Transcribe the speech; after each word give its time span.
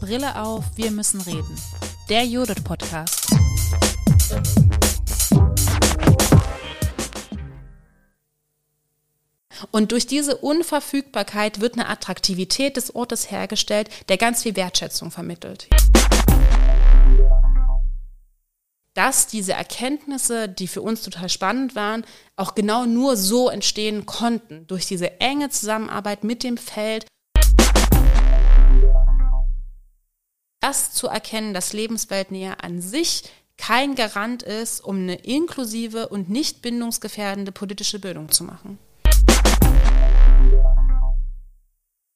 Brille 0.00 0.40
auf, 0.40 0.64
wir 0.76 0.90
müssen 0.92 1.20
reden. 1.20 1.60
Der 2.08 2.24
Judith 2.24 2.62
Podcast. 2.62 3.26
Und 9.72 9.92
durch 9.92 10.06
diese 10.06 10.36
Unverfügbarkeit 10.36 11.60
wird 11.60 11.74
eine 11.74 11.88
Attraktivität 11.88 12.76
des 12.76 12.94
Ortes 12.94 13.30
hergestellt, 13.30 13.90
der 14.08 14.16
ganz 14.16 14.42
viel 14.42 14.56
Wertschätzung 14.56 15.10
vermittelt. 15.10 15.68
Dass 18.96 19.26
diese 19.26 19.52
Erkenntnisse, 19.52 20.48
die 20.48 20.66
für 20.66 20.80
uns 20.80 21.02
total 21.02 21.28
spannend 21.28 21.74
waren, 21.74 22.02
auch 22.34 22.54
genau 22.54 22.86
nur 22.86 23.18
so 23.18 23.50
entstehen 23.50 24.06
konnten, 24.06 24.66
durch 24.68 24.86
diese 24.86 25.20
enge 25.20 25.50
Zusammenarbeit 25.50 26.24
mit 26.24 26.42
dem 26.42 26.56
Feld. 26.56 27.04
Das 30.62 30.92
zu 30.92 31.08
erkennen, 31.08 31.52
dass 31.52 31.74
Lebensweltnähe 31.74 32.64
an 32.64 32.80
sich 32.80 33.24
kein 33.58 33.96
Garant 33.96 34.42
ist, 34.42 34.80
um 34.80 34.96
eine 34.96 35.16
inklusive 35.16 36.08
und 36.08 36.30
nicht 36.30 36.62
bindungsgefährdende 36.62 37.52
politische 37.52 37.98
Bildung 37.98 38.30
zu 38.30 38.44
machen. 38.44 38.78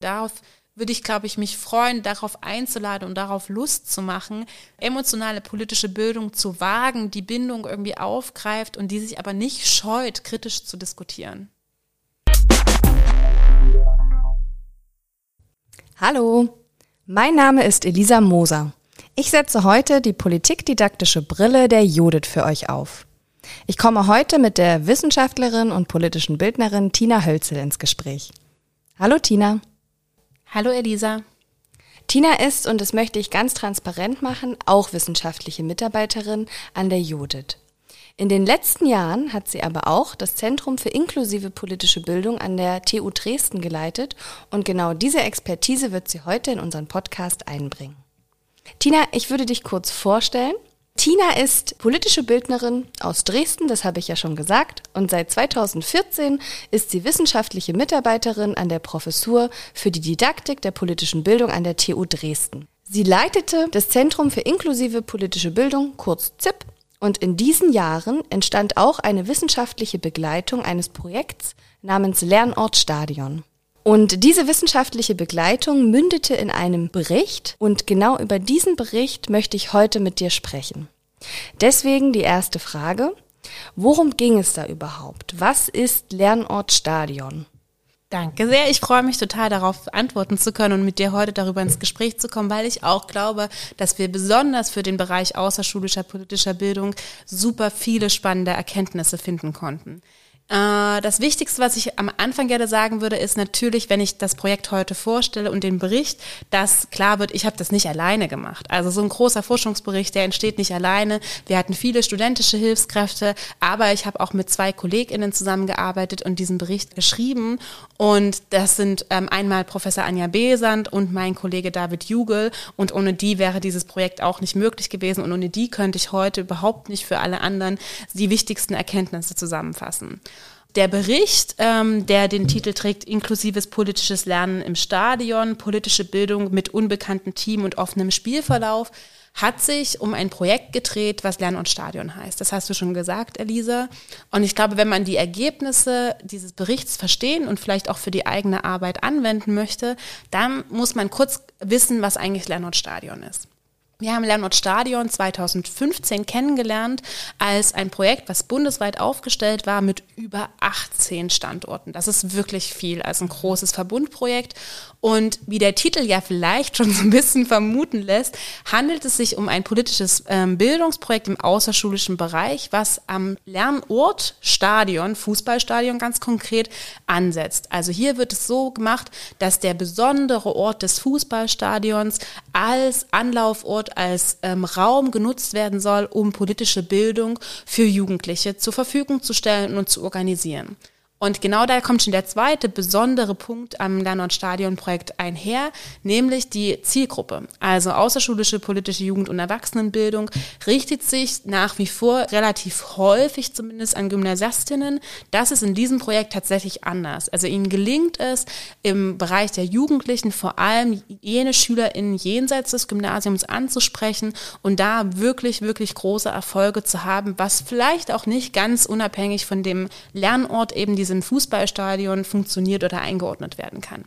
Darauf 0.01 0.33
würde 0.81 0.93
ich, 0.93 1.03
glaube 1.03 1.27
ich, 1.27 1.39
mich 1.39 1.59
freuen, 1.59 2.03
darauf 2.03 2.43
einzuladen 2.43 3.07
und 3.07 3.15
darauf 3.15 3.49
Lust 3.51 3.93
zu 3.93 4.01
machen, 4.03 4.47
emotionale 4.79 5.43
politische 5.43 5.91
Bildung 5.91 6.33
zu 6.33 6.59
wagen, 6.59 7.11
die 7.11 7.23
Bindung 7.23 7.67
irgendwie 7.67 7.97
aufgreift 7.97 8.77
und 8.77 8.89
die 8.89 8.99
sich 8.99 9.19
aber 9.19 9.35
nicht 9.35 9.69
scheut, 9.69 10.25
kritisch 10.25 10.65
zu 10.65 10.77
diskutieren. 10.79 11.51
Hallo, 16.01 16.49
mein 17.07 17.35
Name 17.35 17.65
ist 17.65 17.85
Elisa 17.85 18.23
Moser. 18.23 18.73
Ich 19.15 19.31
setze 19.31 19.65
heute 19.65 20.01
die 20.01 20.15
politikdidaktische 20.15 21.21
Brille 21.21 21.69
der 21.69 21.85
Judith 21.85 22.27
für 22.27 22.45
euch 22.45 22.71
auf. 22.71 23.07
Ich 23.67 23.77
komme 23.77 24.07
heute 24.07 24.39
mit 24.39 24.57
der 24.57 24.87
Wissenschaftlerin 24.87 25.73
und 25.73 25.89
politischen 25.89 26.39
Bildnerin 26.39 26.93
Tina 26.93 27.27
Hölzel 27.27 27.59
ins 27.59 27.79
Gespräch. 27.79 28.33
Hallo 28.99 29.19
Tina. 29.19 29.61
Hallo 30.53 30.71
Elisa. 30.73 31.23
Tina 32.09 32.41
ist, 32.45 32.67
und 32.67 32.81
das 32.81 32.93
möchte 32.93 33.21
ich 33.21 33.31
ganz 33.31 33.55
transparent 33.55 34.21
machen, 34.21 34.57
auch 34.67 34.93
wissenschaftliche 34.93 35.63
Mitarbeiterin 35.63 36.49
an 36.75 36.91
der 36.91 37.01
Judith. 37.01 37.57
In 38.17 38.29
den 38.29 38.45
letzten 38.45 38.87
Jahren 38.87 39.33
hat 39.33 39.47
sie 39.47 39.63
aber 39.63 39.87
auch 39.87 40.17
das 40.17 40.35
Zentrum 40.35 40.77
für 40.77 40.89
inklusive 40.89 41.51
politische 41.51 42.03
Bildung 42.03 42.39
an 42.39 42.57
der 42.57 42.83
TU 42.83 43.11
Dresden 43.11 43.61
geleitet 43.61 44.17
und 44.51 44.65
genau 44.65 44.93
diese 44.93 45.21
Expertise 45.21 45.93
wird 45.93 46.09
sie 46.09 46.23
heute 46.25 46.51
in 46.51 46.59
unseren 46.59 46.89
Podcast 46.89 47.47
einbringen. 47.47 47.95
Tina, 48.81 49.05
ich 49.13 49.31
würde 49.31 49.47
dich 49.47 49.63
kurz 49.63 49.93
vorstellen 49.93 50.57
Tina 51.01 51.39
ist 51.43 51.79
politische 51.79 52.23
Bildnerin 52.23 52.87
aus 53.01 53.25
Dresden, 53.25 53.69
das 53.69 53.85
habe 53.85 53.99
ich 53.99 54.09
ja 54.09 54.17
schon 54.17 54.37
gesagt, 54.37 54.83
und 54.93 55.11
seit 55.11 55.31
2014 55.31 56.43
ist 56.73 56.91
sie 56.91 57.05
wissenschaftliche 57.05 57.73
Mitarbeiterin 57.73 58.55
an 58.55 58.69
der 58.69 58.81
Professur 58.81 59.49
für 59.73 59.91
die 59.91 60.03
Didaktik 60.03 60.61
der 60.61 60.73
politischen 60.73 61.25
Bildung 61.25 61.51
an 61.51 61.65
der 61.65 61.77
TU 61.77 62.05
Dresden. 62.05 62.69
Sie 62.83 63.03
leitete 63.03 63.69
das 63.71 63.89
Zentrum 63.89 64.31
für 64.31 64.43
inklusive 64.43 65.01
politische 65.01 65.51
Bildung, 65.51 65.95
kurz 65.97 66.35
ZIP, 66.37 66.67
und 66.99 67.17
in 67.17 67.35
diesen 67.35 67.73
Jahren 67.73 68.21
entstand 68.29 68.77
auch 68.77 68.99
eine 68.99 69.27
wissenschaftliche 69.27 69.99
Begleitung 69.99 70.61
eines 70.61 70.91
Projekts 70.91 71.55
namens 71.81 72.21
Lernort 72.21 72.77
Stadion. 72.77 73.43
Und 73.91 74.23
diese 74.23 74.47
wissenschaftliche 74.47 75.17
Begleitung 75.17 75.91
mündete 75.91 76.35
in 76.35 76.49
einem 76.49 76.91
Bericht 76.91 77.57
und 77.59 77.89
genau 77.89 78.17
über 78.19 78.39
diesen 78.39 78.77
Bericht 78.77 79.31
möchte 79.31 79.57
ich 79.57 79.73
heute 79.73 79.99
mit 79.99 80.21
dir 80.21 80.31
sprechen. 80.31 80.87
Deswegen 81.61 82.13
die 82.13 82.21
erste 82.21 82.61
Frage. 82.61 83.17
Worum 83.75 84.17
ging 84.17 84.39
es 84.39 84.53
da 84.53 84.65
überhaupt? 84.65 85.41
Was 85.41 85.69
ist 85.69 86.13
Lernort 86.13 86.71
Stadion? 86.71 87.47
Danke 88.11 88.47
sehr. 88.47 88.71
Ich 88.71 88.79
freue 88.79 89.03
mich 89.03 89.19
total 89.19 89.51
darauf 89.51 89.93
antworten 89.93 90.39
zu 90.39 90.53
können 90.53 90.75
und 90.75 90.85
mit 90.85 91.01
dir 91.01 91.11
heute 91.11 91.33
darüber 91.33 91.61
ins 91.61 91.81
Gespräch 91.81 92.21
zu 92.21 92.29
kommen, 92.29 92.49
weil 92.49 92.67
ich 92.67 92.85
auch 92.85 93.09
glaube, 93.09 93.49
dass 93.77 93.99
wir 93.99 94.07
besonders 94.07 94.71
für 94.71 94.85
den 94.85 94.99
Bereich 94.99 95.35
außerschulischer 95.35 96.05
politischer 96.05 96.55
Bildung 96.55 96.95
super 97.27 97.73
viele 97.73 98.09
spannende 98.09 98.53
Erkenntnisse 98.53 99.19
finden 99.19 99.53
konnten. 99.53 100.01
Äh, 100.51 101.01
das 101.01 101.21
Wichtigste, 101.21 101.63
was 101.63 101.77
ich 101.77 101.99
am 101.99 102.11
Anfang 102.17 102.49
gerne 102.49 102.67
sagen 102.67 103.01
würde, 103.01 103.17
ist 103.17 103.37
natürlich, 103.37 103.89
wenn 103.89 104.01
ich 104.01 104.19
das 104.19 104.35
Projekt 104.35 104.73
heute 104.73 104.97
vorstelle 104.97 105.51
und 105.51 105.63
den 105.63 105.79
Bericht, 105.79 106.21
dass 106.51 106.91
klar 106.91 107.21
wird, 107.21 107.31
ich 107.33 107.47
habe 107.47 107.57
das 107.57 107.71
nicht 107.71 107.87
alleine 107.87 108.27
gemacht. 108.27 108.67
Also 108.69 108.91
so 108.91 109.01
ein 109.01 109.09
großer 109.09 109.45
Forschungsbericht, 109.45 110.15
der 110.15 110.25
entsteht 110.25 110.59
nicht 110.59 110.75
alleine. 110.75 111.21
Wir 111.47 111.57
hatten 111.57 111.73
viele 111.73 112.03
studentische 112.03 112.57
Hilfskräfte, 112.57 113.37
aber 113.61 113.93
ich 113.93 114.07
habe 114.07 114.19
auch 114.19 114.33
mit 114.33 114.51
zwei 114.51 114.73
KollegInnen 114.73 115.33
zusammengearbeitet 115.33 116.23
und 116.23 116.41
diesen 116.41 116.59
Bericht 116.59 116.97
geschrieben. 116.97 117.61
Und 117.97 118.43
das 118.51 118.77
sind 118.77 119.07
ähm, 119.11 119.29
einmal 119.29 119.63
Professor 119.63 120.03
Anja 120.03 120.27
Besand 120.27 120.93
und 120.93 121.13
mein 121.13 121.37
Kollege 121.37 121.71
David 121.71 122.05
Jugel. 122.05 122.51
Und 122.75 122.93
ohne 122.93 123.15
die 123.15 123.39
wäre 123.39 123.61
dieses 123.61 123.85
Projekt 123.85 124.21
auch 124.21 124.41
nicht 124.41 124.57
möglich 124.57 124.91
gewesen. 124.91 125.23
Und 125.23 125.33
ohne 125.33 125.49
die 125.49 125.71
könnte 125.71 125.97
ich 125.97 126.11
heute 126.11 126.41
überhaupt 126.41 126.89
nicht 126.89 127.07
für 127.07 127.21
alle 127.21 127.41
anderen 127.41 127.79
die 128.15 128.31
wichtigsten 128.31 128.75
Erkenntnisse 128.75 129.37
zusammenfassen. 129.37 130.21
Der 130.77 130.87
Bericht, 130.87 131.57
ähm, 131.59 132.07
der 132.07 132.29
den 132.29 132.47
Titel 132.47 132.73
trägt, 132.73 133.05
inklusives 133.05 133.67
politisches 133.67 134.25
Lernen 134.25 134.63
im 134.63 134.77
Stadion, 134.77 135.57
politische 135.57 136.05
Bildung 136.05 136.53
mit 136.53 136.69
unbekanntem 136.69 137.35
Team 137.35 137.65
und 137.65 137.79
offenem 137.79 138.11
Spielverlauf, 138.11 138.93
hat 139.35 139.61
sich 139.61 140.01
um 140.01 140.15
ein 140.15 140.31
Projekt 140.31 140.73
gedreht, 140.73 141.25
was 141.25 141.39
Lernen 141.41 141.57
und 141.57 141.69
Stadion 141.69 142.17
heißt. 142.17 142.41
Das 142.41 142.53
hast 142.53 142.69
du 142.69 142.75
schon 142.75 142.95
gesagt, 142.95 143.39
Elisa. 143.39 143.89
Und 144.31 144.43
ich 144.43 144.55
glaube, 144.55 144.77
wenn 144.77 144.89
man 144.89 145.05
die 145.05 145.17
Ergebnisse 145.17 146.17
dieses 146.23 146.53
Berichts 146.53 146.97
verstehen 146.97 147.47
und 147.49 147.61
vielleicht 147.61 147.89
auch 147.89 147.99
für 147.99 148.11
die 148.11 148.27
eigene 148.27 148.65
Arbeit 148.65 149.03
anwenden 149.03 149.55
möchte, 149.55 149.97
dann 150.31 150.65
muss 150.69 150.95
man 150.95 151.11
kurz 151.11 151.43
wissen, 151.61 152.03
was 152.03 152.17
eigentlich 152.17 152.49
Lernen 152.49 152.67
und 152.67 152.77
Stadion 152.77 153.23
ist. 153.23 153.49
Wir 154.01 154.15
haben 154.15 154.25
Lernort 154.25 154.55
Stadion 154.55 155.11
2015 155.11 156.25
kennengelernt 156.25 157.03
als 157.39 157.75
ein 157.75 157.91
Projekt, 157.91 158.31
was 158.31 158.45
bundesweit 158.45 158.99
aufgestellt 158.99 159.67
war 159.67 159.83
mit 159.83 160.03
über 160.17 160.49
18 160.61 161.29
Standorten. 161.29 161.93
Das 161.93 162.09
ist 162.09 162.35
wirklich 162.35 162.73
viel, 162.73 163.03
als 163.03 163.21
ein 163.21 163.29
großes 163.29 163.73
Verbundprojekt. 163.73 164.55
Und 165.01 165.39
wie 165.47 165.59
der 165.59 165.75
Titel 165.75 166.01
ja 166.01 166.23
vielleicht 166.23 166.77
schon 166.79 166.91
so 166.91 167.03
ein 167.03 167.11
bisschen 167.11 167.45
vermuten 167.45 168.01
lässt, 168.01 168.39
handelt 168.71 169.05
es 169.05 169.19
sich 169.19 169.37
um 169.37 169.51
ein 169.51 169.65
politisches 169.65 170.25
ähm, 170.29 170.57
Bildungsprojekt 170.57 171.29
im 171.29 171.39
außerschulischen 171.39 172.17
Bereich, 172.17 172.69
was 172.71 173.03
am 173.07 173.37
Lernort 173.45 174.37
Stadion, 174.41 175.15
Fußballstadion 175.15 175.99
ganz 175.99 176.21
konkret, 176.21 176.71
ansetzt. 177.07 177.71
Also 177.71 177.93
hier 177.93 178.17
wird 178.17 178.33
es 178.33 178.47
so 178.47 178.71
gemacht, 178.71 179.11
dass 179.39 179.61
der 179.61 179.75
besondere 179.75 180.57
Ort 180.57 180.83
des 180.83 180.99
Fußballstadions 181.01 182.19
als 182.55 183.07
Anlaufort, 183.11 183.90
als 183.97 184.39
ähm, 184.43 184.65
Raum 184.65 185.11
genutzt 185.11 185.55
werden 185.55 185.81
soll, 185.81 186.07
um 186.07 186.33
politische 186.33 186.83
Bildung 186.83 187.39
für 187.67 187.85
Jugendliche 187.85 188.57
zur 188.57 188.73
Verfügung 188.73 189.23
zu 189.23 189.33
stellen 189.33 189.77
und 189.77 189.89
zu 189.89 190.03
organisieren. 190.03 190.77
Und 191.23 191.43
genau 191.43 191.67
da 191.67 191.83
kommt 191.83 192.03
schon 192.03 192.13
der 192.13 192.25
zweite 192.25 192.71
besondere 192.71 193.35
Punkt 193.35 193.79
am 193.79 193.99
Lernort-Stadion-Projekt 193.99 195.21
einher, 195.21 195.71
nämlich 196.03 196.49
die 196.49 196.81
Zielgruppe. 196.81 197.47
Also 197.59 197.91
außerschulische 197.91 198.59
politische 198.59 199.05
Jugend- 199.05 199.29
und 199.29 199.39
Erwachsenenbildung 199.39 200.31
richtet 200.67 201.03
sich 201.03 201.45
nach 201.45 201.77
wie 201.77 201.87
vor 201.87 202.21
relativ 202.33 202.97
häufig 202.97 203.53
zumindest 203.53 203.99
an 203.99 204.09
Gymnasiastinnen. 204.09 204.99
Das 205.31 205.51
ist 205.51 205.63
in 205.63 205.75
diesem 205.75 205.99
Projekt 205.99 206.33
tatsächlich 206.33 206.85
anders. 206.85 207.29
Also 207.29 207.47
ihnen 207.49 207.69
gelingt 207.69 208.19
es 208.19 208.47
im 208.83 209.19
Bereich 209.19 209.53
der 209.53 209.67
Jugendlichen 209.67 210.33
vor 210.33 210.59
allem 210.59 211.03
jene 211.21 211.53
SchülerInnen 211.53 212.15
jenseits 212.15 212.71
des 212.71 212.89
Gymnasiums 212.89 213.45
anzusprechen 213.45 214.33
und 214.63 214.81
da 214.81 215.05
wirklich, 215.17 215.61
wirklich 215.61 215.95
große 215.95 216.31
Erfolge 216.31 216.83
zu 216.83 217.05
haben, 217.05 217.35
was 217.37 217.61
vielleicht 217.61 218.11
auch 218.11 218.25
nicht 218.25 218.55
ganz 218.55 218.87
unabhängig 218.87 219.45
von 219.45 219.63
dem 219.63 219.91
Lernort 220.15 220.73
eben 220.73 220.97
diese 220.97 221.10
diesem 221.11 221.23
Fußballstadion 221.23 222.25
funktioniert 222.25 222.85
oder 222.85 223.01
eingeordnet 223.01 223.59
werden 223.59 223.81
kann. 223.81 224.05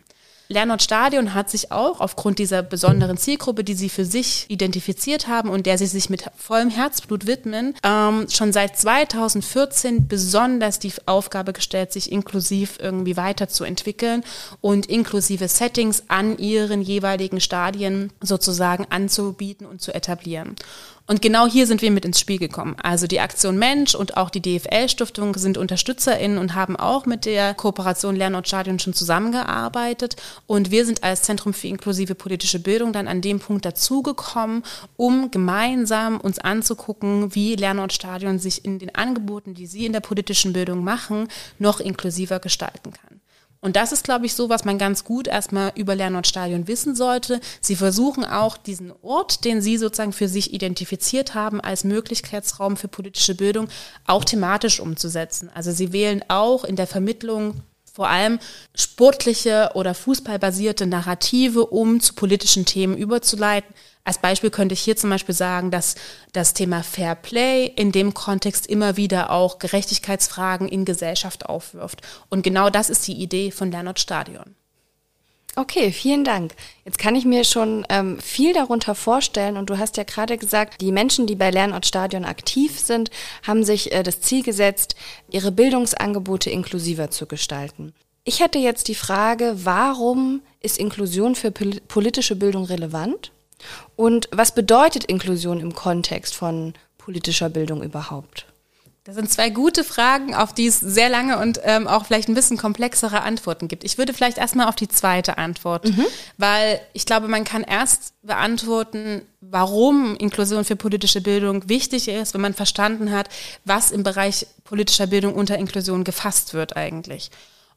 Lernort 0.49 0.83
Stadion 0.83 1.33
hat 1.33 1.49
sich 1.49 1.71
auch 1.71 2.01
aufgrund 2.01 2.37
dieser 2.37 2.61
besonderen 2.61 3.17
Zielgruppe, 3.17 3.63
die 3.63 3.73
sie 3.73 3.89
für 3.89 4.03
sich 4.05 4.45
identifiziert 4.49 5.27
haben 5.27 5.49
und 5.49 5.65
der 5.65 5.77
sie 5.77 5.87
sich 5.87 6.09
mit 6.09 6.25
vollem 6.35 6.69
Herzblut 6.69 7.27
widmen, 7.27 7.73
ähm, 7.81 8.27
schon 8.29 8.51
seit 8.51 8.77
2014 8.77 10.07
besonders 10.07 10.79
die 10.79 10.93
Aufgabe 11.05 11.53
gestellt, 11.53 11.93
sich 11.93 12.11
inklusiv 12.11 12.77
irgendwie 12.79 13.15
weiterzuentwickeln 13.15 14.23
und 14.59 14.85
inklusive 14.87 15.47
Settings 15.47 16.03
an 16.09 16.37
ihren 16.37 16.81
jeweiligen 16.81 17.39
Stadien 17.39 18.11
sozusagen 18.21 18.85
anzubieten 18.89 19.65
und 19.65 19.81
zu 19.81 19.95
etablieren. 19.95 20.55
Und 21.05 21.21
genau 21.21 21.47
hier 21.47 21.67
sind 21.67 21.81
wir 21.81 21.91
mit 21.91 22.05
ins 22.05 22.19
Spiel 22.19 22.39
gekommen. 22.39 22.77
Also 22.81 23.07
die 23.07 23.19
Aktion 23.19 23.57
Mensch 23.57 23.93
und 23.93 24.15
auch 24.15 24.29
die 24.29 24.41
DFL-Stiftung 24.41 25.35
sind 25.35 25.57
UnterstützerInnen 25.57 26.37
und 26.37 26.55
haben 26.55 26.77
auch 26.77 27.05
mit 27.05 27.25
der 27.25 27.53
Kooperation 27.53 28.15
Lernort-Stadion 28.15 28.79
schon 28.79 28.93
zusammengearbeitet. 28.93 30.15
Und 30.47 30.71
wir 30.71 30.85
sind 30.85 31.03
als 31.03 31.23
Zentrum 31.23 31.53
für 31.53 31.67
inklusive 31.67 32.15
politische 32.15 32.59
Bildung 32.59 32.93
dann 32.93 33.09
an 33.09 33.19
dem 33.19 33.39
Punkt 33.39 33.65
dazugekommen, 33.65 34.63
um 34.95 35.29
gemeinsam 35.29 36.21
uns 36.21 36.39
anzugucken, 36.39 37.35
wie 37.35 37.55
Lernort-Stadion 37.55 38.39
sich 38.39 38.63
in 38.63 38.79
den 38.79 38.95
Angeboten, 38.95 39.53
die 39.53 39.67
sie 39.67 39.85
in 39.85 39.91
der 39.91 39.99
politischen 39.99 40.53
Bildung 40.53 40.85
machen, 40.85 41.27
noch 41.59 41.81
inklusiver 41.81 42.39
gestalten 42.39 42.93
kann. 42.93 43.19
Und 43.63 43.77
das 43.77 43.93
ist, 43.93 44.03
glaube 44.03 44.25
ich, 44.25 44.33
so, 44.33 44.49
was 44.49 44.65
man 44.65 44.77
ganz 44.77 45.05
gut 45.05 45.25
erstmal 45.25 45.71
über 45.75 45.95
Lernortstadion 45.95 46.67
wissen 46.67 46.95
sollte. 46.95 47.39
Sie 47.61 47.77
versuchen 47.77 48.25
auch 48.25 48.57
diesen 48.57 48.91
Ort, 49.01 49.45
den 49.45 49.61
Sie 49.61 49.77
sozusagen 49.77 50.11
für 50.11 50.27
sich 50.27 50.53
identifiziert 50.53 51.33
haben, 51.33 51.61
als 51.61 51.85
Möglichkeitsraum 51.85 52.75
für 52.75 52.89
politische 52.89 53.35
Bildung 53.35 53.69
auch 54.05 54.25
thematisch 54.25 54.81
umzusetzen. 54.81 55.49
Also 55.53 55.71
Sie 55.71 55.93
wählen 55.93 56.25
auch 56.27 56.65
in 56.65 56.75
der 56.75 56.87
Vermittlung 56.87 57.61
vor 57.89 58.09
allem 58.09 58.39
sportliche 58.75 59.71
oder 59.75 59.93
fußballbasierte 59.93 60.85
Narrative, 60.85 61.65
um 61.65 62.01
zu 62.01 62.15
politischen 62.15 62.65
Themen 62.65 62.97
überzuleiten. 62.97 63.73
Als 64.05 64.17
Beispiel 64.17 64.49
könnte 64.49 64.73
ich 64.73 64.81
hier 64.81 64.97
zum 64.97 65.09
Beispiel 65.09 65.35
sagen, 65.35 65.71
dass 65.71 65.95
das 66.33 66.53
Thema 66.53 66.83
Fair 66.83 67.15
Play 67.15 67.65
in 67.65 67.93
dem 67.93 68.13
Kontext 68.13 68.67
immer 68.67 68.97
wieder 68.97 69.31
auch 69.31 69.59
Gerechtigkeitsfragen 69.59 70.67
in 70.67 70.83
Gesellschaft 70.83 71.45
aufwirft. 71.45 72.01
Und 72.29 72.43
genau 72.43 72.69
das 72.69 72.89
ist 72.89 73.07
die 73.07 73.13
Idee 73.13 73.51
von 73.51 73.71
Lernort 73.71 73.99
Stadion. 73.99 74.55
Okay, 75.55 75.91
vielen 75.91 76.23
Dank. 76.23 76.55
Jetzt 76.83 76.97
kann 76.97 77.15
ich 77.15 77.25
mir 77.25 77.43
schon 77.43 77.85
ähm, 77.89 78.19
viel 78.19 78.53
darunter 78.53 78.95
vorstellen 78.95 79.55
und 79.55 79.69
du 79.69 79.77
hast 79.77 79.97
ja 79.97 80.03
gerade 80.03 80.37
gesagt, 80.37 80.81
die 80.81 80.91
Menschen, 80.91 81.27
die 81.27 81.35
bei 81.35 81.51
Lernort 81.51 81.85
Stadion 81.85 82.25
aktiv 82.25 82.79
sind, 82.79 83.11
haben 83.43 83.63
sich 83.63 83.91
äh, 83.91 84.01
das 84.01 84.19
Ziel 84.19 84.41
gesetzt, 84.41 84.95
ihre 85.29 85.51
Bildungsangebote 85.51 86.49
inklusiver 86.49 87.11
zu 87.11 87.27
gestalten. 87.27 87.93
Ich 88.23 88.39
hätte 88.39 88.57
jetzt 88.57 88.87
die 88.87 88.95
Frage, 88.95 89.53
warum 89.63 90.41
ist 90.59 90.79
Inklusion 90.79 91.35
für 91.35 91.51
politische 91.51 92.35
Bildung 92.35 92.65
relevant? 92.65 93.31
Und 93.95 94.29
was 94.31 94.53
bedeutet 94.53 95.05
Inklusion 95.05 95.59
im 95.59 95.75
Kontext 95.75 96.35
von 96.35 96.73
politischer 96.97 97.49
Bildung 97.49 97.83
überhaupt? 97.83 98.45
Das 99.05 99.15
sind 99.15 99.29
zwei 99.29 99.49
gute 99.49 99.83
Fragen, 99.83 100.33
auf 100.33 100.53
die 100.53 100.67
es 100.67 100.79
sehr 100.79 101.09
lange 101.09 101.37
und 101.37 101.59
ähm, 101.63 101.89
auch 101.89 102.05
vielleicht 102.05 102.29
ein 102.29 102.35
bisschen 102.35 102.57
komplexere 102.57 103.21
Antworten 103.21 103.67
gibt. 103.67 103.83
Ich 103.83 103.97
würde 103.97 104.13
vielleicht 104.13 104.37
erstmal 104.37 104.69
auf 104.69 104.77
die 104.77 104.87
zweite 104.87 105.37
Antwort, 105.37 105.83
mhm. 105.89 106.05
weil 106.37 106.79
ich 106.93 107.05
glaube, 107.05 107.27
man 107.27 107.43
kann 107.43 107.63
erst 107.63 108.13
beantworten, 108.21 109.21
warum 109.41 110.15
Inklusion 110.15 110.63
für 110.63 110.77
politische 110.77 111.19
Bildung 111.19 111.67
wichtig 111.67 112.07
ist, 112.07 112.33
wenn 112.33 112.39
man 112.39 112.53
verstanden 112.53 113.11
hat, 113.11 113.27
was 113.65 113.91
im 113.91 114.03
Bereich 114.03 114.47
politischer 114.63 115.07
Bildung 115.07 115.35
unter 115.35 115.57
Inklusion 115.57 116.05
gefasst 116.05 116.53
wird 116.53 116.77
eigentlich. 116.77 117.29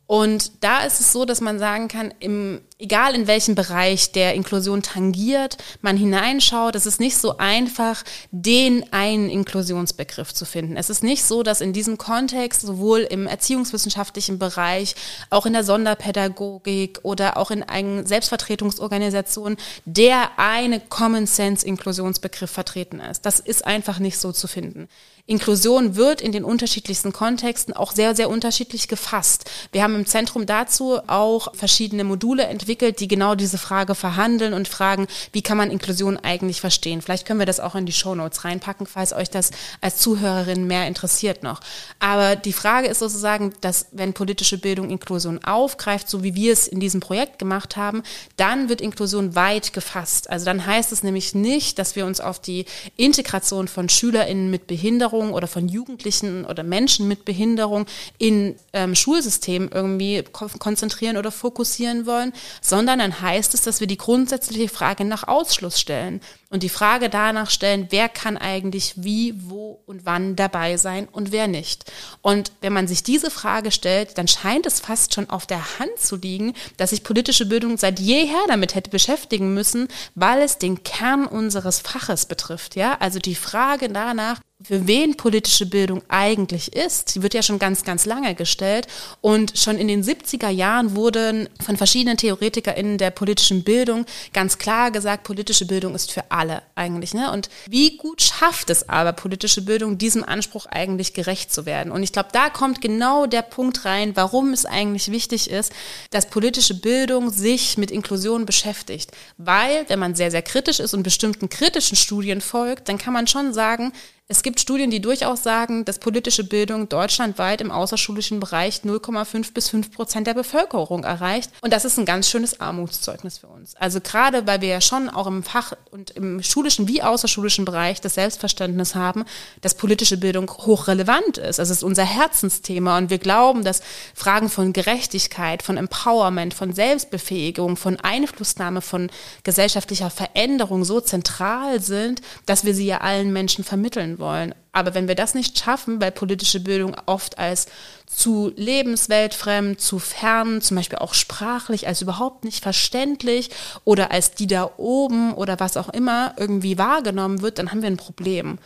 Und 0.06 0.62
da 0.62 0.84
ist 0.84 1.00
es 1.00 1.12
so, 1.12 1.24
dass 1.24 1.40
man 1.40 1.58
sagen 1.58 1.88
kann, 1.88 2.14
im, 2.20 2.60
egal 2.78 3.16
in 3.16 3.26
welchem 3.26 3.56
Bereich 3.56 4.12
der 4.12 4.34
Inklusion 4.34 4.82
tangiert, 4.82 5.56
man 5.80 5.96
hineinschaut, 5.96 6.76
es 6.76 6.86
ist 6.86 7.00
nicht 7.00 7.16
so 7.16 7.38
einfach, 7.38 8.04
den 8.30 8.92
einen 8.92 9.28
Inklusionsbegriff 9.28 10.32
zu 10.32 10.44
finden. 10.44 10.76
Es 10.76 10.90
ist 10.90 11.02
nicht 11.02 11.24
so, 11.24 11.42
dass 11.42 11.60
in 11.60 11.72
diesem 11.72 11.98
Kontext 11.98 12.60
sowohl 12.60 13.00
im 13.00 13.26
erziehungswissenschaftlichen 13.26 14.38
Bereich, 14.38 14.94
auch 15.30 15.44
in 15.44 15.54
der 15.54 15.64
Sonderpädagogik 15.64 17.00
oder 17.02 17.36
auch 17.36 17.50
in 17.50 17.64
einer 17.64 18.06
Selbstvertretungsorganisation 18.06 19.56
der 19.86 20.38
eine 20.38 20.78
Common 20.78 21.26
Sense 21.26 21.66
Inklusionsbegriff 21.66 22.50
vertreten 22.50 23.00
ist. 23.00 23.26
Das 23.26 23.40
ist 23.40 23.66
einfach 23.66 23.98
nicht 23.98 24.18
so 24.18 24.30
zu 24.30 24.46
finden. 24.46 24.88
Inklusion 25.28 25.96
wird 25.96 26.20
in 26.20 26.30
den 26.30 26.44
unterschiedlichsten 26.44 27.12
Kontexten 27.12 27.74
auch 27.74 27.90
sehr, 27.90 28.14
sehr 28.14 28.30
unterschiedlich 28.30 28.86
gefasst. 28.86 29.50
Wir 29.72 29.82
haben 29.82 29.96
im 29.96 30.06
Zentrum 30.06 30.46
dazu 30.46 31.00
auch 31.08 31.52
verschiedene 31.52 32.04
Module 32.04 32.44
entwickelt, 32.44 33.00
die 33.00 33.08
genau 33.08 33.34
diese 33.34 33.58
Frage 33.58 33.96
verhandeln 33.96 34.52
und 34.52 34.68
fragen, 34.68 35.08
wie 35.32 35.42
kann 35.42 35.56
man 35.56 35.72
Inklusion 35.72 36.16
eigentlich 36.16 36.60
verstehen. 36.60 37.02
Vielleicht 37.02 37.26
können 37.26 37.40
wir 37.40 37.46
das 37.46 37.58
auch 37.58 37.74
in 37.74 37.86
die 37.86 37.92
Show 37.92 38.14
Notes 38.14 38.44
reinpacken, 38.44 38.86
falls 38.86 39.12
euch 39.12 39.28
das 39.28 39.50
als 39.80 39.96
Zuhörerin 39.96 40.68
mehr 40.68 40.86
interessiert 40.86 41.42
noch. 41.42 41.60
Aber 41.98 42.36
die 42.36 42.52
Frage 42.52 42.86
ist 42.86 43.00
sozusagen, 43.00 43.52
dass 43.62 43.86
wenn 43.90 44.12
politische 44.12 44.58
Bildung 44.58 44.90
Inklusion 44.90 45.42
aufgreift, 45.42 46.08
so 46.08 46.22
wie 46.22 46.36
wir 46.36 46.52
es 46.52 46.68
in 46.68 46.78
diesem 46.78 47.00
Projekt 47.00 47.40
gemacht 47.40 47.76
haben, 47.76 48.04
dann 48.36 48.68
wird 48.68 48.80
Inklusion 48.80 49.34
weit 49.34 49.72
gefasst. 49.72 50.30
Also 50.30 50.44
dann 50.44 50.64
heißt 50.64 50.92
es 50.92 51.02
nämlich 51.02 51.34
nicht, 51.34 51.80
dass 51.80 51.96
wir 51.96 52.06
uns 52.06 52.20
auf 52.20 52.38
die 52.38 52.64
Integration 52.96 53.66
von 53.66 53.88
SchülerInnen 53.88 54.52
mit 54.52 54.68
Behinderung 54.68 55.15
Behinderung 55.16 55.32
oder 55.32 55.46
von 55.46 55.68
Jugendlichen 55.68 56.44
oder 56.44 56.62
Menschen 56.62 57.08
mit 57.08 57.24
Behinderung 57.24 57.86
in 58.18 58.56
ähm, 58.72 58.94
Schulsystem 58.94 59.70
irgendwie 59.72 60.22
ko 60.32 60.46
konzentrieren 60.58 61.16
oder 61.16 61.30
fokussieren 61.30 62.06
wollen, 62.06 62.32
sondern 62.60 62.98
dann 62.98 63.20
heißt 63.20 63.54
es, 63.54 63.62
dass 63.62 63.80
wir 63.80 63.86
die 63.86 63.96
grundsätzliche 63.96 64.68
Frage 64.68 65.04
nach 65.04 65.26
Ausschluss 65.26 65.80
stellen 65.80 66.20
und 66.48 66.62
die 66.62 66.68
Frage 66.68 67.08
danach 67.08 67.50
stellen, 67.50 67.88
wer 67.90 68.08
kann 68.08 68.36
eigentlich 68.36 68.94
wie, 68.96 69.34
wo 69.36 69.80
und 69.86 70.06
wann 70.06 70.36
dabei 70.36 70.76
sein 70.76 71.08
und 71.10 71.32
wer 71.32 71.48
nicht. 71.48 71.90
Und 72.22 72.52
wenn 72.60 72.72
man 72.72 72.86
sich 72.86 73.02
diese 73.02 73.30
Frage 73.30 73.72
stellt, 73.72 74.16
dann 74.16 74.28
scheint 74.28 74.64
es 74.64 74.80
fast 74.80 75.14
schon 75.14 75.28
auf 75.28 75.46
der 75.46 75.78
Hand 75.78 75.98
zu 75.98 76.16
liegen, 76.16 76.54
dass 76.76 76.90
sich 76.90 77.02
politische 77.02 77.46
Bildung 77.46 77.78
seit 77.78 77.98
jeher 77.98 78.44
damit 78.46 78.74
hätte 78.74 78.90
beschäftigen 78.90 79.54
müssen, 79.54 79.88
weil 80.14 80.40
es 80.40 80.58
den 80.58 80.84
Kern 80.84 81.26
unseres 81.26 81.80
Faches 81.80 82.26
betrifft. 82.26 82.76
Ja, 82.76 82.96
also 83.00 83.18
die 83.18 83.34
Frage 83.34 83.88
danach, 83.88 84.40
für 84.62 84.86
wen 84.86 85.18
politische 85.18 85.66
Bildung 85.66 86.02
eigentlich 86.08 86.74
ist. 86.74 87.10
Sie 87.10 87.22
wird 87.22 87.34
ja 87.34 87.42
schon 87.42 87.58
ganz, 87.58 87.84
ganz 87.84 88.06
lange 88.06 88.34
gestellt. 88.34 88.86
Und 89.20 89.58
schon 89.58 89.76
in 89.76 89.86
den 89.86 90.02
70er 90.02 90.48
Jahren 90.48 90.96
wurden 90.96 91.50
von 91.62 91.76
verschiedenen 91.76 92.16
TheoretikerInnen 92.16 92.96
der 92.96 93.10
politischen 93.10 93.64
Bildung 93.64 94.06
ganz 94.32 94.56
klar 94.56 94.90
gesagt, 94.90 95.24
politische 95.24 95.66
Bildung 95.66 95.94
ist 95.94 96.10
für 96.10 96.30
alle 96.30 96.62
eigentlich. 96.74 97.12
Ne? 97.12 97.30
Und 97.32 97.50
wie 97.68 97.98
gut 97.98 98.22
schafft 98.22 98.70
es 98.70 98.88
aber 98.88 99.12
politische 99.12 99.60
Bildung, 99.60 99.98
diesem 99.98 100.24
Anspruch 100.24 100.64
eigentlich 100.64 101.12
gerecht 101.12 101.52
zu 101.52 101.66
werden? 101.66 101.92
Und 101.92 102.02
ich 102.02 102.12
glaube, 102.12 102.30
da 102.32 102.48
kommt 102.48 102.80
genau 102.80 103.26
der 103.26 103.42
Punkt 103.42 103.84
rein, 103.84 104.16
warum 104.16 104.54
es 104.54 104.64
eigentlich 104.64 105.10
wichtig 105.10 105.50
ist, 105.50 105.70
dass 106.10 106.30
politische 106.30 106.80
Bildung 106.80 107.28
sich 107.28 107.76
mit 107.76 107.90
Inklusion 107.90 108.46
beschäftigt. 108.46 109.12
Weil, 109.36 109.84
wenn 109.88 109.98
man 109.98 110.14
sehr, 110.14 110.30
sehr 110.30 110.42
kritisch 110.42 110.80
ist 110.80 110.94
und 110.94 111.02
bestimmten 111.02 111.50
kritischen 111.50 111.96
Studien 111.96 112.40
folgt, 112.40 112.88
dann 112.88 112.96
kann 112.96 113.12
man 113.12 113.26
schon 113.26 113.52
sagen, 113.52 113.92
es 114.28 114.42
gibt 114.42 114.58
Studien, 114.58 114.90
die 114.90 115.00
durchaus 115.00 115.44
sagen, 115.44 115.84
dass 115.84 116.00
politische 116.00 116.42
Bildung 116.42 116.88
deutschlandweit 116.88 117.60
im 117.60 117.70
außerschulischen 117.70 118.40
Bereich 118.40 118.80
0,5 118.84 119.52
bis 119.52 119.68
5 119.68 119.92
Prozent 119.92 120.26
der 120.26 120.34
Bevölkerung 120.34 121.04
erreicht. 121.04 121.52
Und 121.60 121.72
das 121.72 121.84
ist 121.84 121.96
ein 121.96 122.06
ganz 122.06 122.28
schönes 122.28 122.58
Armutszeugnis 122.60 123.38
für 123.38 123.46
uns. 123.46 123.76
Also 123.76 124.00
gerade, 124.00 124.44
weil 124.48 124.60
wir 124.62 124.68
ja 124.68 124.80
schon 124.80 125.08
auch 125.08 125.28
im 125.28 125.44
Fach 125.44 125.74
und 125.92 126.10
im 126.10 126.42
schulischen 126.42 126.88
wie 126.88 127.02
außerschulischen 127.02 127.64
Bereich 127.64 128.00
das 128.00 128.14
Selbstverständnis 128.14 128.96
haben, 128.96 129.24
dass 129.60 129.76
politische 129.76 130.16
Bildung 130.16 130.50
hochrelevant 130.50 131.38
ist. 131.38 131.60
Also 131.60 131.70
es 131.70 131.78
ist 131.78 131.84
unser 131.84 132.04
Herzensthema 132.04 132.98
und 132.98 133.10
wir 133.10 133.18
glauben, 133.18 133.62
dass 133.62 133.80
Fragen 134.12 134.48
von 134.48 134.72
Gerechtigkeit, 134.72 135.62
von 135.62 135.76
Empowerment, 135.76 136.52
von 136.52 136.72
Selbstbefähigung, 136.72 137.76
von 137.76 138.00
Einflussnahme, 138.00 138.80
von 138.80 139.08
gesellschaftlicher 139.44 140.10
Veränderung 140.10 140.82
so 140.84 141.00
zentral 141.00 141.80
sind, 141.80 142.22
dass 142.44 142.64
wir 142.64 142.74
sie 142.74 142.86
ja 142.86 143.02
allen 143.02 143.32
Menschen 143.32 143.62
vermitteln 143.62 144.15
wollen. 144.18 144.54
Aber 144.72 144.94
wenn 144.94 145.08
wir 145.08 145.14
das 145.14 145.34
nicht 145.34 145.58
schaffen, 145.58 146.00
weil 146.00 146.12
politische 146.12 146.60
Bildung 146.60 146.96
oft 147.06 147.38
als 147.38 147.66
zu 148.06 148.52
lebensweltfremd, 148.56 149.80
zu 149.80 149.98
fern, 149.98 150.60
zum 150.60 150.76
Beispiel 150.76 150.98
auch 150.98 151.14
sprachlich, 151.14 151.86
als 151.86 152.02
überhaupt 152.02 152.44
nicht 152.44 152.62
verständlich 152.62 153.50
oder 153.84 154.10
als 154.10 154.32
die 154.32 154.46
da 154.46 154.70
oben 154.76 155.34
oder 155.34 155.60
was 155.60 155.76
auch 155.76 155.88
immer 155.88 156.34
irgendwie 156.36 156.78
wahrgenommen 156.78 157.42
wird, 157.42 157.58
dann 157.58 157.70
haben 157.70 157.82
wir 157.82 157.88
ein 157.88 157.96
Problem. 157.96 158.58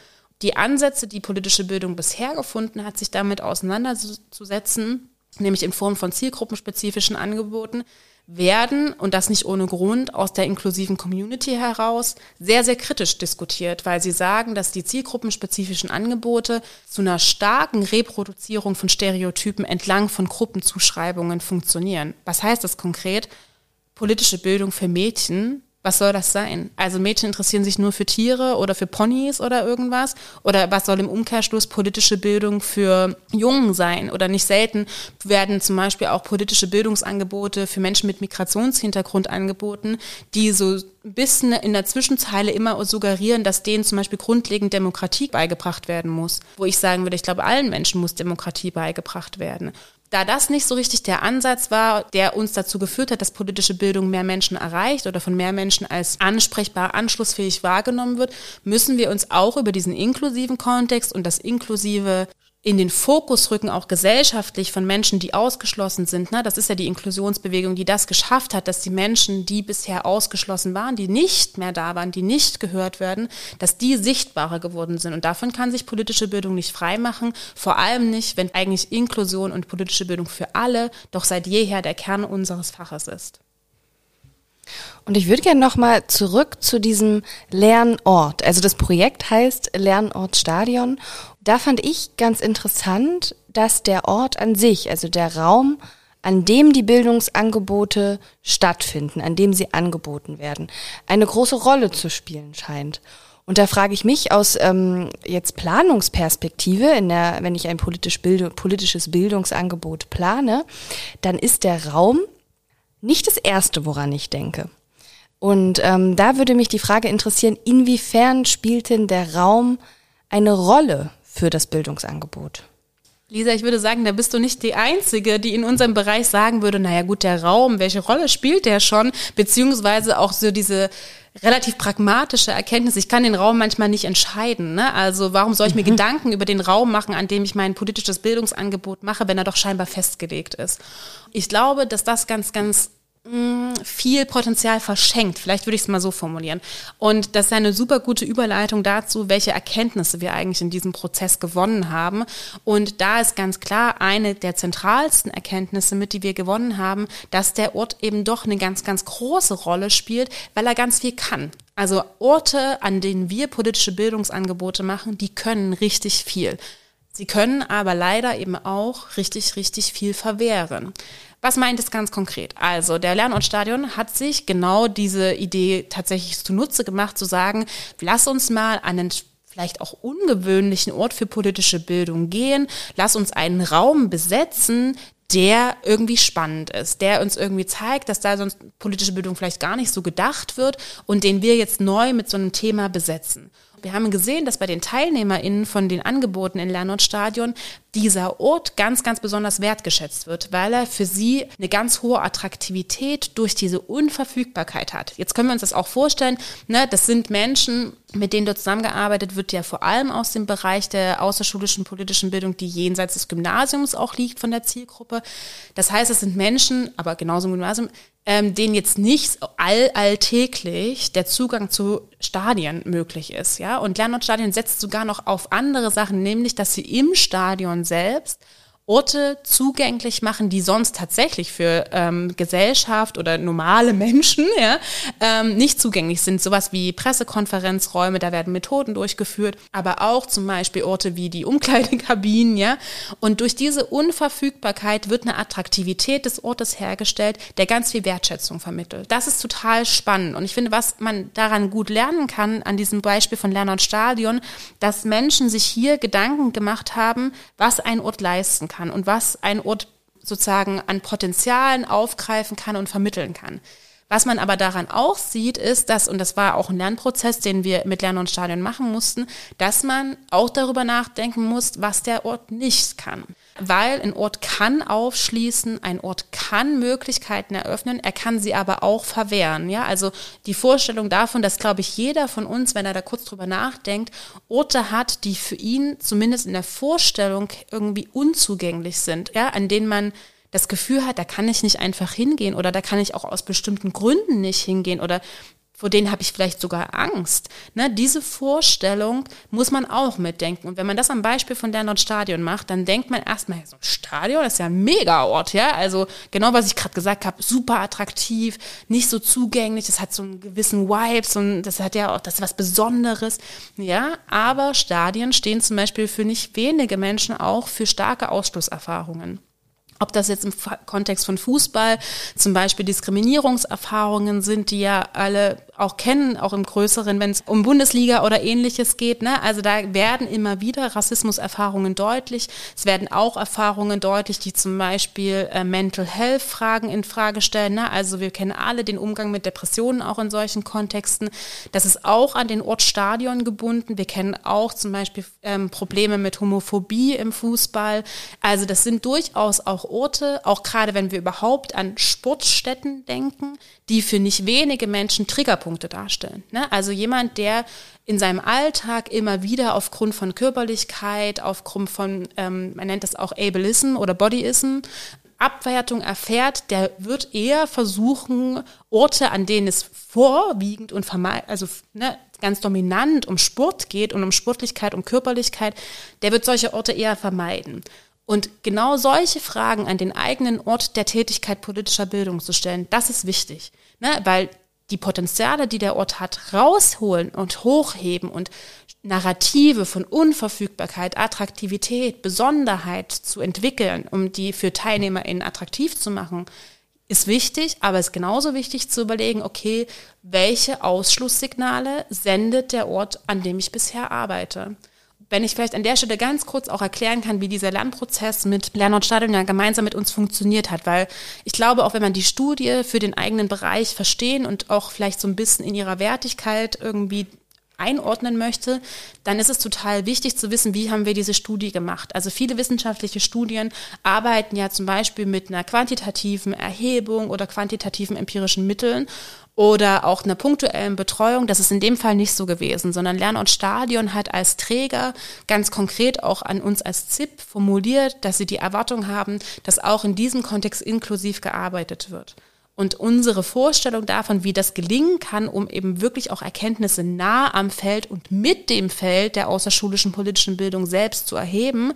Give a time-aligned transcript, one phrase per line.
[0.42, 6.12] Die Ansätze, die politische Bildung bisher gefunden hat, sich damit auseinanderzusetzen, nämlich in Form von
[6.12, 7.84] zielgruppenspezifischen Angeboten,
[8.36, 13.86] werden, und das nicht ohne Grund, aus der inklusiven Community heraus sehr, sehr kritisch diskutiert,
[13.86, 20.26] weil sie sagen, dass die zielgruppenspezifischen Angebote zu einer starken Reproduzierung von Stereotypen entlang von
[20.26, 22.14] Gruppenzuschreibungen funktionieren.
[22.24, 23.28] Was heißt das konkret?
[23.94, 26.70] Politische Bildung für Mädchen Was soll das sein?
[26.76, 30.14] Also Mädchen interessieren sich nur für Tiere oder für Ponys oder irgendwas?
[30.42, 34.10] Oder was soll im Umkehrschluss politische Bildung für Jungen sein?
[34.10, 34.84] Oder nicht selten
[35.24, 39.96] werden zum Beispiel auch politische Bildungsangebote für Menschen mit Migrationshintergrund angeboten,
[40.34, 45.28] die so ein bisschen in der Zwischenzeile immer suggerieren, dass denen zum Beispiel grundlegend Demokratie
[45.28, 46.40] beigebracht werden muss.
[46.58, 49.72] Wo ich sagen würde, ich glaube, allen Menschen muss Demokratie beigebracht werden.
[50.10, 53.74] Da das nicht so richtig der Ansatz war, der uns dazu geführt hat, dass politische
[53.74, 59.10] Bildung mehr Menschen erreicht oder von mehr Menschen als ansprechbar, anschlussfähig wahrgenommen wird, müssen wir
[59.10, 62.26] uns auch über diesen inklusiven Kontext und das inklusive
[62.62, 66.30] in den Fokus rücken, auch gesellschaftlich von Menschen, die ausgeschlossen sind.
[66.30, 66.42] Ne?
[66.42, 70.74] Das ist ja die Inklusionsbewegung, die das geschafft hat, dass die Menschen, die bisher ausgeschlossen
[70.74, 75.14] waren, die nicht mehr da waren, die nicht gehört werden, dass die sichtbarer geworden sind.
[75.14, 79.66] Und davon kann sich politische Bildung nicht freimachen, vor allem nicht, wenn eigentlich Inklusion und
[79.66, 83.40] politische Bildung für alle doch seit jeher der Kern unseres Faches ist.
[85.04, 88.44] Und ich würde gerne nochmal zurück zu diesem Lernort.
[88.44, 91.00] Also das Projekt heißt Lernort Stadion.
[91.40, 95.78] Da fand ich ganz interessant, dass der Ort an sich, also der Raum,
[96.22, 100.68] an dem die Bildungsangebote stattfinden, an dem sie angeboten werden,
[101.06, 103.00] eine große Rolle zu spielen scheint.
[103.46, 108.20] Und da frage ich mich aus ähm, jetzt Planungsperspektive, in der, wenn ich ein politisch
[108.20, 110.64] Bild, politisches Bildungsangebot plane,
[111.22, 112.20] dann ist der Raum
[113.00, 114.68] nicht das Erste, woran ich denke.
[115.38, 119.78] Und ähm, da würde mich die Frage interessieren, inwiefern spielt denn der Raum
[120.28, 122.64] eine Rolle für das Bildungsangebot?
[123.30, 126.60] Lisa, ich würde sagen, da bist du nicht die Einzige, die in unserem Bereich sagen
[126.60, 129.10] würde, naja gut, der Raum, welche Rolle spielt der schon?
[129.36, 130.90] Beziehungsweise auch so diese
[131.42, 134.74] relativ pragmatische Erkenntnis, ich kann den Raum manchmal nicht entscheiden.
[134.74, 134.92] Ne?
[134.92, 135.90] Also warum soll ich mir mhm.
[135.90, 139.56] Gedanken über den Raum machen, an dem ich mein politisches Bildungsangebot mache, wenn er doch
[139.56, 140.80] scheinbar festgelegt ist?
[141.32, 142.90] Ich glaube, dass das ganz, ganz
[143.84, 145.38] viel Potenzial verschenkt.
[145.38, 146.62] Vielleicht würde ich es mal so formulieren.
[146.98, 151.38] Und das ist eine super gute Überleitung dazu, welche Erkenntnisse wir eigentlich in diesem Prozess
[151.38, 152.24] gewonnen haben.
[152.64, 157.52] Und da ist ganz klar eine der zentralsten Erkenntnisse mit, die wir gewonnen haben, dass
[157.52, 161.50] der Ort eben doch eine ganz, ganz große Rolle spielt, weil er ganz viel kann.
[161.76, 166.56] Also Orte, an denen wir politische Bildungsangebote machen, die können richtig viel.
[167.12, 170.94] Sie können aber leider eben auch richtig, richtig viel verwehren.
[171.42, 172.54] Was meint es ganz konkret?
[172.58, 177.64] Also der Lernortstadion hat sich genau diese Idee tatsächlich zunutze gemacht, zu sagen,
[178.00, 179.10] lass uns mal einen
[179.46, 182.66] vielleicht auch ungewöhnlichen Ort für politische Bildung gehen,
[182.96, 184.96] lass uns einen Raum besetzen,
[185.32, 189.76] der irgendwie spannend ist, der uns irgendwie zeigt, dass da sonst politische Bildung vielleicht gar
[189.76, 193.50] nicht so gedacht wird und den wir jetzt neu mit so einem Thema besetzen.
[193.82, 197.54] Wir haben gesehen, dass bei den TeilnehmerInnen von den Angeboten in Lernortstadion
[197.94, 203.32] dieser Ort ganz, ganz besonders wertgeschätzt wird, weil er für sie eine ganz hohe Attraktivität
[203.36, 205.14] durch diese Unverfügbarkeit hat.
[205.16, 209.36] Jetzt können wir uns das auch vorstellen, ne, das sind Menschen, mit denen dort zusammengearbeitet
[209.36, 213.94] wird, ja vor allem aus dem Bereich der außerschulischen politischen Bildung, die jenseits des Gymnasiums
[213.94, 215.22] auch liegt von der Zielgruppe.
[215.74, 217.88] Das heißt, es sind Menschen, aber genauso im Gymnasium,
[218.30, 223.58] ähm, denen jetzt nicht all, alltäglich der Zugang zu Stadien möglich ist.
[223.58, 223.78] Ja?
[223.78, 228.40] Und Lernortstadien setzt sogar noch auf andere Sachen, nämlich, dass sie im Stadion selbst
[228.90, 234.80] Orte zugänglich machen, die sonst tatsächlich für ähm, Gesellschaft oder normale Menschen ja,
[235.20, 236.42] ähm, nicht zugänglich sind.
[236.42, 242.56] Sowas wie Pressekonferenzräume, da werden Methoden durchgeführt, aber auch zum Beispiel Orte wie die Umkleidekabinen.
[242.56, 242.78] Ja.
[243.20, 249.06] Und durch diese Unverfügbarkeit wird eine Attraktivität des Ortes hergestellt, der ganz viel Wertschätzung vermittelt.
[249.12, 250.34] Das ist total spannend.
[250.34, 253.82] Und ich finde, was man daran gut lernen kann, an diesem Beispiel von Lerner und
[253.82, 254.40] Stadion,
[254.80, 259.42] dass Menschen sich hier Gedanken gemacht haben, was ein Ort leisten kann kann und was
[259.42, 259.88] ein Ort
[260.22, 263.60] sozusagen an Potenzialen aufgreifen kann und vermitteln kann.
[264.08, 267.62] Was man aber daran auch sieht, ist, dass, und das war auch ein Lernprozess, den
[267.62, 269.26] wir mit Lernen und Stadion machen mussten,
[269.58, 273.24] dass man auch darüber nachdenken muss, was der Ort nicht kann.
[273.60, 279.04] Weil ein Ort kann aufschließen, ein Ort kann Möglichkeiten eröffnen, er kann sie aber auch
[279.04, 279.70] verwehren.
[279.70, 280.12] Ja, also
[280.46, 284.14] die Vorstellung davon, dass, glaube ich, jeder von uns, wenn er da kurz drüber nachdenkt,
[284.48, 289.86] Orte hat, die für ihn zumindest in der Vorstellung irgendwie unzugänglich sind, ja, an denen
[289.86, 290.12] man
[290.50, 293.44] das Gefühl hat, da kann ich nicht einfach hingehen oder da kann ich auch aus
[293.44, 295.20] bestimmten Gründen nicht hingehen oder
[295.80, 297.48] vor denen habe ich vielleicht sogar Angst.
[297.72, 300.68] Ne, diese Vorstellung muss man auch mitdenken.
[300.68, 303.76] Und wenn man das am Beispiel von der Nordstadion macht, dann denkt man erstmal, so
[303.76, 305.72] ein Stadion, ist ja ein Mega-Ort, ja.
[305.72, 308.58] Also genau, was ich gerade gesagt habe, super attraktiv,
[308.88, 312.20] nicht so zugänglich, das hat so einen gewissen Vibe, so ein, das hat ja auch,
[312.20, 313.38] das ist was Besonderes,
[313.78, 314.18] ja.
[314.28, 319.40] Aber Stadien stehen zum Beispiel für nicht wenige Menschen auch für starke Ausschlusserfahrungen.
[320.02, 320.52] Ob das jetzt im
[320.86, 321.98] Kontext von Fußball
[322.34, 327.62] zum Beispiel Diskriminierungserfahrungen sind, die ja alle auch kennen, auch im Größeren, wenn es um
[327.62, 329.22] Bundesliga oder ähnliches geht.
[329.22, 329.42] Ne?
[329.42, 332.48] Also da werden immer wieder Rassismuserfahrungen deutlich.
[332.76, 337.74] Es werden auch Erfahrungen deutlich, die zum Beispiel äh, Mental Health Fragen in Frage stellen.
[337.74, 337.90] Ne?
[337.90, 341.30] Also wir kennen alle den Umgang mit Depressionen auch in solchen Kontexten.
[341.72, 343.96] Das ist auch an den Ort Stadion gebunden.
[343.96, 348.04] Wir kennen auch zum Beispiel ähm, Probleme mit Homophobie im Fußball.
[348.42, 354.02] Also das sind durchaus auch Orte, auch gerade wenn wir überhaupt an Sportstätten denken, die
[354.02, 356.42] für nicht wenige Menschen Triggerpunkte darstellen.
[356.50, 356.70] Ne?
[356.72, 357.64] Also jemand, der
[358.06, 363.32] in seinem Alltag immer wieder aufgrund von Körperlichkeit, aufgrund von, ähm, man nennt das auch
[363.32, 364.80] Ableism oder Bodyism,
[365.38, 371.06] Abwertung erfährt, der wird eher versuchen, Orte, an denen es vorwiegend und
[371.46, 375.74] also ne, ganz dominant um Sport geht und um Sportlichkeit, um Körperlichkeit,
[376.22, 377.82] der wird solche Orte eher vermeiden.
[378.30, 383.10] Und genau solche Fragen an den eigenen Ort der Tätigkeit politischer Bildung zu stellen, das
[383.10, 383.72] ist wichtig.
[383.98, 384.20] Ne?
[384.22, 384.48] Weil
[384.92, 388.52] die Potenziale, die der Ort hat, rausholen und hochheben und
[389.02, 396.46] Narrative von Unverfügbarkeit, Attraktivität, Besonderheit zu entwickeln, um die für TeilnehmerInnen attraktiv zu machen,
[397.08, 399.88] ist wichtig, aber es ist genauso wichtig zu überlegen, okay,
[400.22, 404.76] welche Ausschlusssignale sendet der Ort, an dem ich bisher arbeite?
[405.30, 408.74] Wenn ich vielleicht an der Stelle ganz kurz auch erklären kann, wie dieser Lernprozess mit
[408.74, 411.06] Lernort Stadion ja gemeinsam mit uns funktioniert hat, weil
[411.44, 415.20] ich glaube, auch wenn man die Studie für den eigenen Bereich verstehen und auch vielleicht
[415.20, 417.26] so ein bisschen in ihrer Wertigkeit irgendwie
[417.80, 418.80] einordnen möchte,
[419.24, 422.14] dann ist es total wichtig zu wissen, wie haben wir diese Studie gemacht.
[422.14, 423.70] Also viele wissenschaftliche Studien
[424.02, 429.06] arbeiten ja zum Beispiel mit einer quantitativen Erhebung oder quantitativen empirischen Mitteln
[429.56, 431.46] oder auch einer punktuellen Betreuung.
[431.46, 435.12] Das ist in dem Fall nicht so gewesen, sondern Lernort Stadion hat als Träger
[435.48, 440.04] ganz konkret auch an uns als ZIP formuliert, dass sie die Erwartung haben, dass auch
[440.04, 442.36] in diesem Kontext inklusiv gearbeitet wird.
[442.80, 447.68] Und unsere Vorstellung davon, wie das gelingen kann, um eben wirklich auch Erkenntnisse nah am
[447.68, 451.92] Feld und mit dem Feld der außerschulischen politischen Bildung selbst zu erheben,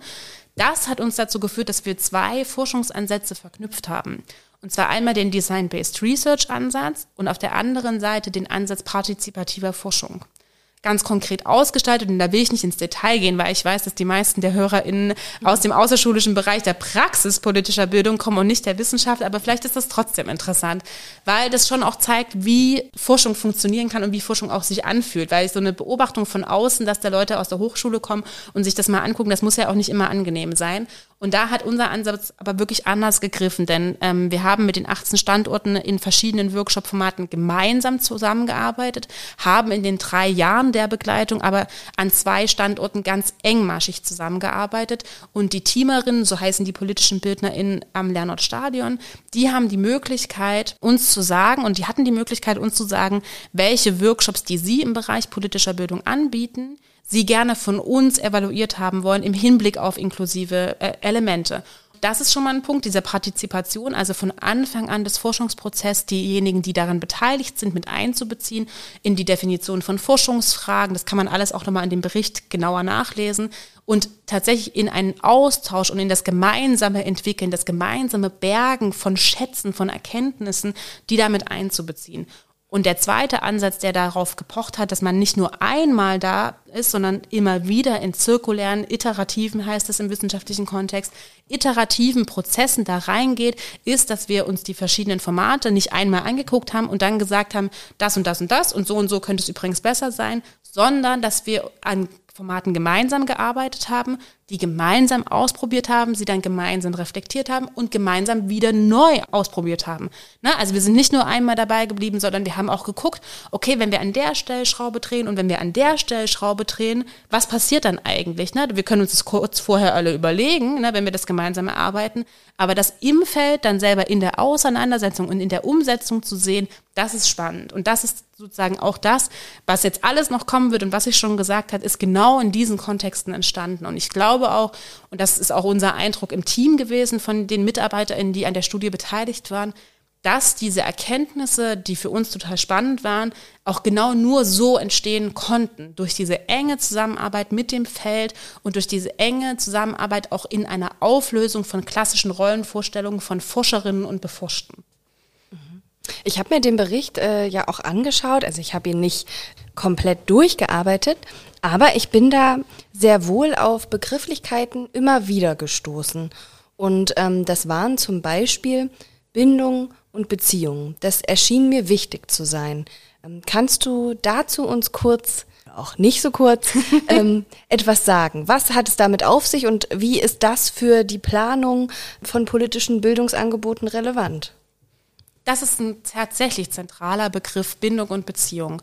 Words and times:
das 0.55 0.87
hat 0.87 1.01
uns 1.01 1.15
dazu 1.15 1.39
geführt, 1.39 1.69
dass 1.69 1.87
wir 1.87 1.97
zwei 1.97 2.45
Forschungsansätze 2.45 3.33
verknüpft 3.33 3.89
haben. 3.89 4.21
Und 4.61 4.71
zwar 4.71 4.89
einmal 4.89 5.15
den 5.15 5.31
Design-Based 5.31 6.03
Research 6.03 6.51
Ansatz 6.51 7.07
und 7.15 7.27
auf 7.27 7.39
der 7.39 7.55
anderen 7.55 7.99
Seite 7.99 8.29
den 8.29 8.45
Ansatz 8.45 8.83
partizipativer 8.83 9.73
Forschung 9.73 10.23
ganz 10.85 11.03
konkret 11.03 11.45
ausgestaltet. 11.45 12.07
Und 12.07 12.19
da 12.19 12.31
will 12.31 12.41
ich 12.41 12.51
nicht 12.51 12.63
ins 12.63 12.77
Detail 12.77 13.17
gehen, 13.17 13.37
weil 13.37 13.51
ich 13.51 13.65
weiß, 13.65 13.83
dass 13.83 13.95
die 13.95 14.05
meisten 14.05 14.39
der 14.39 14.53
HörerInnen 14.53 15.15
aus 15.43 15.59
dem 15.59 15.73
außerschulischen 15.73 16.35
Bereich 16.35 16.63
der 16.63 16.75
Praxis 16.75 17.39
politischer 17.39 17.87
Bildung 17.87 18.17
kommen 18.17 18.37
und 18.37 18.47
nicht 18.47 18.65
der 18.65 18.77
Wissenschaft. 18.77 19.23
Aber 19.23 19.39
vielleicht 19.39 19.65
ist 19.65 19.75
das 19.75 19.89
trotzdem 19.89 20.29
interessant, 20.29 20.83
weil 21.25 21.49
das 21.49 21.67
schon 21.67 21.83
auch 21.83 21.95
zeigt, 21.95 22.45
wie 22.45 22.89
Forschung 22.95 23.35
funktionieren 23.35 23.89
kann 23.89 24.03
und 24.03 24.11
wie 24.13 24.21
Forschung 24.21 24.51
auch 24.51 24.63
sich 24.63 24.85
anfühlt. 24.85 25.31
Weil 25.31 25.49
so 25.49 25.59
eine 25.59 25.73
Beobachtung 25.73 26.25
von 26.25 26.43
außen, 26.43 26.85
dass 26.85 26.99
da 26.99 27.09
Leute 27.09 27.39
aus 27.39 27.49
der 27.49 27.57
Hochschule 27.57 27.99
kommen 27.99 28.23
und 28.53 28.63
sich 28.63 28.75
das 28.75 28.87
mal 28.87 28.99
angucken, 29.01 29.31
das 29.31 29.41
muss 29.41 29.55
ja 29.57 29.69
auch 29.69 29.75
nicht 29.75 29.89
immer 29.89 30.09
angenehm 30.09 30.55
sein. 30.55 30.87
Und 31.17 31.33
da 31.33 31.49
hat 31.49 31.63
unser 31.63 31.91
Ansatz 31.91 32.33
aber 32.37 32.59
wirklich 32.59 32.87
anders 32.87 33.21
gegriffen, 33.21 33.65
denn 33.65 33.97
ähm, 34.01 34.31
wir 34.31 34.43
haben 34.43 34.65
mit 34.65 34.75
den 34.75 34.87
18 34.87 35.17
Standorten 35.17 35.77
in 35.77 35.97
verschiedenen 35.97 36.53
Workshop-Formaten 36.53 37.29
gemeinsam 37.29 38.01
zusammengearbeitet, 38.01 39.07
haben 39.37 39.71
in 39.71 39.81
den 39.81 39.97
drei 39.97 40.27
Jahren 40.27 40.73
der 40.73 40.89
Begleitung 40.89 41.41
aber 41.41 41.67
an 41.95 42.11
zwei 42.11 42.47
Standorten 42.47 43.03
ganz 43.03 43.33
engmaschig 43.43 44.03
zusammengearbeitet. 44.03 45.05
Und 45.31 45.53
die 45.53 45.63
Teamerinnen, 45.63 46.25
so 46.25 46.39
heißen 46.39 46.65
die 46.65 46.73
politischen 46.73 47.21
BildnerInnen 47.21 47.85
am 47.93 48.11
Lernort 48.11 48.41
Stadion, 48.41 48.99
die 49.33 49.49
haben 49.49 49.69
die 49.69 49.77
Möglichkeit, 49.77 50.75
uns 50.81 51.13
zu 51.13 51.21
sagen, 51.21 51.63
und 51.63 51.77
die 51.77 51.85
hatten 51.85 52.03
die 52.03 52.11
Möglichkeit, 52.11 52.57
uns 52.57 52.75
zu 52.75 52.83
sagen, 52.83 53.23
welche 53.53 54.01
Workshops, 54.01 54.43
die 54.43 54.57
sie 54.57 54.81
im 54.81 54.91
Bereich 54.91 55.29
politischer 55.29 55.73
Bildung 55.73 56.05
anbieten, 56.05 56.77
sie 57.05 57.25
gerne 57.25 57.55
von 57.55 57.79
uns 57.79 58.17
evaluiert 58.17 58.79
haben 58.79 59.03
wollen 59.03 59.23
im 59.23 59.33
Hinblick 59.33 59.77
auf 59.77 59.97
inklusive 59.97 60.77
äh, 60.79 60.93
Elemente. 61.01 61.63
Das 62.01 62.21
ist 62.21 62.31
schon 62.31 62.43
mal 62.43 62.53
ein 62.53 62.61
Punkt 62.61 62.85
dieser 62.85 63.01
Partizipation, 63.01 63.95
also 63.95 64.13
von 64.13 64.31
Anfang 64.39 64.89
an 64.89 65.03
des 65.03 65.17
Forschungsprozesses 65.17 66.05
diejenigen, 66.05 66.61
die 66.61 66.73
daran 66.73 66.99
beteiligt 66.99 67.57
sind, 67.57 67.73
mit 67.73 67.87
einzubeziehen 67.87 68.67
in 69.01 69.15
die 69.15 69.25
Definition 69.25 69.81
von 69.81 69.97
Forschungsfragen. 69.97 70.93
Das 70.93 71.05
kann 71.05 71.17
man 71.17 71.27
alles 71.27 71.51
auch 71.51 71.65
nochmal 71.65 71.83
in 71.83 71.89
dem 71.89 72.01
Bericht 72.01 72.51
genauer 72.51 72.83
nachlesen 72.83 73.49
und 73.85 74.09
tatsächlich 74.25 74.75
in 74.75 74.89
einen 74.89 75.19
Austausch 75.21 75.89
und 75.89 75.99
in 75.99 76.09
das 76.09 76.23
gemeinsame 76.23 77.05
Entwickeln, 77.05 77.51
das 77.51 77.65
gemeinsame 77.65 78.29
Bergen 78.29 78.93
von 78.93 79.17
Schätzen, 79.17 79.73
von 79.73 79.89
Erkenntnissen, 79.89 80.73
die 81.09 81.17
damit 81.17 81.49
einzubeziehen. 81.49 82.27
Und 82.75 82.85
der 82.85 82.97
zweite 82.97 83.41
Ansatz, 83.41 83.77
der 83.77 83.93
darauf 83.93 84.35
gepocht 84.35 84.77
hat, 84.77 84.91
dass 84.91 85.01
man 85.01 85.17
nicht 85.17 85.37
nur 85.37 85.61
einmal 85.61 86.19
da 86.19 86.55
ist, 86.73 86.91
sondern 86.91 87.21
immer 87.29 87.69
wieder 87.69 88.01
in 88.01 88.13
zirkulären, 88.13 88.85
iterativen, 88.89 89.65
heißt 89.65 89.87
es 89.87 90.01
im 90.01 90.09
wissenschaftlichen 90.09 90.65
Kontext, 90.65 91.13
iterativen 91.47 92.25
Prozessen 92.25 92.83
da 92.83 92.97
reingeht, 92.97 93.55
ist, 93.85 94.09
dass 94.09 94.27
wir 94.27 94.45
uns 94.45 94.63
die 94.63 94.73
verschiedenen 94.73 95.21
Formate 95.21 95.71
nicht 95.71 95.93
einmal 95.93 96.23
angeguckt 96.23 96.73
haben 96.73 96.89
und 96.89 97.01
dann 97.01 97.17
gesagt 97.17 97.55
haben, 97.55 97.69
das 97.97 98.17
und 98.17 98.27
das 98.27 98.41
und 98.41 98.51
das 98.51 98.73
und 98.73 98.85
so 98.85 98.97
und 98.97 99.07
so 99.07 99.21
könnte 99.21 99.41
es 99.41 99.47
übrigens 99.47 99.79
besser 99.79 100.11
sein, 100.11 100.43
sondern 100.61 101.21
dass 101.21 101.45
wir 101.45 101.71
an 101.79 102.09
Formaten 102.33 102.73
gemeinsam 102.73 103.25
gearbeitet 103.25 103.87
haben, 103.87 104.17
die 104.51 104.59
gemeinsam 104.59 105.25
ausprobiert 105.25 105.89
haben, 105.89 106.13
sie 106.13 106.25
dann 106.25 106.43
gemeinsam 106.43 106.93
reflektiert 106.93 107.49
haben 107.49 107.67
und 107.73 107.89
gemeinsam 107.89 108.47
wieder 108.47 108.73
neu 108.73 109.21
ausprobiert 109.31 109.87
haben. 109.87 110.11
Ne? 110.43 110.55
Also 110.59 110.75
wir 110.75 110.81
sind 110.81 110.93
nicht 110.93 111.11
nur 111.11 111.25
einmal 111.25 111.55
dabei 111.55 111.87
geblieben, 111.87 112.19
sondern 112.19 112.45
wir 112.45 112.55
haben 112.55 112.69
auch 112.69 112.83
geguckt, 112.83 113.21
okay, 113.49 113.79
wenn 113.79 113.91
wir 113.91 114.01
an 114.01 114.13
der 114.13 114.35
Stellschraube 114.35 114.99
drehen 114.99 115.27
und 115.27 115.35
wenn 115.35 115.49
wir 115.49 115.61
an 115.61 115.73
der 115.73 115.97
Stellschraube 115.97 116.65
drehen, 116.65 117.05
was 117.31 117.47
passiert 117.47 117.85
dann 117.85 117.99
eigentlich? 118.03 118.53
Ne? 118.53 118.67
Wir 118.71 118.83
können 118.83 119.01
uns 119.01 119.11
das 119.11 119.25
kurz 119.25 119.59
vorher 119.59 119.95
alle 119.95 120.13
überlegen, 120.13 120.79
ne, 120.81 120.93
wenn 120.93 121.05
wir 121.05 121.11
das 121.11 121.25
gemeinsam 121.25 121.67
erarbeiten, 121.67 122.25
aber 122.57 122.75
das 122.75 122.93
im 123.01 123.23
Feld 123.25 123.65
dann 123.65 123.79
selber 123.79 124.09
in 124.09 124.19
der 124.19 124.39
Auseinandersetzung 124.39 125.27
und 125.27 125.41
in 125.41 125.49
der 125.49 125.65
Umsetzung 125.65 126.21
zu 126.21 126.35
sehen, 126.35 126.67
das 126.93 127.13
ist 127.13 127.27
spannend. 127.27 127.73
Und 127.73 127.87
das 127.87 128.05
ist 128.05 128.23
sozusagen 128.37 128.79
auch 128.79 128.97
das, 128.97 129.29
was 129.65 129.83
jetzt 129.83 130.03
alles 130.03 130.29
noch 130.29 130.45
kommen 130.45 130.71
wird 130.71 130.83
und 130.83 130.91
was 130.91 131.07
ich 131.07 131.17
schon 131.17 131.37
gesagt 131.37 131.73
habe, 131.73 131.85
ist 131.85 131.99
genau 131.99 132.39
in 132.39 132.51
diesen 132.51 132.77
Kontexten 132.77 133.33
entstanden. 133.33 133.85
Und 133.85 133.97
ich 133.97 134.09
glaube 134.09 134.34
auch, 134.43 134.71
und 135.09 135.21
das 135.21 135.37
ist 135.37 135.51
auch 135.51 135.63
unser 135.63 135.95
Eindruck 135.95 136.31
im 136.31 136.45
Team 136.45 136.77
gewesen 136.77 137.19
von 137.19 137.47
den 137.47 137.63
MitarbeiterInnen, 137.63 138.33
die 138.33 138.45
an 138.45 138.53
der 138.53 138.61
Studie 138.61 138.89
beteiligt 138.89 139.51
waren, 139.51 139.73
dass 140.25 140.55
diese 140.55 140.81
Erkenntnisse, 140.81 141.77
die 141.77 141.95
für 141.95 142.09
uns 142.09 142.31
total 142.31 142.57
spannend 142.57 143.03
waren, 143.03 143.31
auch 143.63 143.83
genau 143.83 144.15
nur 144.15 144.43
so 144.43 144.75
entstehen 144.75 145.35
konnten, 145.35 145.95
durch 145.95 146.15
diese 146.15 146.49
enge 146.49 146.77
Zusammenarbeit 146.79 147.51
mit 147.51 147.71
dem 147.71 147.85
Feld 147.85 148.33
und 148.63 148.73
durch 148.75 148.87
diese 148.87 149.19
enge 149.19 149.57
Zusammenarbeit 149.57 150.31
auch 150.31 150.45
in 150.45 150.65
einer 150.65 150.93
Auflösung 150.99 151.63
von 151.63 151.85
klassischen 151.85 152.31
Rollenvorstellungen 152.31 153.21
von 153.21 153.39
Forscherinnen 153.39 154.03
und 154.03 154.19
Beforschten. 154.19 154.83
Ich 156.23 156.39
habe 156.39 156.55
mir 156.55 156.61
den 156.61 156.75
Bericht 156.75 157.19
äh, 157.19 157.45
ja 157.45 157.67
auch 157.67 157.79
angeschaut, 157.79 158.43
also 158.43 158.59
ich 158.61 158.73
habe 158.73 158.89
ihn 158.89 158.99
nicht 158.99 159.27
komplett 159.75 160.27
durchgearbeitet, 160.29 161.17
aber 161.65 161.95
ich 161.95 162.09
bin 162.09 162.29
da 162.29 162.59
sehr 162.93 163.27
wohl 163.27 163.55
auf 163.55 163.89
Begrifflichkeiten 163.89 164.87
immer 164.93 165.27
wieder 165.27 165.55
gestoßen. 165.55 166.29
Und 166.77 167.13
ähm, 167.17 167.45
das 167.45 167.67
waren 167.67 167.97
zum 167.97 168.21
Beispiel 168.21 168.89
Bindung 169.33 169.93
und 170.11 170.27
Beziehungen. 170.27 170.95
Das 170.99 171.21
erschien 171.21 171.69
mir 171.69 171.89
wichtig 171.89 172.29
zu 172.29 172.45
sein. 172.45 172.85
Ähm, 173.23 173.41
kannst 173.45 173.85
du 173.85 174.13
dazu 174.13 174.67
uns 174.67 174.91
kurz, 174.91 175.45
auch 175.75 175.97
nicht 175.97 176.21
so 176.21 176.29
kurz, 176.29 176.69
ähm, 177.07 177.45
etwas 177.67 178.05
sagen? 178.05 178.47
Was 178.47 178.71
hat 178.71 178.87
es 178.87 178.95
damit 178.95 179.23
auf 179.23 179.47
sich 179.47 179.65
und 179.65 179.87
wie 179.91 180.19
ist 180.19 180.43
das 180.43 180.69
für 180.69 181.03
die 181.03 181.17
Planung 181.17 181.91
von 182.21 182.45
politischen 182.45 183.01
Bildungsangeboten 183.01 183.87
relevant? 183.87 184.53
Das 185.45 185.61
ist 185.61 185.79
ein 185.79 186.01
tatsächlich 186.03 186.71
zentraler 186.71 187.29
Begriff 187.29 187.77
Bindung 187.77 188.07
und 188.07 188.25
Beziehung. 188.25 188.81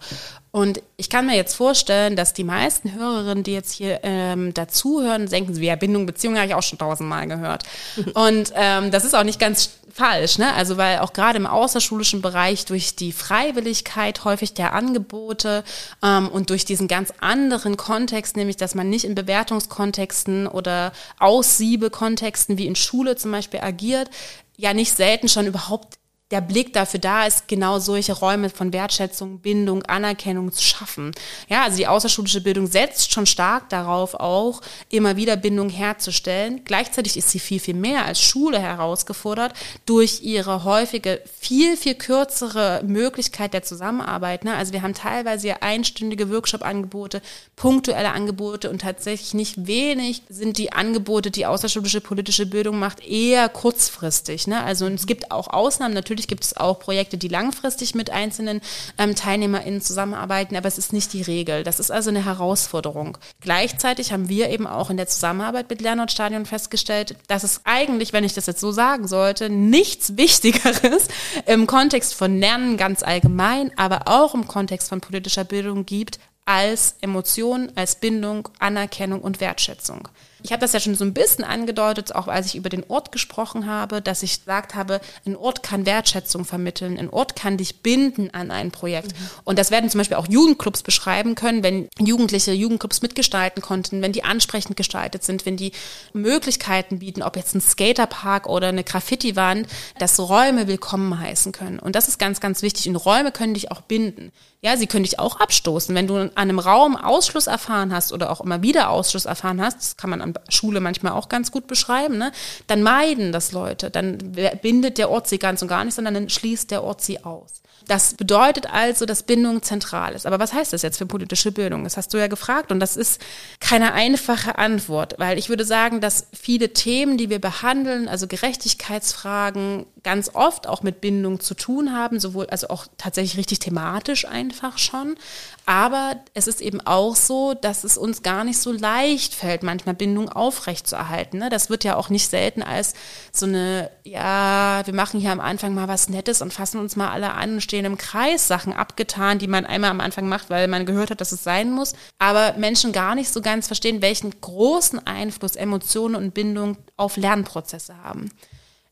Und 0.52 0.80
ich 0.96 1.10
kann 1.10 1.26
mir 1.26 1.34
jetzt 1.34 1.54
vorstellen, 1.54 2.14
dass 2.14 2.34
die 2.34 2.44
meisten 2.44 2.92
Hörerinnen, 2.92 3.42
die 3.42 3.52
jetzt 3.52 3.72
hier 3.72 4.00
ähm, 4.04 4.54
dazuhören, 4.54 5.26
denken, 5.26 5.60
ja, 5.60 5.74
Bindung, 5.74 6.06
Beziehung 6.06 6.36
habe 6.36 6.46
ich 6.46 6.54
auch 6.54 6.62
schon 6.62 6.78
tausendmal 6.78 7.26
gehört. 7.26 7.64
Und 8.14 8.52
ähm, 8.54 8.92
das 8.92 9.04
ist 9.04 9.14
auch 9.14 9.24
nicht 9.24 9.40
ganz 9.40 9.70
falsch, 9.92 10.38
ne? 10.38 10.54
Also 10.54 10.76
weil 10.76 11.00
auch 11.00 11.12
gerade 11.12 11.36
im 11.36 11.46
außerschulischen 11.46 12.22
Bereich 12.22 12.64
durch 12.64 12.96
die 12.96 13.12
Freiwilligkeit 13.12 14.24
häufig 14.24 14.54
der 14.54 14.72
Angebote 14.72 15.64
ähm, 16.02 16.28
und 16.28 16.50
durch 16.50 16.64
diesen 16.64 16.86
ganz 16.86 17.12
anderen 17.20 17.76
Kontext, 17.76 18.36
nämlich 18.36 18.56
dass 18.56 18.74
man 18.74 18.88
nicht 18.88 19.04
in 19.04 19.14
Bewertungskontexten 19.14 20.46
oder 20.46 20.92
Aussiebekontexten 21.18 22.56
wie 22.56 22.66
in 22.66 22.76
Schule 22.76 23.16
zum 23.16 23.32
Beispiel 23.32 23.60
agiert, 23.60 24.10
ja 24.56 24.72
nicht 24.74 24.96
selten 24.96 25.28
schon 25.28 25.46
überhaupt 25.46 25.98
der 26.32 26.40
Blick 26.40 26.72
dafür 26.72 26.98
da 26.98 27.26
ist, 27.26 27.46
genau 27.46 27.78
solche 27.78 28.14
Räume 28.14 28.48
von 28.50 28.72
Wertschätzung, 28.72 29.38
Bindung, 29.38 29.82
Anerkennung 29.84 30.50
zu 30.50 30.62
schaffen. 30.62 31.12
Ja, 31.48 31.62
also 31.64 31.76
die 31.76 31.86
außerschulische 31.86 32.40
Bildung 32.40 32.66
setzt 32.66 33.12
schon 33.12 33.26
stark 33.26 33.68
darauf 33.68 34.14
auch, 34.14 34.62
immer 34.88 35.16
wieder 35.16 35.36
Bindung 35.36 35.68
herzustellen. 35.68 36.62
Gleichzeitig 36.64 37.16
ist 37.16 37.30
sie 37.30 37.38
viel, 37.38 37.60
viel 37.60 37.74
mehr 37.74 38.06
als 38.06 38.20
Schule 38.20 38.58
herausgefordert 38.58 39.52
durch 39.84 40.22
ihre 40.22 40.64
häufige, 40.64 41.20
viel, 41.38 41.76
viel 41.76 41.94
kürzere 41.94 42.82
Möglichkeit 42.84 43.52
der 43.52 43.62
Zusammenarbeit. 43.62 44.44
Ne? 44.44 44.54
Also 44.54 44.72
wir 44.72 44.82
haben 44.82 44.94
teilweise 44.94 45.48
ja 45.48 45.56
einstündige 45.60 46.30
Workshop-Angebote, 46.30 47.20
punktuelle 47.56 48.12
Angebote 48.12 48.70
und 48.70 48.80
tatsächlich 48.80 49.34
nicht 49.34 49.66
wenig 49.66 50.22
sind 50.30 50.56
die 50.56 50.72
Angebote, 50.72 51.30
die 51.30 51.44
außerschulische 51.44 52.00
politische 52.00 52.46
Bildung 52.46 52.78
macht, 52.78 53.06
eher 53.06 53.50
kurzfristig. 53.50 54.46
Ne? 54.46 54.62
Also 54.64 54.86
es 54.88 55.06
gibt 55.06 55.30
auch 55.30 55.48
Ausnahmen, 55.48 55.92
natürlich 55.92 56.21
Natürlich 56.22 56.28
gibt 56.28 56.44
es 56.44 56.56
auch 56.56 56.78
Projekte, 56.78 57.18
die 57.18 57.26
langfristig 57.26 57.96
mit 57.96 58.10
einzelnen 58.10 58.60
ähm, 58.96 59.16
TeilnehmerInnen 59.16 59.80
zusammenarbeiten, 59.80 60.54
aber 60.54 60.68
es 60.68 60.78
ist 60.78 60.92
nicht 60.92 61.12
die 61.12 61.22
Regel. 61.22 61.64
Das 61.64 61.80
ist 61.80 61.90
also 61.90 62.10
eine 62.10 62.24
Herausforderung. 62.24 63.18
Gleichzeitig 63.40 64.12
haben 64.12 64.28
wir 64.28 64.48
eben 64.50 64.68
auch 64.68 64.88
in 64.88 64.96
der 64.96 65.08
Zusammenarbeit 65.08 65.68
mit 65.68 65.80
Lernortstadion 65.80 66.46
festgestellt, 66.46 67.16
dass 67.26 67.42
es 67.42 67.62
eigentlich, 67.64 68.12
wenn 68.12 68.22
ich 68.22 68.34
das 68.34 68.46
jetzt 68.46 68.60
so 68.60 68.70
sagen 68.70 69.08
sollte, 69.08 69.50
nichts 69.50 70.16
Wichtigeres 70.16 71.08
im 71.46 71.66
Kontext 71.66 72.14
von 72.14 72.38
Lernen 72.38 72.76
ganz 72.76 73.02
allgemein, 73.02 73.76
aber 73.76 74.02
auch 74.06 74.34
im 74.34 74.46
Kontext 74.46 74.90
von 74.90 75.00
politischer 75.00 75.44
Bildung 75.44 75.86
gibt, 75.86 76.20
als 76.44 76.94
Emotion, 77.00 77.72
als 77.74 77.96
Bindung, 77.96 78.48
Anerkennung 78.60 79.22
und 79.22 79.40
Wertschätzung. 79.40 80.08
Ich 80.42 80.52
habe 80.52 80.60
das 80.60 80.72
ja 80.72 80.80
schon 80.80 80.94
so 80.94 81.04
ein 81.04 81.14
bisschen 81.14 81.44
angedeutet, 81.44 82.14
auch 82.14 82.28
als 82.28 82.46
ich 82.46 82.56
über 82.56 82.68
den 82.68 82.84
Ort 82.88 83.12
gesprochen 83.12 83.66
habe, 83.66 84.02
dass 84.02 84.22
ich 84.22 84.40
gesagt 84.40 84.74
habe, 84.74 85.00
ein 85.24 85.36
Ort 85.36 85.62
kann 85.62 85.86
Wertschätzung 85.86 86.44
vermitteln, 86.44 86.98
ein 86.98 87.10
Ort 87.10 87.36
kann 87.36 87.56
dich 87.56 87.80
binden 87.80 88.32
an 88.34 88.50
ein 88.50 88.70
Projekt. 88.70 89.12
Mhm. 89.12 89.28
Und 89.44 89.58
das 89.58 89.70
werden 89.70 89.90
zum 89.90 89.98
Beispiel 89.98 90.16
auch 90.16 90.28
Jugendclubs 90.28 90.82
beschreiben 90.82 91.34
können, 91.34 91.62
wenn 91.62 91.88
Jugendliche 91.98 92.52
Jugendclubs 92.52 93.02
mitgestalten 93.02 93.62
konnten, 93.62 94.02
wenn 94.02 94.12
die 94.12 94.24
ansprechend 94.24 94.76
gestaltet 94.76 95.22
sind, 95.24 95.46
wenn 95.46 95.56
die 95.56 95.72
Möglichkeiten 96.12 96.98
bieten, 96.98 97.22
ob 97.22 97.36
jetzt 97.36 97.54
ein 97.54 97.60
Skaterpark 97.60 98.48
oder 98.48 98.68
eine 98.68 98.84
Graffiti-Wand, 98.84 99.68
dass 99.98 100.18
Räume 100.18 100.66
willkommen 100.66 101.18
heißen 101.18 101.52
können. 101.52 101.78
Und 101.78 101.96
das 101.96 102.08
ist 102.08 102.18
ganz, 102.18 102.40
ganz 102.40 102.62
wichtig. 102.62 102.88
Und 102.88 102.96
Räume 102.96 103.32
können 103.32 103.54
dich 103.54 103.70
auch 103.70 103.82
binden. 103.82 104.32
Ja, 104.64 104.76
sie 104.76 104.86
können 104.86 105.02
dich 105.02 105.18
auch 105.18 105.40
abstoßen. 105.40 105.92
Wenn 105.92 106.06
du 106.06 106.14
an 106.16 106.30
einem 106.36 106.60
Raum 106.60 106.94
Ausschluss 106.96 107.48
erfahren 107.48 107.92
hast 107.92 108.12
oder 108.12 108.30
auch 108.30 108.40
immer 108.40 108.62
wieder 108.62 108.90
Ausschluss 108.90 109.24
erfahren 109.24 109.60
hast, 109.60 109.78
das 109.78 109.96
kann 109.96 110.08
man 110.08 110.20
an 110.20 110.34
Schule 110.50 110.78
manchmal 110.78 111.14
auch 111.14 111.28
ganz 111.28 111.50
gut 111.50 111.66
beschreiben, 111.66 112.16
ne? 112.16 112.30
dann 112.68 112.80
meiden 112.80 113.32
das 113.32 113.50
Leute. 113.50 113.90
Dann 113.90 114.18
bindet 114.62 114.98
der 114.98 115.10
Ort 115.10 115.26
sie 115.26 115.40
ganz 115.40 115.62
und 115.62 115.68
gar 115.68 115.84
nicht, 115.84 115.94
sondern 115.94 116.14
dann 116.14 116.28
schließt 116.28 116.70
der 116.70 116.84
Ort 116.84 117.02
sie 117.02 117.24
aus. 117.24 117.62
Das 117.88 118.14
bedeutet 118.14 118.72
also, 118.72 119.06
dass 119.06 119.22
Bindung 119.22 119.62
zentral 119.62 120.14
ist. 120.14 120.26
Aber 120.26 120.38
was 120.38 120.52
heißt 120.52 120.72
das 120.72 120.82
jetzt 120.82 120.98
für 120.98 121.06
politische 121.06 121.52
Bildung? 121.52 121.84
Das 121.84 121.96
hast 121.96 122.14
du 122.14 122.18
ja 122.18 122.26
gefragt 122.28 122.70
und 122.70 122.80
das 122.80 122.96
ist 122.96 123.20
keine 123.60 123.92
einfache 123.92 124.58
Antwort, 124.58 125.14
weil 125.18 125.38
ich 125.38 125.48
würde 125.48 125.64
sagen, 125.64 126.00
dass 126.00 126.28
viele 126.32 126.72
Themen, 126.72 127.18
die 127.18 127.30
wir 127.30 127.40
behandeln, 127.40 128.08
also 128.08 128.26
Gerechtigkeitsfragen, 128.26 129.86
ganz 130.02 130.30
oft 130.34 130.68
auch 130.68 130.82
mit 130.82 131.00
Bindung 131.00 131.40
zu 131.40 131.54
tun 131.54 131.92
haben, 131.92 132.20
sowohl 132.20 132.46
also 132.46 132.68
auch 132.68 132.86
tatsächlich 132.98 133.36
richtig 133.36 133.60
thematisch 133.60 134.24
einfach 134.52 134.78
schon. 134.78 135.16
Aber 135.64 136.16
es 136.34 136.46
ist 136.46 136.60
eben 136.60 136.80
auch 136.80 137.16
so, 137.16 137.54
dass 137.54 137.84
es 137.84 137.96
uns 137.96 138.22
gar 138.22 138.44
nicht 138.44 138.58
so 138.58 138.72
leicht 138.72 139.34
fällt, 139.34 139.62
manchmal 139.62 139.94
Bindung 139.94 140.28
aufrechtzuerhalten. 140.28 141.38
Ne? 141.38 141.48
Das 141.50 141.70
wird 141.70 141.84
ja 141.84 141.96
auch 141.96 142.10
nicht 142.10 142.28
selten 142.28 142.62
als 142.62 142.94
so 143.32 143.46
eine, 143.46 143.90
ja, 144.04 144.82
wir 144.84 144.94
machen 144.94 145.20
hier 145.20 145.32
am 145.32 145.40
Anfang 145.40 145.74
mal 145.74 145.88
was 145.88 146.08
Nettes 146.08 146.42
und 146.42 146.52
fassen 146.52 146.80
uns 146.80 146.96
mal 146.96 147.10
alle 147.10 147.32
an 147.32 147.54
und 147.54 147.60
stehen 147.60 147.84
im 147.84 147.96
Kreis 147.96 148.48
Sachen 148.48 148.72
abgetan, 148.72 149.38
die 149.38 149.46
man 149.46 149.64
einmal 149.64 149.90
am 149.90 150.00
Anfang 150.00 150.28
macht, 150.28 150.50
weil 150.50 150.68
man 150.68 150.84
gehört 150.84 151.10
hat, 151.10 151.20
dass 151.20 151.32
es 151.32 151.44
sein 151.44 151.70
muss. 151.70 151.94
Aber 152.18 152.54
Menschen 152.58 152.92
gar 152.92 153.14
nicht 153.14 153.32
so 153.32 153.40
ganz 153.40 153.68
verstehen, 153.68 154.02
welchen 154.02 154.40
großen 154.40 155.06
Einfluss 155.06 155.56
Emotionen 155.56 156.16
und 156.16 156.34
Bindung 156.34 156.76
auf 156.96 157.16
Lernprozesse 157.16 157.96
haben. 158.02 158.30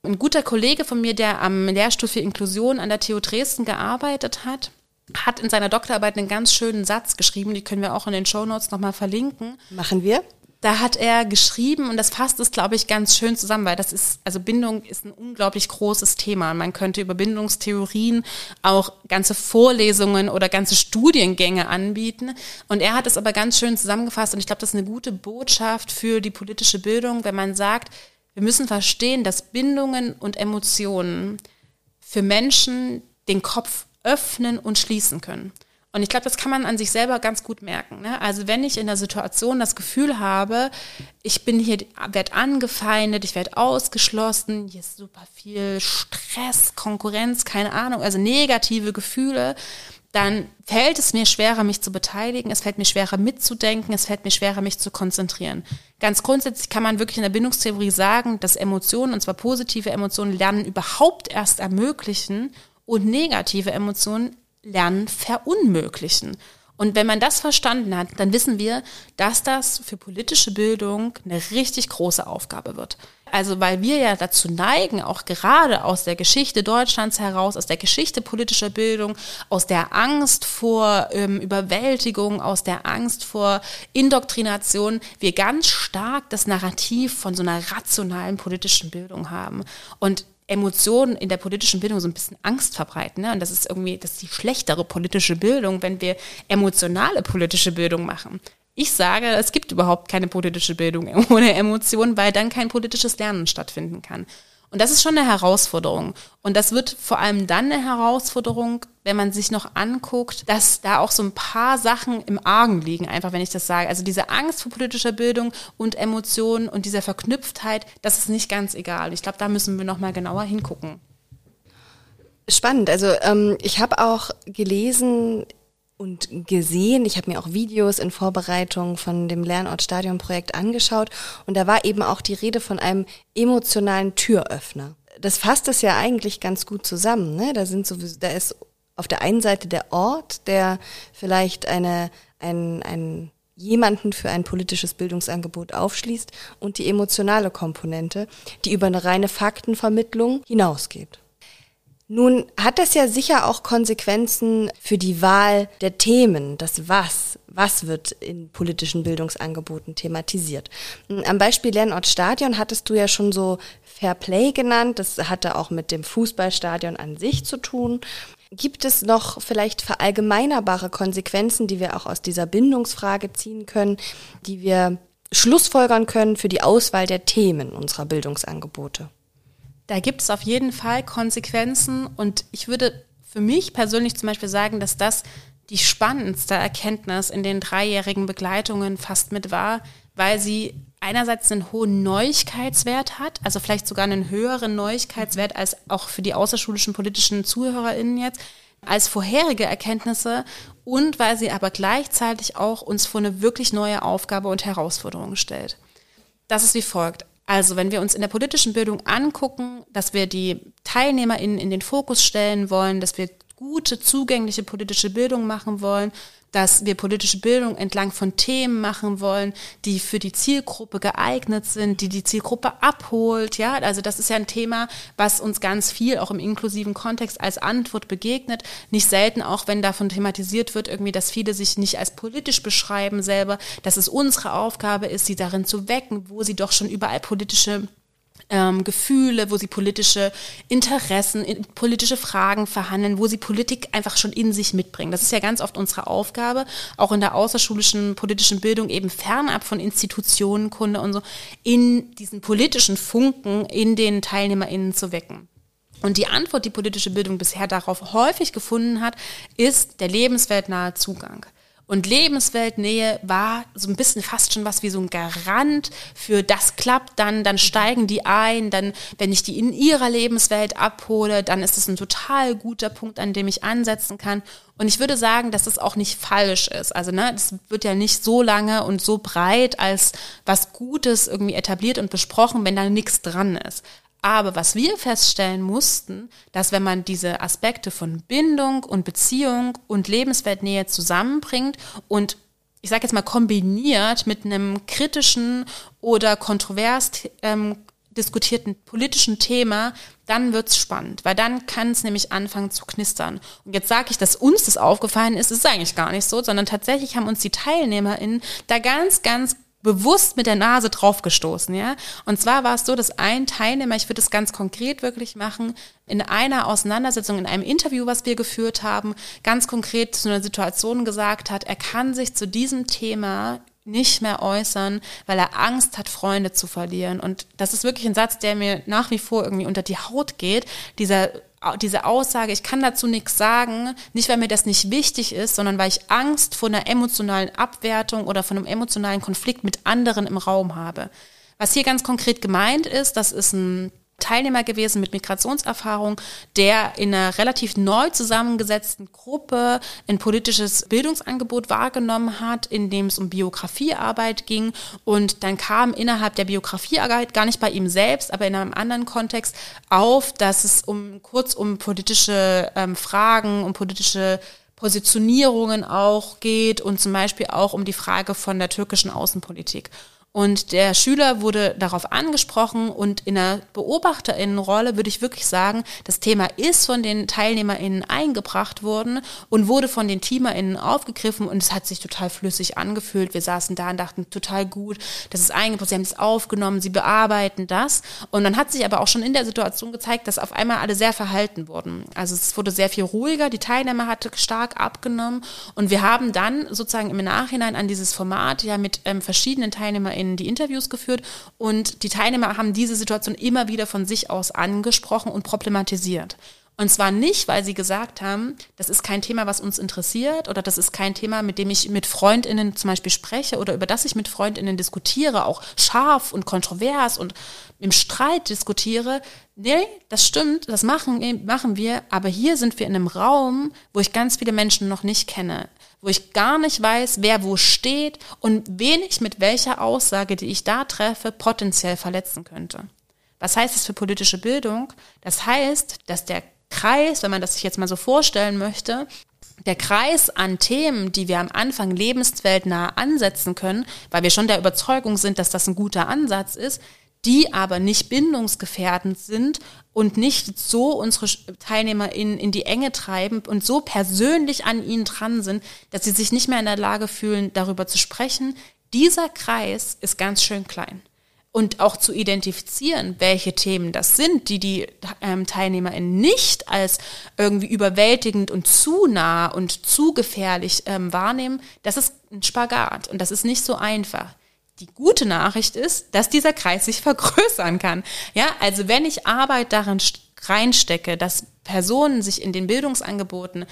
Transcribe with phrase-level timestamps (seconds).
[0.03, 4.46] Ein guter Kollege von mir, der am Lehrstuhl für Inklusion an der TU Dresden gearbeitet
[4.46, 4.70] hat,
[5.16, 8.27] hat in seiner Doktorarbeit einen ganz schönen Satz geschrieben, die können wir auch in den
[8.27, 9.59] Show Notes nochmal verlinken.
[9.70, 10.23] Machen wir.
[10.62, 13.94] Da hat er geschrieben, und das fasst es, glaube ich, ganz schön zusammen, weil das
[13.94, 16.53] ist, also Bindung ist ein unglaublich großes Thema.
[16.53, 18.25] Man könnte über Bindungstheorien
[18.61, 22.35] auch ganze Vorlesungen oder ganze Studiengänge anbieten.
[22.68, 25.12] Und er hat es aber ganz schön zusammengefasst, und ich glaube, das ist eine gute
[25.12, 27.90] Botschaft für die politische Bildung, wenn man sagt,
[28.35, 31.38] wir müssen verstehen, dass Bindungen und Emotionen
[32.01, 35.52] für Menschen den Kopf öffnen und schließen können.
[35.92, 38.02] Und ich glaube, das kann man an sich selber ganz gut merken.
[38.02, 38.20] Ne?
[38.20, 40.70] Also wenn ich in der Situation das Gefühl habe,
[41.22, 41.78] ich bin hier,
[42.12, 48.92] werde angefeindet, ich werde ausgeschlossen, hier ist super viel Stress, Konkurrenz, keine Ahnung, also negative
[48.92, 49.56] Gefühle,
[50.12, 54.24] dann fällt es mir schwerer, mich zu beteiligen, es fällt mir schwerer mitzudenken, es fällt
[54.24, 55.64] mir schwerer, mich zu konzentrieren.
[56.00, 60.36] Ganz grundsätzlich kann man wirklich in der Bindungstheorie sagen, dass Emotionen, und zwar positive Emotionen,
[60.36, 62.52] Lernen überhaupt erst ermöglichen
[62.90, 66.37] und negative Emotionen Lernen verunmöglichen.
[66.76, 68.83] Und wenn man das verstanden hat, dann wissen wir,
[69.16, 72.98] dass das für politische Bildung eine richtig große Aufgabe wird.
[73.31, 77.76] Also weil wir ja dazu neigen, auch gerade aus der Geschichte Deutschlands heraus, aus der
[77.76, 79.14] Geschichte politischer Bildung,
[79.50, 83.61] aus der Angst vor ähm, Überwältigung, aus der Angst vor
[83.92, 89.64] Indoktrination, wir ganz stark das Narrativ von so einer rationalen politischen Bildung haben.
[90.00, 93.22] Und Emotionen in der politischen Bildung so ein bisschen Angst verbreiten.
[93.22, 93.32] Ne?
[93.32, 96.16] Und das ist irgendwie, das ist die schlechtere politische Bildung, wenn wir
[96.48, 98.40] emotionale politische Bildung machen.
[98.74, 103.46] Ich sage, es gibt überhaupt keine politische Bildung ohne Emotionen, weil dann kein politisches Lernen
[103.46, 104.26] stattfinden kann.
[104.70, 106.14] Und das ist schon eine Herausforderung.
[106.42, 110.98] Und das wird vor allem dann eine Herausforderung, wenn man sich noch anguckt, dass da
[110.98, 113.88] auch so ein paar Sachen im Argen liegen, einfach wenn ich das sage.
[113.88, 118.74] Also diese Angst vor politischer Bildung und Emotionen und dieser Verknüpftheit, das ist nicht ganz
[118.74, 119.12] egal.
[119.12, 121.00] Ich glaube, da müssen wir noch mal genauer hingucken.
[122.48, 122.90] Spannend.
[122.90, 125.46] Also ähm, ich habe auch gelesen
[126.00, 131.10] und gesehen, ich habe mir auch Videos in Vorbereitung von dem Lernort Stadion Projekt angeschaut
[131.44, 134.96] und da war eben auch die Rede von einem emotionalen Türöffner.
[135.20, 137.36] Das fasst es ja eigentlich ganz gut zusammen.
[137.36, 137.52] Ne?
[137.52, 138.56] Da sind sowieso, da ist
[138.96, 140.78] auf der einen Seite der Ort, der
[141.12, 148.26] vielleicht eine, ein, ein jemanden für ein politisches Bildungsangebot aufschließt und die emotionale Komponente,
[148.64, 151.19] die über eine reine Faktenvermittlung hinausgeht.
[152.12, 157.38] Nun hat das ja sicher auch Konsequenzen für die Wahl der Themen, das Was.
[157.46, 160.70] Was wird in politischen Bildungsangeboten thematisiert?
[161.09, 164.99] Am Beispiel Lernort Stadion hattest du ja schon so Fair Play genannt.
[164.99, 168.01] Das hatte auch mit dem Fußballstadion an sich zu tun.
[168.51, 173.99] Gibt es noch vielleicht verallgemeinerbare Konsequenzen, die wir auch aus dieser Bindungsfrage ziehen können,
[174.46, 174.99] die wir
[175.31, 179.11] schlussfolgern können für die Auswahl der Themen unserer Bildungsangebote?
[179.90, 184.48] Da gibt es auf jeden Fall Konsequenzen und ich würde für mich persönlich zum Beispiel
[184.48, 185.24] sagen, dass das
[185.68, 189.83] die spannendste Erkenntnis in den dreijährigen Begleitungen fast mit war,
[190.14, 196.09] weil sie einerseits einen hohen Neuigkeitswert hat, also vielleicht sogar einen höheren Neuigkeitswert als auch
[196.09, 198.38] für die außerschulischen politischen ZuhörerInnen jetzt,
[198.87, 200.44] als vorherige Erkenntnisse
[200.85, 205.79] und weil sie aber gleichzeitig auch uns vor eine wirklich neue Aufgabe und Herausforderung stellt.
[206.46, 207.26] Das ist wie folgt.
[207.50, 211.82] Also wenn wir uns in der politischen Bildung angucken, dass wir die TeilnehmerInnen in den
[211.82, 216.12] Fokus stellen wollen, dass wir gute, zugängliche politische Bildung machen wollen,
[216.52, 219.52] dass wir politische Bildung entlang von Themen machen wollen,
[219.84, 223.58] die für die Zielgruppe geeignet sind, die die Zielgruppe abholt.
[223.58, 227.40] Ja, also das ist ja ein Thema, was uns ganz viel auch im inklusiven Kontext
[227.40, 228.62] als Antwort begegnet.
[228.90, 233.22] Nicht selten auch, wenn davon thematisiert wird, irgendwie, dass viele sich nicht als politisch beschreiben
[233.22, 237.20] selber, dass es unsere Aufgabe ist, sie darin zu wecken, wo sie doch schon überall
[237.20, 237.88] politische
[238.48, 240.33] ähm, Gefühle, wo sie politische
[240.68, 245.12] Interessen, in, politische Fragen verhandeln, wo sie Politik einfach schon in sich mitbringen.
[245.12, 246.64] Das ist ja ganz oft unsere Aufgabe,
[246.96, 251.22] auch in der außerschulischen politischen Bildung eben fernab von Institutionenkunde und so,
[251.62, 255.48] in diesen politischen Funken in den TeilnehmerInnen zu wecken.
[256.03, 259.16] Und die Antwort, die politische Bildung bisher darauf häufig gefunden hat,
[259.57, 261.44] ist der lebensweltnahe Zugang.
[261.90, 266.76] Und Lebensweltnähe war so ein bisschen fast schon was wie so ein Garant für das
[266.76, 271.64] klappt dann, dann steigen die ein, dann, wenn ich die in ihrer Lebenswelt abhole, dann
[271.64, 274.44] ist es ein total guter Punkt, an dem ich ansetzen kann.
[274.79, 276.94] Und ich würde sagen, dass es auch nicht falsch ist.
[276.94, 280.12] Also, ne, das wird ja nicht so lange und so breit als
[280.46, 283.85] was Gutes irgendwie etabliert und besprochen, wenn da nichts dran ist.
[284.22, 290.09] Aber was wir feststellen mussten, dass wenn man diese Aspekte von Bindung und Beziehung und
[290.09, 291.76] Lebensweltnähe zusammenbringt
[292.09, 292.37] und
[292.83, 295.66] ich sage jetzt mal kombiniert mit einem kritischen
[296.00, 297.11] oder kontrovers
[297.42, 297.76] ähm,
[298.11, 299.92] diskutierten politischen Thema,
[300.26, 303.40] dann wird's spannend, weil dann kann es nämlich anfangen zu knistern.
[303.64, 306.66] Und jetzt sage ich, dass uns das aufgefallen ist, ist eigentlich gar nicht so, sondern
[306.66, 311.96] tatsächlich haben uns die TeilnehmerInnen da ganz, ganz bewusst mit der Nase draufgestoßen, ja.
[312.24, 315.74] Und zwar war es so, dass ein Teilnehmer, ich würde es ganz konkret wirklich machen,
[316.06, 321.04] in einer Auseinandersetzung, in einem Interview, was wir geführt haben, ganz konkret zu einer Situation
[321.04, 326.08] gesagt hat, er kann sich zu diesem Thema nicht mehr äußern, weil er Angst hat,
[326.08, 327.18] Freunde zu verlieren.
[327.18, 330.38] Und das ist wirklich ein Satz, der mir nach wie vor irgendwie unter die Haut
[330.38, 330.66] geht.
[330.98, 331.30] Dieser
[331.81, 335.77] diese Aussage, ich kann dazu nichts sagen, nicht weil mir das nicht wichtig ist, sondern
[335.79, 340.38] weil ich Angst vor einer emotionalen Abwertung oder von einem emotionalen Konflikt mit anderen im
[340.38, 341.11] Raum habe.
[341.59, 346.20] Was hier ganz konkret gemeint ist, das ist ein Teilnehmer gewesen mit Migrationserfahrung,
[346.56, 353.18] der in einer relativ neu zusammengesetzten Gruppe ein politisches Bildungsangebot wahrgenommen hat, in dem es
[353.18, 354.72] um Biografiearbeit ging.
[355.04, 359.04] Und dann kam innerhalb der Biografiearbeit, gar nicht bei ihm selbst, aber in einem anderen
[359.04, 359.56] Kontext,
[359.88, 364.40] auf, dass es um kurz um politische ähm, Fragen, um politische
[364.76, 369.90] Positionierungen auch geht und zum Beispiel auch um die Frage von der türkischen Außenpolitik.
[370.32, 376.20] Und der Schüler wurde darauf angesprochen und in der Beobachterinnenrolle würde ich wirklich sagen, das
[376.20, 381.72] Thema ist von den TeilnehmerInnen eingebracht worden und wurde von den TeamerInnen aufgegriffen und es
[381.72, 383.34] hat sich total flüssig angefühlt.
[383.34, 384.98] Wir saßen da und dachten, total gut,
[385.30, 388.02] das ist eingebracht, sie haben es aufgenommen, sie bearbeiten das.
[388.30, 390.94] Und dann hat sich aber auch schon in der Situation gezeigt, dass auf einmal alle
[390.94, 392.04] sehr verhalten wurden.
[392.14, 395.42] Also es wurde sehr viel ruhiger, die Teilnehmer hatte stark abgenommen
[395.74, 400.19] und wir haben dann sozusagen im Nachhinein an dieses Format ja mit ähm, verschiedenen TeilnehmerInnen
[400.20, 401.22] TeilnehmerInnen die Interviews geführt
[401.59, 406.37] und die Teilnehmer haben diese Situation immer wieder von sich aus angesprochen und problematisiert.
[406.80, 410.62] Und zwar nicht, weil sie gesagt haben, das ist kein Thema, was uns interessiert oder
[410.62, 414.06] das ist kein Thema, mit dem ich mit Freundinnen zum Beispiel spreche oder über das
[414.06, 417.34] ich mit Freundinnen diskutiere, auch scharf und kontrovers und
[417.80, 419.20] im Streit diskutiere.
[419.56, 424.00] Nee, das stimmt, das machen, machen wir, aber hier sind wir in einem Raum, wo
[424.00, 425.68] ich ganz viele Menschen noch nicht kenne
[426.02, 430.46] wo ich gar nicht weiß, wer wo steht und wen ich mit welcher Aussage, die
[430.46, 432.84] ich da treffe, potenziell verletzen könnte.
[433.38, 434.94] Was heißt das für politische Bildung?
[435.20, 439.06] Das heißt, dass der Kreis, wenn man das sich jetzt mal so vorstellen möchte,
[439.66, 444.59] der Kreis an Themen, die wir am Anfang lebensweltnah ansetzen können, weil wir schon der
[444.59, 446.80] Überzeugung sind, dass das ein guter Ansatz ist,
[447.26, 449.59] die aber nicht bindungsgefährdend sind
[449.92, 451.26] und nicht so unsere
[451.59, 456.12] Teilnehmer in, in die Enge treiben und so persönlich an ihnen dran sind, dass sie
[456.12, 458.56] sich nicht mehr in der Lage fühlen, darüber zu sprechen.
[458.94, 461.02] Dieser Kreis ist ganz schön klein
[461.52, 464.86] und auch zu identifizieren, welche Themen das sind, die die
[465.20, 466.98] ähm, TeilnehmerInnen nicht als
[467.36, 473.18] irgendwie überwältigend und zu nah und zu gefährlich ähm, wahrnehmen, das ist ein Spagat und
[473.18, 474.34] das ist nicht so einfach.
[474.78, 478.04] Die gute Nachricht ist, dass dieser Kreis sich vergrößern kann.
[478.34, 480.00] Ja, also wenn ich Arbeit darin
[480.42, 483.66] reinstecke, dass Personen sich in den Bildungsangeboten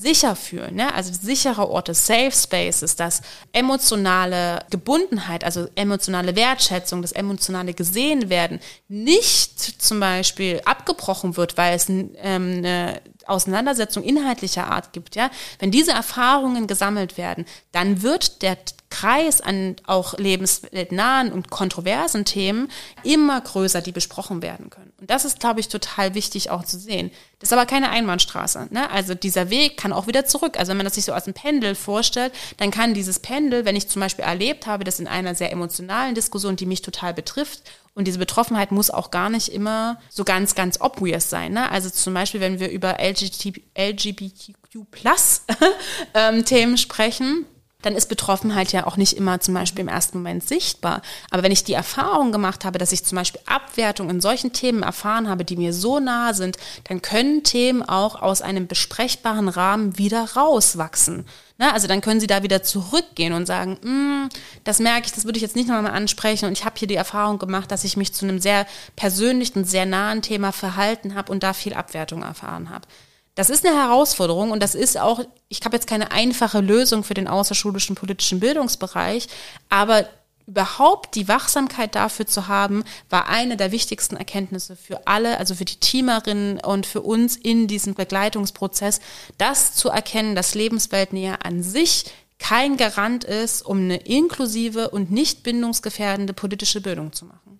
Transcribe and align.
sicher 0.00 0.36
fühlen, 0.36 0.76
ne? 0.76 0.94
also 0.94 1.12
sichere 1.12 1.68
Orte, 1.68 1.94
Safe 1.94 2.32
Spaces, 2.32 2.96
dass 2.96 3.22
emotionale 3.52 4.64
Gebundenheit, 4.70 5.44
also 5.44 5.68
emotionale 5.74 6.36
Wertschätzung, 6.36 7.02
das 7.02 7.12
emotionale 7.12 7.74
gesehen 7.74 8.28
werden, 8.28 8.60
nicht 8.88 9.58
zum 9.80 10.00
Beispiel 10.00 10.60
abgebrochen 10.64 11.36
wird, 11.36 11.56
weil 11.56 11.74
es 11.74 11.88
ähm, 11.88 12.12
eine 12.22 13.00
Auseinandersetzung 13.26 14.02
inhaltlicher 14.02 14.66
Art 14.66 14.92
gibt, 14.92 15.16
ja, 15.16 15.30
wenn 15.58 15.70
diese 15.70 15.92
Erfahrungen 15.92 16.66
gesammelt 16.66 17.16
werden, 17.16 17.46
dann 17.72 18.02
wird 18.02 18.42
der 18.42 18.58
Kreis 18.94 19.40
an 19.40 19.74
auch 19.86 20.16
lebensnahen 20.18 21.32
und 21.32 21.50
kontroversen 21.50 22.24
Themen 22.24 22.70
immer 23.02 23.40
größer, 23.40 23.80
die 23.80 23.90
besprochen 23.90 24.40
werden 24.40 24.70
können. 24.70 24.92
Und 25.00 25.10
das 25.10 25.24
ist, 25.24 25.40
glaube 25.40 25.58
ich, 25.58 25.68
total 25.68 26.14
wichtig 26.14 26.50
auch 26.50 26.64
zu 26.64 26.78
sehen. 26.78 27.10
Das 27.40 27.48
ist 27.48 27.52
aber 27.52 27.66
keine 27.66 27.90
Einbahnstraße. 27.90 28.68
Ne? 28.70 28.88
Also 28.92 29.14
dieser 29.14 29.50
Weg 29.50 29.76
kann 29.78 29.92
auch 29.92 30.06
wieder 30.06 30.26
zurück. 30.26 30.56
Also 30.56 30.70
wenn 30.70 30.76
man 30.76 30.86
das 30.86 30.94
sich 30.94 31.04
so 31.04 31.12
als 31.12 31.26
ein 31.26 31.34
Pendel 31.34 31.74
vorstellt, 31.74 32.32
dann 32.58 32.70
kann 32.70 32.94
dieses 32.94 33.18
Pendel, 33.18 33.64
wenn 33.64 33.74
ich 33.74 33.88
zum 33.88 33.98
Beispiel 33.98 34.24
erlebt 34.24 34.68
habe, 34.68 34.84
das 34.84 35.00
in 35.00 35.08
einer 35.08 35.34
sehr 35.34 35.50
emotionalen 35.50 36.14
Diskussion, 36.14 36.54
die 36.54 36.66
mich 36.66 36.82
total 36.82 37.14
betrifft, 37.14 37.62
und 37.96 38.08
diese 38.08 38.18
Betroffenheit 38.18 38.72
muss 38.72 38.90
auch 38.90 39.12
gar 39.12 39.30
nicht 39.30 39.50
immer 39.50 40.00
so 40.10 40.24
ganz, 40.24 40.56
ganz 40.56 40.80
obvious 40.80 41.30
sein. 41.30 41.52
Ne? 41.52 41.70
Also 41.70 41.90
zum 41.90 42.12
Beispiel, 42.12 42.40
wenn 42.40 42.58
wir 42.58 42.70
über 42.70 42.96
LGBTQ 42.98 44.90
plus 44.90 45.42
ähm, 46.14 46.44
sprechen, 46.76 47.46
dann 47.84 47.96
ist 47.96 48.08
Betroffenheit 48.08 48.72
ja 48.72 48.86
auch 48.86 48.96
nicht 48.96 49.16
immer 49.16 49.40
zum 49.40 49.54
Beispiel 49.54 49.82
im 49.82 49.88
ersten 49.88 50.18
Moment 50.18 50.46
sichtbar. 50.46 51.02
Aber 51.30 51.42
wenn 51.42 51.52
ich 51.52 51.64
die 51.64 51.74
Erfahrung 51.74 52.32
gemacht 52.32 52.64
habe, 52.64 52.78
dass 52.78 52.92
ich 52.92 53.04
zum 53.04 53.16
Beispiel 53.16 53.40
Abwertung 53.46 54.10
in 54.10 54.20
solchen 54.20 54.52
Themen 54.52 54.82
erfahren 54.82 55.28
habe, 55.28 55.44
die 55.44 55.56
mir 55.56 55.72
so 55.72 56.00
nahe 56.00 56.34
sind, 56.34 56.56
dann 56.84 57.02
können 57.02 57.42
Themen 57.42 57.82
auch 57.82 58.20
aus 58.22 58.42
einem 58.42 58.66
besprechbaren 58.66 59.48
Rahmen 59.48 59.98
wieder 59.98 60.30
rauswachsen. 60.34 61.26
Na, 61.56 61.72
also 61.72 61.86
dann 61.86 62.00
können 62.00 62.18
Sie 62.20 62.26
da 62.26 62.42
wieder 62.42 62.64
zurückgehen 62.64 63.32
und 63.32 63.46
sagen, 63.46 63.78
mm, 63.82 64.28
das 64.64 64.80
merke 64.80 65.06
ich, 65.06 65.12
das 65.12 65.24
würde 65.24 65.36
ich 65.36 65.42
jetzt 65.42 65.54
nicht 65.54 65.68
nochmal 65.68 65.92
ansprechen 65.92 66.46
und 66.46 66.52
ich 66.52 66.64
habe 66.64 66.74
hier 66.76 66.88
die 66.88 66.96
Erfahrung 66.96 67.38
gemacht, 67.38 67.70
dass 67.70 67.84
ich 67.84 67.96
mich 67.96 68.12
zu 68.12 68.24
einem 68.24 68.40
sehr 68.40 68.66
persönlichen, 68.96 69.64
sehr 69.64 69.86
nahen 69.86 70.20
Thema 70.20 70.50
verhalten 70.50 71.14
habe 71.14 71.30
und 71.30 71.44
da 71.44 71.52
viel 71.52 71.74
Abwertung 71.74 72.22
erfahren 72.22 72.70
habe. 72.70 72.88
Das 73.34 73.50
ist 73.50 73.66
eine 73.66 73.76
Herausforderung 73.76 74.52
und 74.52 74.62
das 74.62 74.74
ist 74.74 74.96
auch, 74.98 75.20
ich 75.48 75.60
habe 75.64 75.76
jetzt 75.76 75.88
keine 75.88 76.12
einfache 76.12 76.60
Lösung 76.60 77.02
für 77.02 77.14
den 77.14 77.26
außerschulischen 77.26 77.96
politischen 77.96 78.38
Bildungsbereich, 78.38 79.26
aber 79.68 80.08
überhaupt 80.46 81.14
die 81.14 81.26
Wachsamkeit 81.26 81.94
dafür 81.94 82.26
zu 82.26 82.48
haben, 82.48 82.84
war 83.08 83.28
eine 83.28 83.56
der 83.56 83.72
wichtigsten 83.72 84.16
Erkenntnisse 84.16 84.76
für 84.76 85.06
alle, 85.06 85.38
also 85.38 85.54
für 85.54 85.64
die 85.64 85.80
Teamerinnen 85.80 86.60
und 86.60 86.86
für 86.86 87.00
uns 87.00 87.36
in 87.36 87.66
diesem 87.66 87.94
Begleitungsprozess, 87.94 89.00
das 89.38 89.74
zu 89.74 89.88
erkennen, 89.88 90.34
dass 90.34 90.54
Lebensweltnähe 90.54 91.44
an 91.44 91.62
sich 91.62 92.04
kein 92.38 92.76
Garant 92.76 93.24
ist, 93.24 93.62
um 93.62 93.78
eine 93.78 93.96
inklusive 93.96 94.90
und 94.90 95.10
nicht 95.10 95.42
bindungsgefährdende 95.42 96.34
politische 96.34 96.80
Bildung 96.80 97.12
zu 97.12 97.24
machen. 97.24 97.58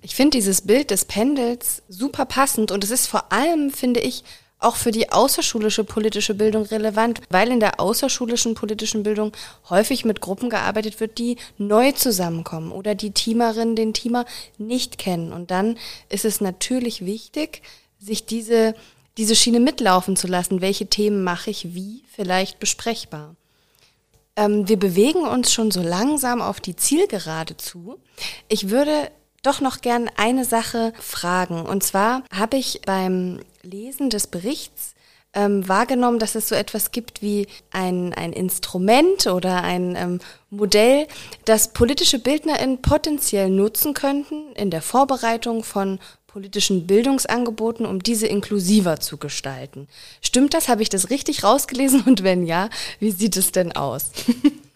Ich 0.00 0.14
finde 0.14 0.38
dieses 0.38 0.60
Bild 0.62 0.90
des 0.90 1.04
Pendels 1.04 1.82
super 1.88 2.24
passend 2.24 2.70
und 2.70 2.84
es 2.84 2.92
ist 2.92 3.08
vor 3.08 3.32
allem, 3.32 3.72
finde 3.72 4.00
ich, 4.00 4.22
auch 4.58 4.76
für 4.76 4.90
die 4.90 5.12
außerschulische 5.12 5.84
politische 5.84 6.34
Bildung 6.34 6.64
relevant, 6.64 7.20
weil 7.30 7.50
in 7.50 7.60
der 7.60 7.80
außerschulischen 7.80 8.54
politischen 8.54 9.02
Bildung 9.02 9.32
häufig 9.70 10.04
mit 10.04 10.20
Gruppen 10.20 10.50
gearbeitet 10.50 10.98
wird, 11.00 11.18
die 11.18 11.36
neu 11.58 11.92
zusammenkommen 11.92 12.72
oder 12.72 12.94
die 12.94 13.12
Teamerinnen 13.12 13.76
den 13.76 13.94
Teamer 13.94 14.24
nicht 14.58 14.98
kennen. 14.98 15.32
Und 15.32 15.50
dann 15.50 15.78
ist 16.08 16.24
es 16.24 16.40
natürlich 16.40 17.04
wichtig, 17.04 17.62
sich 18.00 18.26
diese, 18.26 18.74
diese 19.16 19.36
Schiene 19.36 19.60
mitlaufen 19.60 20.16
zu 20.16 20.26
lassen. 20.26 20.60
Welche 20.60 20.86
Themen 20.86 21.22
mache 21.22 21.50
ich 21.50 21.74
wie 21.74 22.02
vielleicht 22.12 22.58
besprechbar? 22.58 23.36
Ähm, 24.34 24.68
wir 24.68 24.78
bewegen 24.78 25.26
uns 25.26 25.52
schon 25.52 25.70
so 25.70 25.82
langsam 25.82 26.42
auf 26.42 26.60
die 26.60 26.76
Zielgerade 26.76 27.56
zu. 27.56 27.98
Ich 28.48 28.70
würde 28.70 29.10
doch 29.42 29.60
noch 29.60 29.80
gern 29.80 30.10
eine 30.16 30.44
Sache 30.44 30.92
fragen. 31.00 31.62
Und 31.62 31.82
zwar 31.82 32.22
habe 32.32 32.56
ich 32.56 32.82
beim 32.84 33.40
Lesen 33.62 34.10
des 34.10 34.26
Berichts 34.26 34.94
ähm, 35.34 35.68
wahrgenommen, 35.68 36.18
dass 36.18 36.34
es 36.34 36.48
so 36.48 36.54
etwas 36.54 36.90
gibt 36.90 37.22
wie 37.22 37.46
ein, 37.70 38.14
ein 38.14 38.32
Instrument 38.32 39.26
oder 39.26 39.62
ein 39.62 39.94
ähm, 39.94 40.20
Modell, 40.50 41.06
das 41.44 41.72
politische 41.72 42.18
BildnerInnen 42.18 42.80
potenziell 42.82 43.50
nutzen 43.50 43.94
könnten 43.94 44.52
in 44.54 44.70
der 44.70 44.82
Vorbereitung 44.82 45.64
von 45.64 45.98
politischen 46.26 46.86
Bildungsangeboten, 46.86 47.86
um 47.86 48.02
diese 48.02 48.26
inklusiver 48.26 49.00
zu 49.00 49.16
gestalten. 49.16 49.88
Stimmt 50.20 50.54
das? 50.54 50.68
Habe 50.68 50.82
ich 50.82 50.88
das 50.88 51.10
richtig 51.10 51.42
rausgelesen? 51.42 52.02
Und 52.02 52.22
wenn 52.22 52.46
ja, 52.46 52.68
wie 53.00 53.10
sieht 53.10 53.36
es 53.36 53.52
denn 53.52 53.72
aus? 53.72 54.10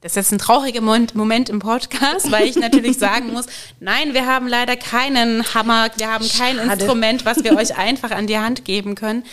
Das 0.00 0.12
ist 0.12 0.16
jetzt 0.16 0.32
ein 0.32 0.38
trauriger 0.38 0.80
Moment 0.80 1.48
im 1.50 1.58
Podcast, 1.58 2.30
weil 2.30 2.46
ich 2.46 2.56
natürlich 2.56 2.98
sagen 2.98 3.32
muss, 3.32 3.46
nein, 3.80 4.14
wir 4.14 4.26
haben 4.26 4.46
leider 4.46 4.76
keinen 4.76 5.42
Hammer, 5.54 5.90
wir 5.96 6.10
haben 6.10 6.28
kein 6.28 6.56
Schade. 6.56 6.72
Instrument, 6.72 7.24
was 7.24 7.42
wir 7.42 7.56
euch 7.56 7.76
einfach 7.76 8.12
an 8.12 8.26
die 8.26 8.38
Hand 8.38 8.64
geben 8.64 8.94
können. 8.94 9.24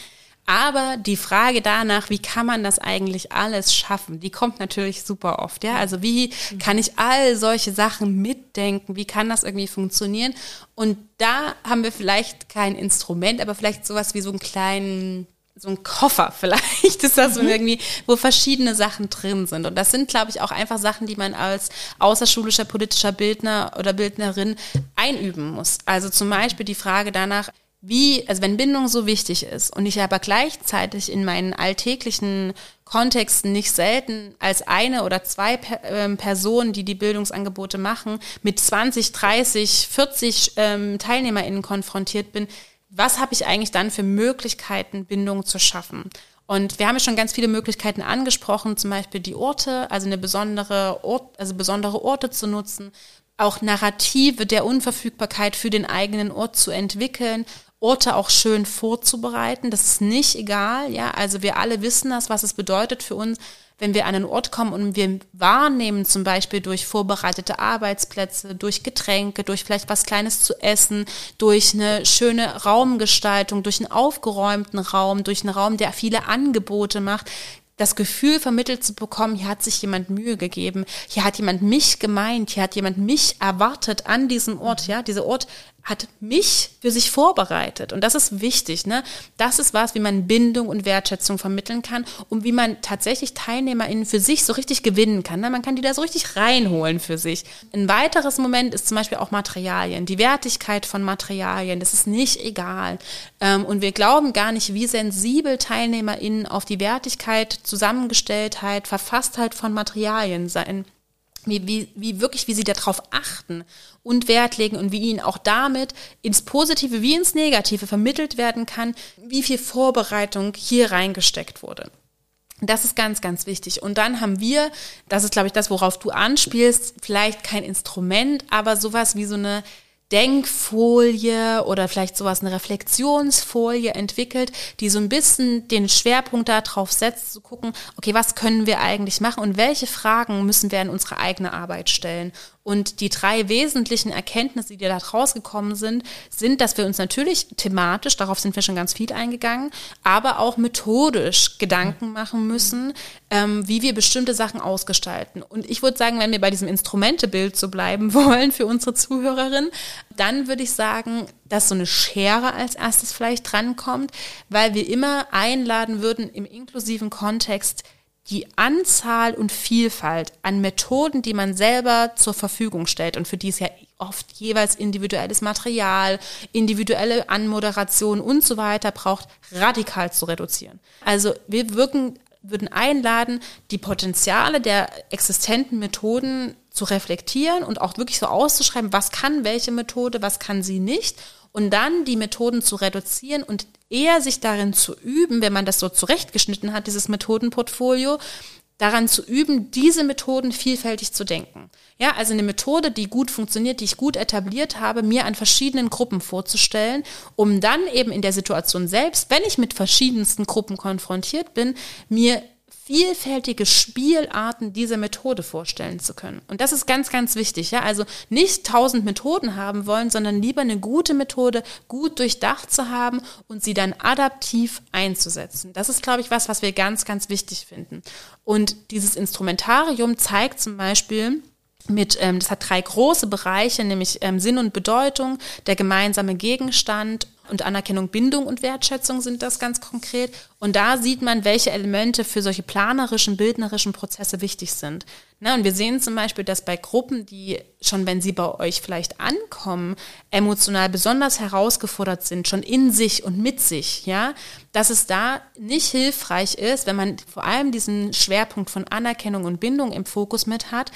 Aber 0.47 0.97
die 0.97 1.17
Frage 1.17 1.61
danach, 1.61 2.11
wie 2.11 2.19
kann 2.19 2.45
man 2.45 2.63
das 2.63 2.77
eigentlich 2.77 3.31
alles 3.31 3.73
schaffen, 3.73 4.19
die 4.19 4.29
kommt 4.29 4.59
natürlich 4.59 5.03
super 5.03 5.39
oft. 5.39 5.63
Ja, 5.63 5.75
also 5.77 6.03
wie 6.03 6.31
kann 6.59 6.77
ich 6.77 6.99
all 6.99 7.35
solche 7.35 7.71
Sachen 7.71 8.21
mitdenken? 8.21 8.95
Wie 8.95 9.05
kann 9.05 9.27
das 9.27 9.43
irgendwie 9.43 9.67
funktionieren? 9.67 10.35
Und 10.75 10.97
da 11.17 11.55
haben 11.67 11.83
wir 11.83 11.91
vielleicht 11.91 12.47
kein 12.49 12.75
Instrument, 12.75 13.41
aber 13.41 13.55
vielleicht 13.55 13.87
sowas 13.87 14.13
wie 14.13 14.21
so 14.21 14.29
einen 14.29 14.39
kleinen 14.39 15.27
so 15.55 15.69
ein 15.69 15.83
Koffer 15.83 16.33
vielleicht 16.37 16.83
ist 17.03 17.17
das 17.17 17.35
mhm. 17.35 17.47
irgendwie, 17.47 17.79
wo 18.05 18.15
verschiedene 18.15 18.75
Sachen 18.75 19.09
drin 19.09 19.47
sind. 19.47 19.65
Und 19.65 19.75
das 19.75 19.91
sind, 19.91 20.09
glaube 20.09 20.29
ich, 20.29 20.41
auch 20.41 20.51
einfach 20.51 20.77
Sachen, 20.77 21.07
die 21.07 21.15
man 21.15 21.33
als 21.33 21.69
außerschulischer 21.99 22.65
politischer 22.65 23.11
Bildner 23.11 23.71
oder 23.79 23.93
Bildnerin 23.93 24.55
einüben 24.95 25.51
muss. 25.51 25.77
Also 25.85 26.09
zum 26.09 26.29
Beispiel 26.29 26.65
die 26.65 26.75
Frage 26.75 27.11
danach, 27.11 27.49
wie, 27.87 28.27
also 28.27 28.41
wenn 28.41 28.57
Bindung 28.57 28.87
so 28.87 29.05
wichtig 29.05 29.43
ist 29.43 29.75
und 29.75 29.85
ich 29.85 30.01
aber 30.01 30.17
gleichzeitig 30.17 31.11
in 31.11 31.23
meinen 31.23 31.53
alltäglichen 31.53 32.53
Kontexten 32.83 33.51
nicht 33.51 33.71
selten 33.71 34.33
als 34.39 34.63
eine 34.63 35.03
oder 35.03 35.23
zwei 35.23 35.59
ähm, 35.83 36.17
Personen, 36.17 36.73
die 36.73 36.83
die 36.83 36.95
Bildungsangebote 36.95 37.77
machen, 37.77 38.19
mit 38.41 38.59
20, 38.59 39.11
30, 39.11 39.87
40 39.89 40.51
ähm, 40.55 40.97
TeilnehmerInnen 40.97 41.61
konfrontiert 41.61 42.31
bin, 42.31 42.47
was 42.95 43.19
habe 43.19 43.33
ich 43.33 43.45
eigentlich 43.45 43.71
dann 43.71 43.91
für 43.91 44.03
Möglichkeiten, 44.03 45.05
Bindung 45.05 45.45
zu 45.45 45.59
schaffen? 45.59 46.09
Und 46.47 46.79
wir 46.79 46.87
haben 46.87 46.95
ja 46.95 46.99
schon 46.99 47.15
ganz 47.15 47.33
viele 47.33 47.47
Möglichkeiten 47.47 48.01
angesprochen, 48.01 48.77
zum 48.77 48.91
Beispiel 48.91 49.19
die 49.19 49.35
Orte, 49.35 49.89
also 49.91 50.05
eine 50.05 50.17
besondere 50.17 51.03
Ort, 51.03 51.39
also 51.39 51.55
besondere 51.55 52.03
Orte 52.03 52.29
zu 52.29 52.47
nutzen, 52.47 52.91
auch 53.37 53.61
Narrative 53.61 54.45
der 54.45 54.65
Unverfügbarkeit 54.65 55.55
für 55.55 55.69
den 55.69 55.85
eigenen 55.85 56.31
Ort 56.31 56.55
zu 56.55 56.71
entwickeln 56.71 57.45
Orte 57.79 58.15
auch 58.15 58.29
schön 58.29 58.65
vorzubereiten. 58.65 59.69
Das 59.69 59.83
ist 59.83 60.01
nicht 60.01 60.35
egal, 60.35 60.91
ja. 60.91 61.11
Also 61.11 61.41
wir 61.41 61.57
alle 61.57 61.81
wissen 61.81 62.09
das, 62.09 62.29
was 62.29 62.43
es 62.43 62.53
bedeutet 62.53 63.03
für 63.03 63.15
uns, 63.15 63.37
wenn 63.77 63.93
wir 63.93 64.05
an 64.05 64.15
einen 64.15 64.25
Ort 64.25 64.51
kommen 64.51 64.71
und 64.71 64.95
wir 64.95 65.19
wahrnehmen, 65.33 66.05
zum 66.05 66.23
Beispiel 66.23 66.61
durch 66.61 66.85
vorbereitete 66.87 67.59
Arbeitsplätze, 67.59 68.55
durch 68.55 68.83
Getränke, 68.83 69.43
durch 69.43 69.65
vielleicht 69.65 69.89
was 69.89 70.05
Kleines 70.05 70.41
zu 70.41 70.53
essen, 70.61 71.05
durch 71.37 71.73
eine 71.73 72.05
schöne 72.05 72.63
Raumgestaltung, 72.63 73.63
durch 73.63 73.81
einen 73.81 73.91
aufgeräumten 73.91 74.79
Raum, 74.79 75.25
durch 75.25 75.43
einen 75.43 75.53
Raum, 75.53 75.75
der 75.75 75.91
viele 75.91 76.27
Angebote 76.27 77.01
macht, 77.01 77.29
das 77.77 77.97
Gefühl 77.97 78.39
vermittelt 78.39 78.85
zu 78.85 78.93
bekommen, 78.93 79.35
hier 79.35 79.49
hat 79.49 79.61
sich 79.61 79.81
jemand 79.81 80.09
Mühe 80.09 80.37
gegeben, 80.37 80.85
hier 81.09 81.25
hat 81.25 81.37
jemand 81.37 81.61
mich 81.61 81.99
gemeint, 81.99 82.51
hier 82.51 82.63
hat 82.63 82.75
jemand 82.75 82.97
mich 82.97 83.35
erwartet 83.41 84.07
an 84.07 84.29
diesem 84.29 84.61
Ort, 84.61 84.87
ja, 84.87 85.01
dieser 85.01 85.25
Ort 85.25 85.47
hat 85.85 86.07
mich 86.19 86.71
für 86.81 86.89
sich 86.89 87.11
vorbereitet. 87.11 87.93
Und 87.93 88.01
das 88.01 88.15
ist 88.15 88.41
wichtig. 88.41 88.87
Ne? 88.87 89.03
Das 89.37 89.59
ist 89.59 89.75
was, 89.75 89.93
wie 89.93 89.99
man 89.99 90.25
Bindung 90.25 90.67
und 90.67 90.83
Wertschätzung 90.83 91.37
vermitteln 91.37 91.83
kann 91.83 92.05
und 92.27 92.43
wie 92.43 92.51
man 92.51 92.81
tatsächlich 92.81 93.35
TeilnehmerInnen 93.35 94.07
für 94.07 94.19
sich 94.19 94.45
so 94.45 94.53
richtig 94.53 94.81
gewinnen 94.81 95.21
kann. 95.21 95.41
Ne? 95.41 95.51
Man 95.51 95.61
kann 95.61 95.75
die 95.75 95.83
da 95.83 95.93
so 95.93 96.01
richtig 96.01 96.35
reinholen 96.35 96.99
für 96.99 97.19
sich. 97.19 97.45
Ein 97.71 97.87
weiteres 97.87 98.39
Moment 98.39 98.73
ist 98.73 98.87
zum 98.87 98.97
Beispiel 98.97 99.19
auch 99.19 99.29
Materialien. 99.29 100.07
Die 100.07 100.17
Wertigkeit 100.17 100.87
von 100.87 101.03
Materialien, 101.03 101.79
das 101.79 101.93
ist 101.93 102.07
nicht 102.07 102.41
egal. 102.41 102.97
Ähm, 103.39 103.63
und 103.63 103.81
wir 103.81 103.91
glauben 103.91 104.33
gar 104.33 104.51
nicht, 104.51 104.73
wie 104.73 104.87
sensibel 104.87 105.59
TeilnehmerInnen 105.59 106.47
auf 106.47 106.65
die 106.65 106.79
Wertigkeit, 106.79 107.53
Zusammengestelltheit, 107.61 108.87
Verfasstheit 108.87 109.53
von 109.53 109.71
Materialien 109.71 110.49
sein 110.49 110.85
wie, 111.45 111.67
wie, 111.67 111.89
wie 111.95 112.21
wirklich, 112.21 112.47
wie 112.47 112.53
sie 112.53 112.63
darauf 112.63 113.01
achten 113.11 113.63
und 114.05 114.27
Wert 114.27 114.57
legen 114.57 114.77
und 114.77 114.91
wie 114.91 114.99
ihnen 114.99 115.19
auch 115.19 115.39
damit 115.39 115.95
ins 116.21 116.43
Positive 116.43 117.01
wie 117.01 117.15
ins 117.15 117.33
Negative 117.33 117.87
vermittelt 117.87 118.37
werden 118.37 118.67
kann, 118.67 118.93
wie 119.17 119.41
viel 119.41 119.57
Vorbereitung 119.57 120.53
hier 120.55 120.91
reingesteckt 120.91 121.63
wurde. 121.63 121.91
Das 122.61 122.85
ist 122.85 122.95
ganz, 122.95 123.19
ganz 123.19 123.47
wichtig. 123.47 123.81
Und 123.81 123.97
dann 123.97 124.21
haben 124.21 124.39
wir, 124.39 124.71
das 125.09 125.23
ist, 125.23 125.33
glaube 125.33 125.47
ich, 125.47 125.53
das, 125.53 125.71
worauf 125.71 125.97
du 125.97 126.11
anspielst, 126.11 126.95
vielleicht 127.01 127.43
kein 127.43 127.63
Instrument, 127.63 128.45
aber 128.51 128.77
sowas 128.77 129.15
wie 129.15 129.25
so 129.25 129.35
eine 129.35 129.63
Denkfolie 130.11 131.65
oder 131.65 131.87
vielleicht 131.87 132.15
sowas, 132.15 132.41
eine 132.41 132.51
Reflexionsfolie 132.51 133.95
entwickelt, 133.95 134.51
die 134.79 134.89
so 134.89 134.99
ein 134.99 135.09
bisschen 135.09 135.67
den 135.67 135.89
Schwerpunkt 135.89 136.47
darauf 136.47 136.91
setzt, 136.91 137.33
zu 137.33 137.41
gucken, 137.41 137.73
okay, 137.97 138.13
was 138.13 138.35
können 138.35 138.67
wir 138.67 138.79
eigentlich 138.81 139.19
machen 139.19 139.41
und 139.41 139.57
welche 139.57 139.87
Fragen 139.87 140.45
müssen 140.45 140.71
wir 140.71 140.79
in 140.81 140.89
unsere 140.89 141.17
eigene 141.17 141.53
Arbeit 141.53 141.89
stellen. 141.89 142.31
Und 142.65 142.99
die 142.99 143.09
drei 143.09 143.47
wesentlichen 143.47 144.11
Erkenntnisse, 144.11 144.75
die 144.75 144.85
da 144.85 144.97
rausgekommen 144.97 145.75
sind, 145.75 146.03
sind, 146.31 146.61
dass 146.61 146.75
wir 146.77 146.87
uns 146.87 146.97
natürlich 146.97 147.45
thematisch, 147.57 148.17
darauf 148.17 148.39
sind 148.39 148.55
wir 148.55 148.63
schon 148.63 148.75
ganz 148.75 148.91
viel 148.91 149.13
eingegangen, 149.13 149.69
aber 150.01 150.39
auch 150.39 150.57
methodisch 150.57 151.59
Gedanken 151.59 152.11
machen 152.11 152.47
müssen, 152.47 152.93
ähm, 153.29 153.67
wie 153.67 153.83
wir 153.83 153.93
bestimmte 153.93 154.33
Sachen 154.33 154.59
ausgestalten. 154.59 155.43
Und 155.43 155.69
ich 155.69 155.83
würde 155.83 155.99
sagen, 155.99 156.17
wenn 156.17 156.31
wir 156.31 156.41
bei 156.41 156.49
diesem 156.49 156.67
Instrumentebild 156.67 157.55
so 157.55 157.67
bleiben 157.67 158.13
wollen 158.15 158.51
für 158.51 158.65
unsere 158.65 158.95
Zuhörerin, 158.95 159.69
dann 160.17 160.47
würde 160.47 160.63
ich 160.63 160.71
sagen, 160.71 161.27
dass 161.47 161.69
so 161.69 161.75
eine 161.75 161.85
Schere 161.85 162.55
als 162.55 162.73
erstes 162.73 163.13
vielleicht 163.13 163.51
drankommt, 163.51 164.09
weil 164.49 164.73
wir 164.73 164.89
immer 164.89 165.27
einladen 165.29 166.01
würden, 166.01 166.31
im 166.31 166.45
inklusiven 166.45 167.11
Kontext 167.11 167.83
die 168.29 168.47
Anzahl 168.55 169.35
und 169.35 169.51
Vielfalt 169.51 170.33
an 170.41 170.59
Methoden, 170.59 171.21
die 171.21 171.33
man 171.33 171.55
selber 171.55 172.13
zur 172.15 172.33
Verfügung 172.33 172.87
stellt 172.87 173.17
und 173.17 173.27
für 173.27 173.37
die 173.37 173.49
es 173.49 173.59
ja 173.59 173.69
oft 173.99 174.31
jeweils 174.33 174.75
individuelles 174.75 175.41
Material, 175.41 176.19
individuelle 176.51 177.29
Anmoderation 177.29 178.19
und 178.19 178.43
so 178.43 178.57
weiter 178.57 178.91
braucht, 178.91 179.27
radikal 179.51 180.11
zu 180.11 180.25
reduzieren. 180.25 180.79
Also 181.03 181.33
wir 181.47 181.75
wirken, 181.75 182.19
würden 182.41 182.67
einladen, 182.67 183.41
die 183.69 183.77
Potenziale 183.77 184.59
der 184.59 184.89
existenten 185.11 185.77
Methoden 185.77 186.55
zu 186.71 186.85
reflektieren 186.85 187.63
und 187.63 187.79
auch 187.79 187.97
wirklich 187.97 188.19
so 188.19 188.25
auszuschreiben, 188.25 188.91
was 188.91 189.11
kann 189.11 189.43
welche 189.43 189.71
Methode, 189.71 190.21
was 190.21 190.39
kann 190.39 190.63
sie 190.63 190.79
nicht 190.79 191.17
und 191.55 191.69
dann 191.69 192.03
die 192.03 192.17
Methoden 192.17 192.61
zu 192.61 192.75
reduzieren 192.75 193.41
und 193.41 193.65
eher 193.89 194.19
sich 194.19 194.41
darin 194.41 194.73
zu 194.73 194.93
üben, 194.99 195.41
wenn 195.41 195.53
man 195.53 195.65
das 195.65 195.79
so 195.79 195.87
zurechtgeschnitten 195.87 196.73
hat, 196.73 196.85
dieses 196.85 197.07
Methodenportfolio, 197.07 198.17
daran 198.77 199.07
zu 199.07 199.23
üben, 199.23 199.71
diese 199.71 200.03
Methoden 200.03 200.51
vielfältig 200.51 201.13
zu 201.13 201.23
denken. 201.23 201.69
Ja, 201.97 202.15
also 202.17 202.33
eine 202.33 202.43
Methode, 202.43 202.91
die 202.91 203.07
gut 203.07 203.31
funktioniert, 203.31 203.79
die 203.79 203.85
ich 203.85 203.95
gut 203.95 204.17
etabliert 204.17 204.81
habe, 204.81 205.01
mir 205.01 205.23
an 205.23 205.33
verschiedenen 205.33 205.89
Gruppen 205.89 206.19
vorzustellen, 206.19 207.03
um 207.37 207.61
dann 207.61 207.87
eben 207.93 208.11
in 208.11 208.21
der 208.21 208.33
Situation 208.33 208.89
selbst, 208.89 209.29
wenn 209.29 209.43
ich 209.47 209.57
mit 209.57 209.73
verschiedensten 209.73 210.43
Gruppen 210.45 210.75
konfrontiert 210.75 211.53
bin, 211.53 211.75
mir 212.09 212.43
vielfältige 212.85 213.65
Spielarten 213.65 214.71
dieser 214.71 214.97
Methode 214.97 215.41
vorstellen 215.41 215.99
zu 215.99 216.13
können. 216.13 216.43
Und 216.47 216.61
das 216.61 216.71
ist 216.71 216.85
ganz, 216.85 217.09
ganz 217.09 217.35
wichtig. 217.35 217.71
Ja? 217.71 217.81
Also 217.81 218.05
nicht 218.29 218.63
tausend 218.67 219.05
Methoden 219.05 219.55
haben 219.55 219.87
wollen, 219.87 220.11
sondern 220.11 220.39
lieber 220.39 220.61
eine 220.61 220.77
gute 220.77 221.15
Methode 221.15 221.63
gut 221.87 222.19
durchdacht 222.19 222.71
zu 222.71 222.89
haben 222.89 223.23
und 223.47 223.63
sie 223.63 223.73
dann 223.73 223.93
adaptiv 223.97 224.83
einzusetzen. 224.91 225.73
Das 225.73 225.89
ist, 225.89 226.03
glaube 226.03 226.21
ich, 226.21 226.29
was, 226.29 226.47
was 226.47 226.61
wir 226.61 226.73
ganz, 226.73 227.05
ganz 227.05 227.27
wichtig 227.27 227.65
finden. 227.65 228.03
Und 228.43 228.91
dieses 228.91 229.15
Instrumentarium 229.15 230.19
zeigt 230.19 230.61
zum 230.61 230.77
Beispiel, 230.77 231.41
mit, 231.87 232.17
ähm, 232.21 232.37
das 232.39 232.51
hat 232.51 232.69
drei 232.69 232.81
große 232.81 233.27
Bereiche, 233.27 233.83
nämlich 233.83 234.19
ähm, 234.21 234.39
Sinn 234.39 234.59
und 234.59 234.73
Bedeutung, 234.73 235.39
der 235.65 235.75
gemeinsame 235.75 236.35
Gegenstand 236.35 237.27
und 237.49 237.61
Anerkennung, 237.61 238.09
Bindung 238.09 238.45
und 238.45 238.61
Wertschätzung 238.61 239.21
sind 239.21 239.41
das 239.41 239.59
ganz 239.59 239.81
konkret. 239.81 240.33
Und 240.59 240.75
da 240.75 240.97
sieht 240.97 241.21
man, 241.21 241.45
welche 241.45 241.71
Elemente 241.71 242.23
für 242.23 242.41
solche 242.41 242.63
planerischen, 242.63 243.37
bildnerischen 243.37 243.93
Prozesse 243.93 244.41
wichtig 244.41 244.73
sind. 244.73 245.05
Na, 245.39 245.53
und 245.53 245.63
wir 245.63 245.73
sehen 245.73 245.99
zum 245.99 246.15
Beispiel, 246.15 246.43
dass 246.43 246.63
bei 246.63 246.77
Gruppen, 246.77 247.25
die 247.25 247.59
schon, 247.81 248.05
wenn 248.07 248.21
sie 248.21 248.31
bei 248.31 248.57
euch 248.59 248.81
vielleicht 248.81 249.19
ankommen, 249.19 249.95
emotional 250.31 250.89
besonders 250.89 251.39
herausgefordert 251.39 252.25
sind, 252.25 252.47
schon 252.47 252.63
in 252.63 252.91
sich 252.91 253.23
und 253.23 253.37
mit 253.37 253.59
sich, 253.59 254.05
ja, 254.05 254.33
dass 254.71 254.89
es 254.89 255.05
da 255.05 255.41
nicht 255.59 255.87
hilfreich 255.87 256.55
ist, 256.55 256.87
wenn 256.87 256.95
man 256.95 257.17
vor 257.19 257.43
allem 257.43 257.71
diesen 257.71 258.13
Schwerpunkt 258.13 258.69
von 258.69 258.87
Anerkennung 258.87 259.43
und 259.43 259.59
Bindung 259.59 259.91
im 259.91 260.05
Fokus 260.05 260.45
mit 260.47 260.71
hat, 260.71 260.91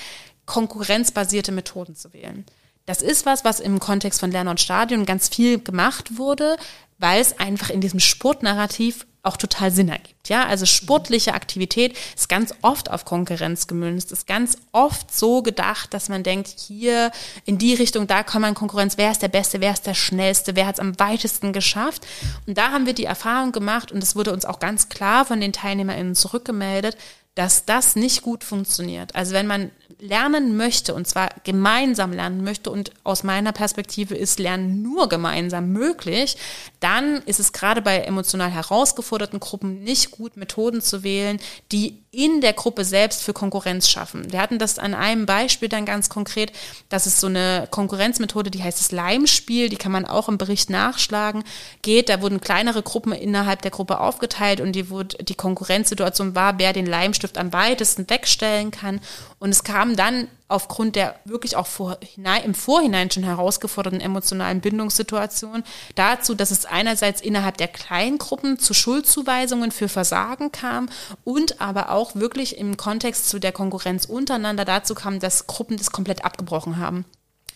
konkurrenzbasierte 0.45 1.51
Methoden 1.51 1.95
zu 1.95 2.11
wählen. 2.13 2.45
Das 2.89 3.03
ist 3.03 3.27
was, 3.27 3.45
was 3.45 3.59
im 3.59 3.79
Kontext 3.79 4.19
von 4.19 4.31
Lerner 4.31 4.49
und 4.49 4.59
Stadion 4.59 5.05
ganz 5.05 5.29
viel 5.29 5.59
gemacht 5.59 6.17
wurde, 6.17 6.57
weil 6.97 7.21
es 7.21 7.37
einfach 7.37 7.69
in 7.69 7.81
diesem 7.81 7.99
Sportnarrativ 7.99 9.05
auch 9.21 9.37
total 9.37 9.69
Sinn 9.69 9.89
ergibt. 9.89 10.27
Ja, 10.27 10.47
also 10.47 10.65
sportliche 10.65 11.35
Aktivität 11.35 11.95
ist 12.15 12.29
ganz 12.29 12.51
oft 12.63 12.89
auf 12.89 13.05
Konkurrenz 13.05 13.67
gemünzt, 13.67 14.11
ist 14.11 14.25
ganz 14.25 14.57
oft 14.71 15.13
so 15.13 15.43
gedacht, 15.43 15.93
dass 15.93 16.09
man 16.09 16.23
denkt, 16.23 16.47
hier 16.47 17.11
in 17.45 17.59
die 17.59 17.75
Richtung, 17.75 18.07
da 18.07 18.23
kann 18.23 18.41
man 18.41 18.55
Konkurrenz, 18.55 18.97
wer 18.97 19.11
ist 19.11 19.21
der 19.21 19.27
Beste, 19.27 19.61
wer 19.61 19.73
ist 19.73 19.85
der 19.85 19.93
Schnellste, 19.93 20.55
wer 20.55 20.65
hat 20.65 20.77
es 20.77 20.79
am 20.79 20.99
weitesten 20.99 21.53
geschafft. 21.53 22.07
Und 22.47 22.57
da 22.57 22.71
haben 22.71 22.87
wir 22.87 22.93
die 22.93 23.05
Erfahrung 23.05 23.51
gemacht 23.51 23.91
und 23.91 24.01
es 24.01 24.15
wurde 24.15 24.33
uns 24.33 24.45
auch 24.45 24.57
ganz 24.57 24.89
klar 24.89 25.25
von 25.25 25.39
den 25.39 25.53
TeilnehmerInnen 25.53 26.15
zurückgemeldet, 26.15 26.97
dass 27.35 27.65
das 27.65 27.95
nicht 27.95 28.23
gut 28.23 28.43
funktioniert. 28.43 29.13
Also 29.13 29.33
wenn 29.33 29.45
man 29.45 29.69
lernen 29.99 30.55
möchte 30.55 30.93
und 30.93 31.07
zwar 31.07 31.29
gemeinsam 31.43 32.13
lernen 32.13 32.43
möchte 32.43 32.71
und 32.71 32.91
aus 33.03 33.23
meiner 33.23 33.51
Perspektive 33.51 34.15
ist 34.15 34.39
Lernen 34.39 34.81
nur 34.81 35.09
gemeinsam 35.09 35.71
möglich, 35.71 36.37
dann 36.79 37.17
ist 37.25 37.39
es 37.39 37.51
gerade 37.51 37.81
bei 37.81 37.99
emotional 37.99 38.49
herausgeforderten 38.49 39.39
Gruppen 39.39 39.83
nicht 39.83 40.11
gut, 40.11 40.37
Methoden 40.37 40.81
zu 40.81 41.03
wählen, 41.03 41.39
die 41.71 41.97
in 42.11 42.41
der 42.41 42.53
Gruppe 42.53 42.85
selbst 42.85 43.21
für 43.21 43.33
Konkurrenz 43.33 43.87
schaffen. 43.87 44.31
Wir 44.31 44.41
hatten 44.41 44.57
das 44.57 44.79
an 44.79 44.95
einem 44.95 45.27
Beispiel 45.27 45.69
dann 45.69 45.85
ganz 45.85 46.09
konkret, 46.09 46.51
das 46.89 47.05
ist 47.05 47.19
so 47.19 47.27
eine 47.27 47.67
Konkurrenzmethode, 47.69 48.49
die 48.49 48.63
heißt 48.63 48.79
das 48.79 48.91
Leimspiel, 48.91 49.69
die 49.69 49.75
kann 49.75 49.91
man 49.91 50.05
auch 50.05 50.27
im 50.27 50.39
Bericht 50.39 50.71
nachschlagen, 50.71 51.43
geht, 51.83 52.09
da 52.09 52.21
wurden 52.21 52.41
kleinere 52.41 52.81
Gruppen 52.81 53.11
innerhalb 53.11 53.61
der 53.61 53.71
Gruppe 53.71 53.99
aufgeteilt 53.99 54.59
und 54.59 54.71
die, 54.71 54.89
wurde, 54.89 55.23
die 55.23 55.35
Konkurrenzsituation 55.35 56.33
war, 56.33 56.57
wer 56.57 56.73
den 56.73 56.87
Leimstift 56.87 57.37
am 57.37 57.53
weitesten 57.53 58.09
wegstellen 58.09 58.71
kann 58.71 59.01
und 59.37 59.49
es 59.49 59.63
kam 59.63 59.88
dann 59.95 60.27
aufgrund 60.47 60.95
der 60.95 61.15
wirklich 61.25 61.55
auch 61.55 61.67
vorhinein, 61.67 62.43
im 62.43 62.55
Vorhinein 62.55 63.11
schon 63.11 63.23
herausgeforderten 63.23 64.01
emotionalen 64.01 64.61
Bindungssituation 64.61 65.63
dazu, 65.95 66.33
dass 66.33 66.51
es 66.51 66.65
einerseits 66.65 67.21
innerhalb 67.21 67.57
der 67.57 67.67
Kleingruppen 67.67 68.57
zu 68.57 68.73
Schuldzuweisungen 68.73 69.71
für 69.71 69.87
Versagen 69.87 70.51
kam 70.51 70.89
und 71.23 71.61
aber 71.61 71.91
auch 71.91 72.15
wirklich 72.15 72.57
im 72.57 72.77
Kontext 72.77 73.29
zu 73.29 73.39
der 73.39 73.51
Konkurrenz 73.51 74.05
untereinander 74.05 74.65
dazu 74.65 74.95
kam, 74.95 75.19
dass 75.19 75.47
Gruppen 75.47 75.77
das 75.77 75.91
komplett 75.91 76.25
abgebrochen 76.25 76.77
haben. 76.77 77.05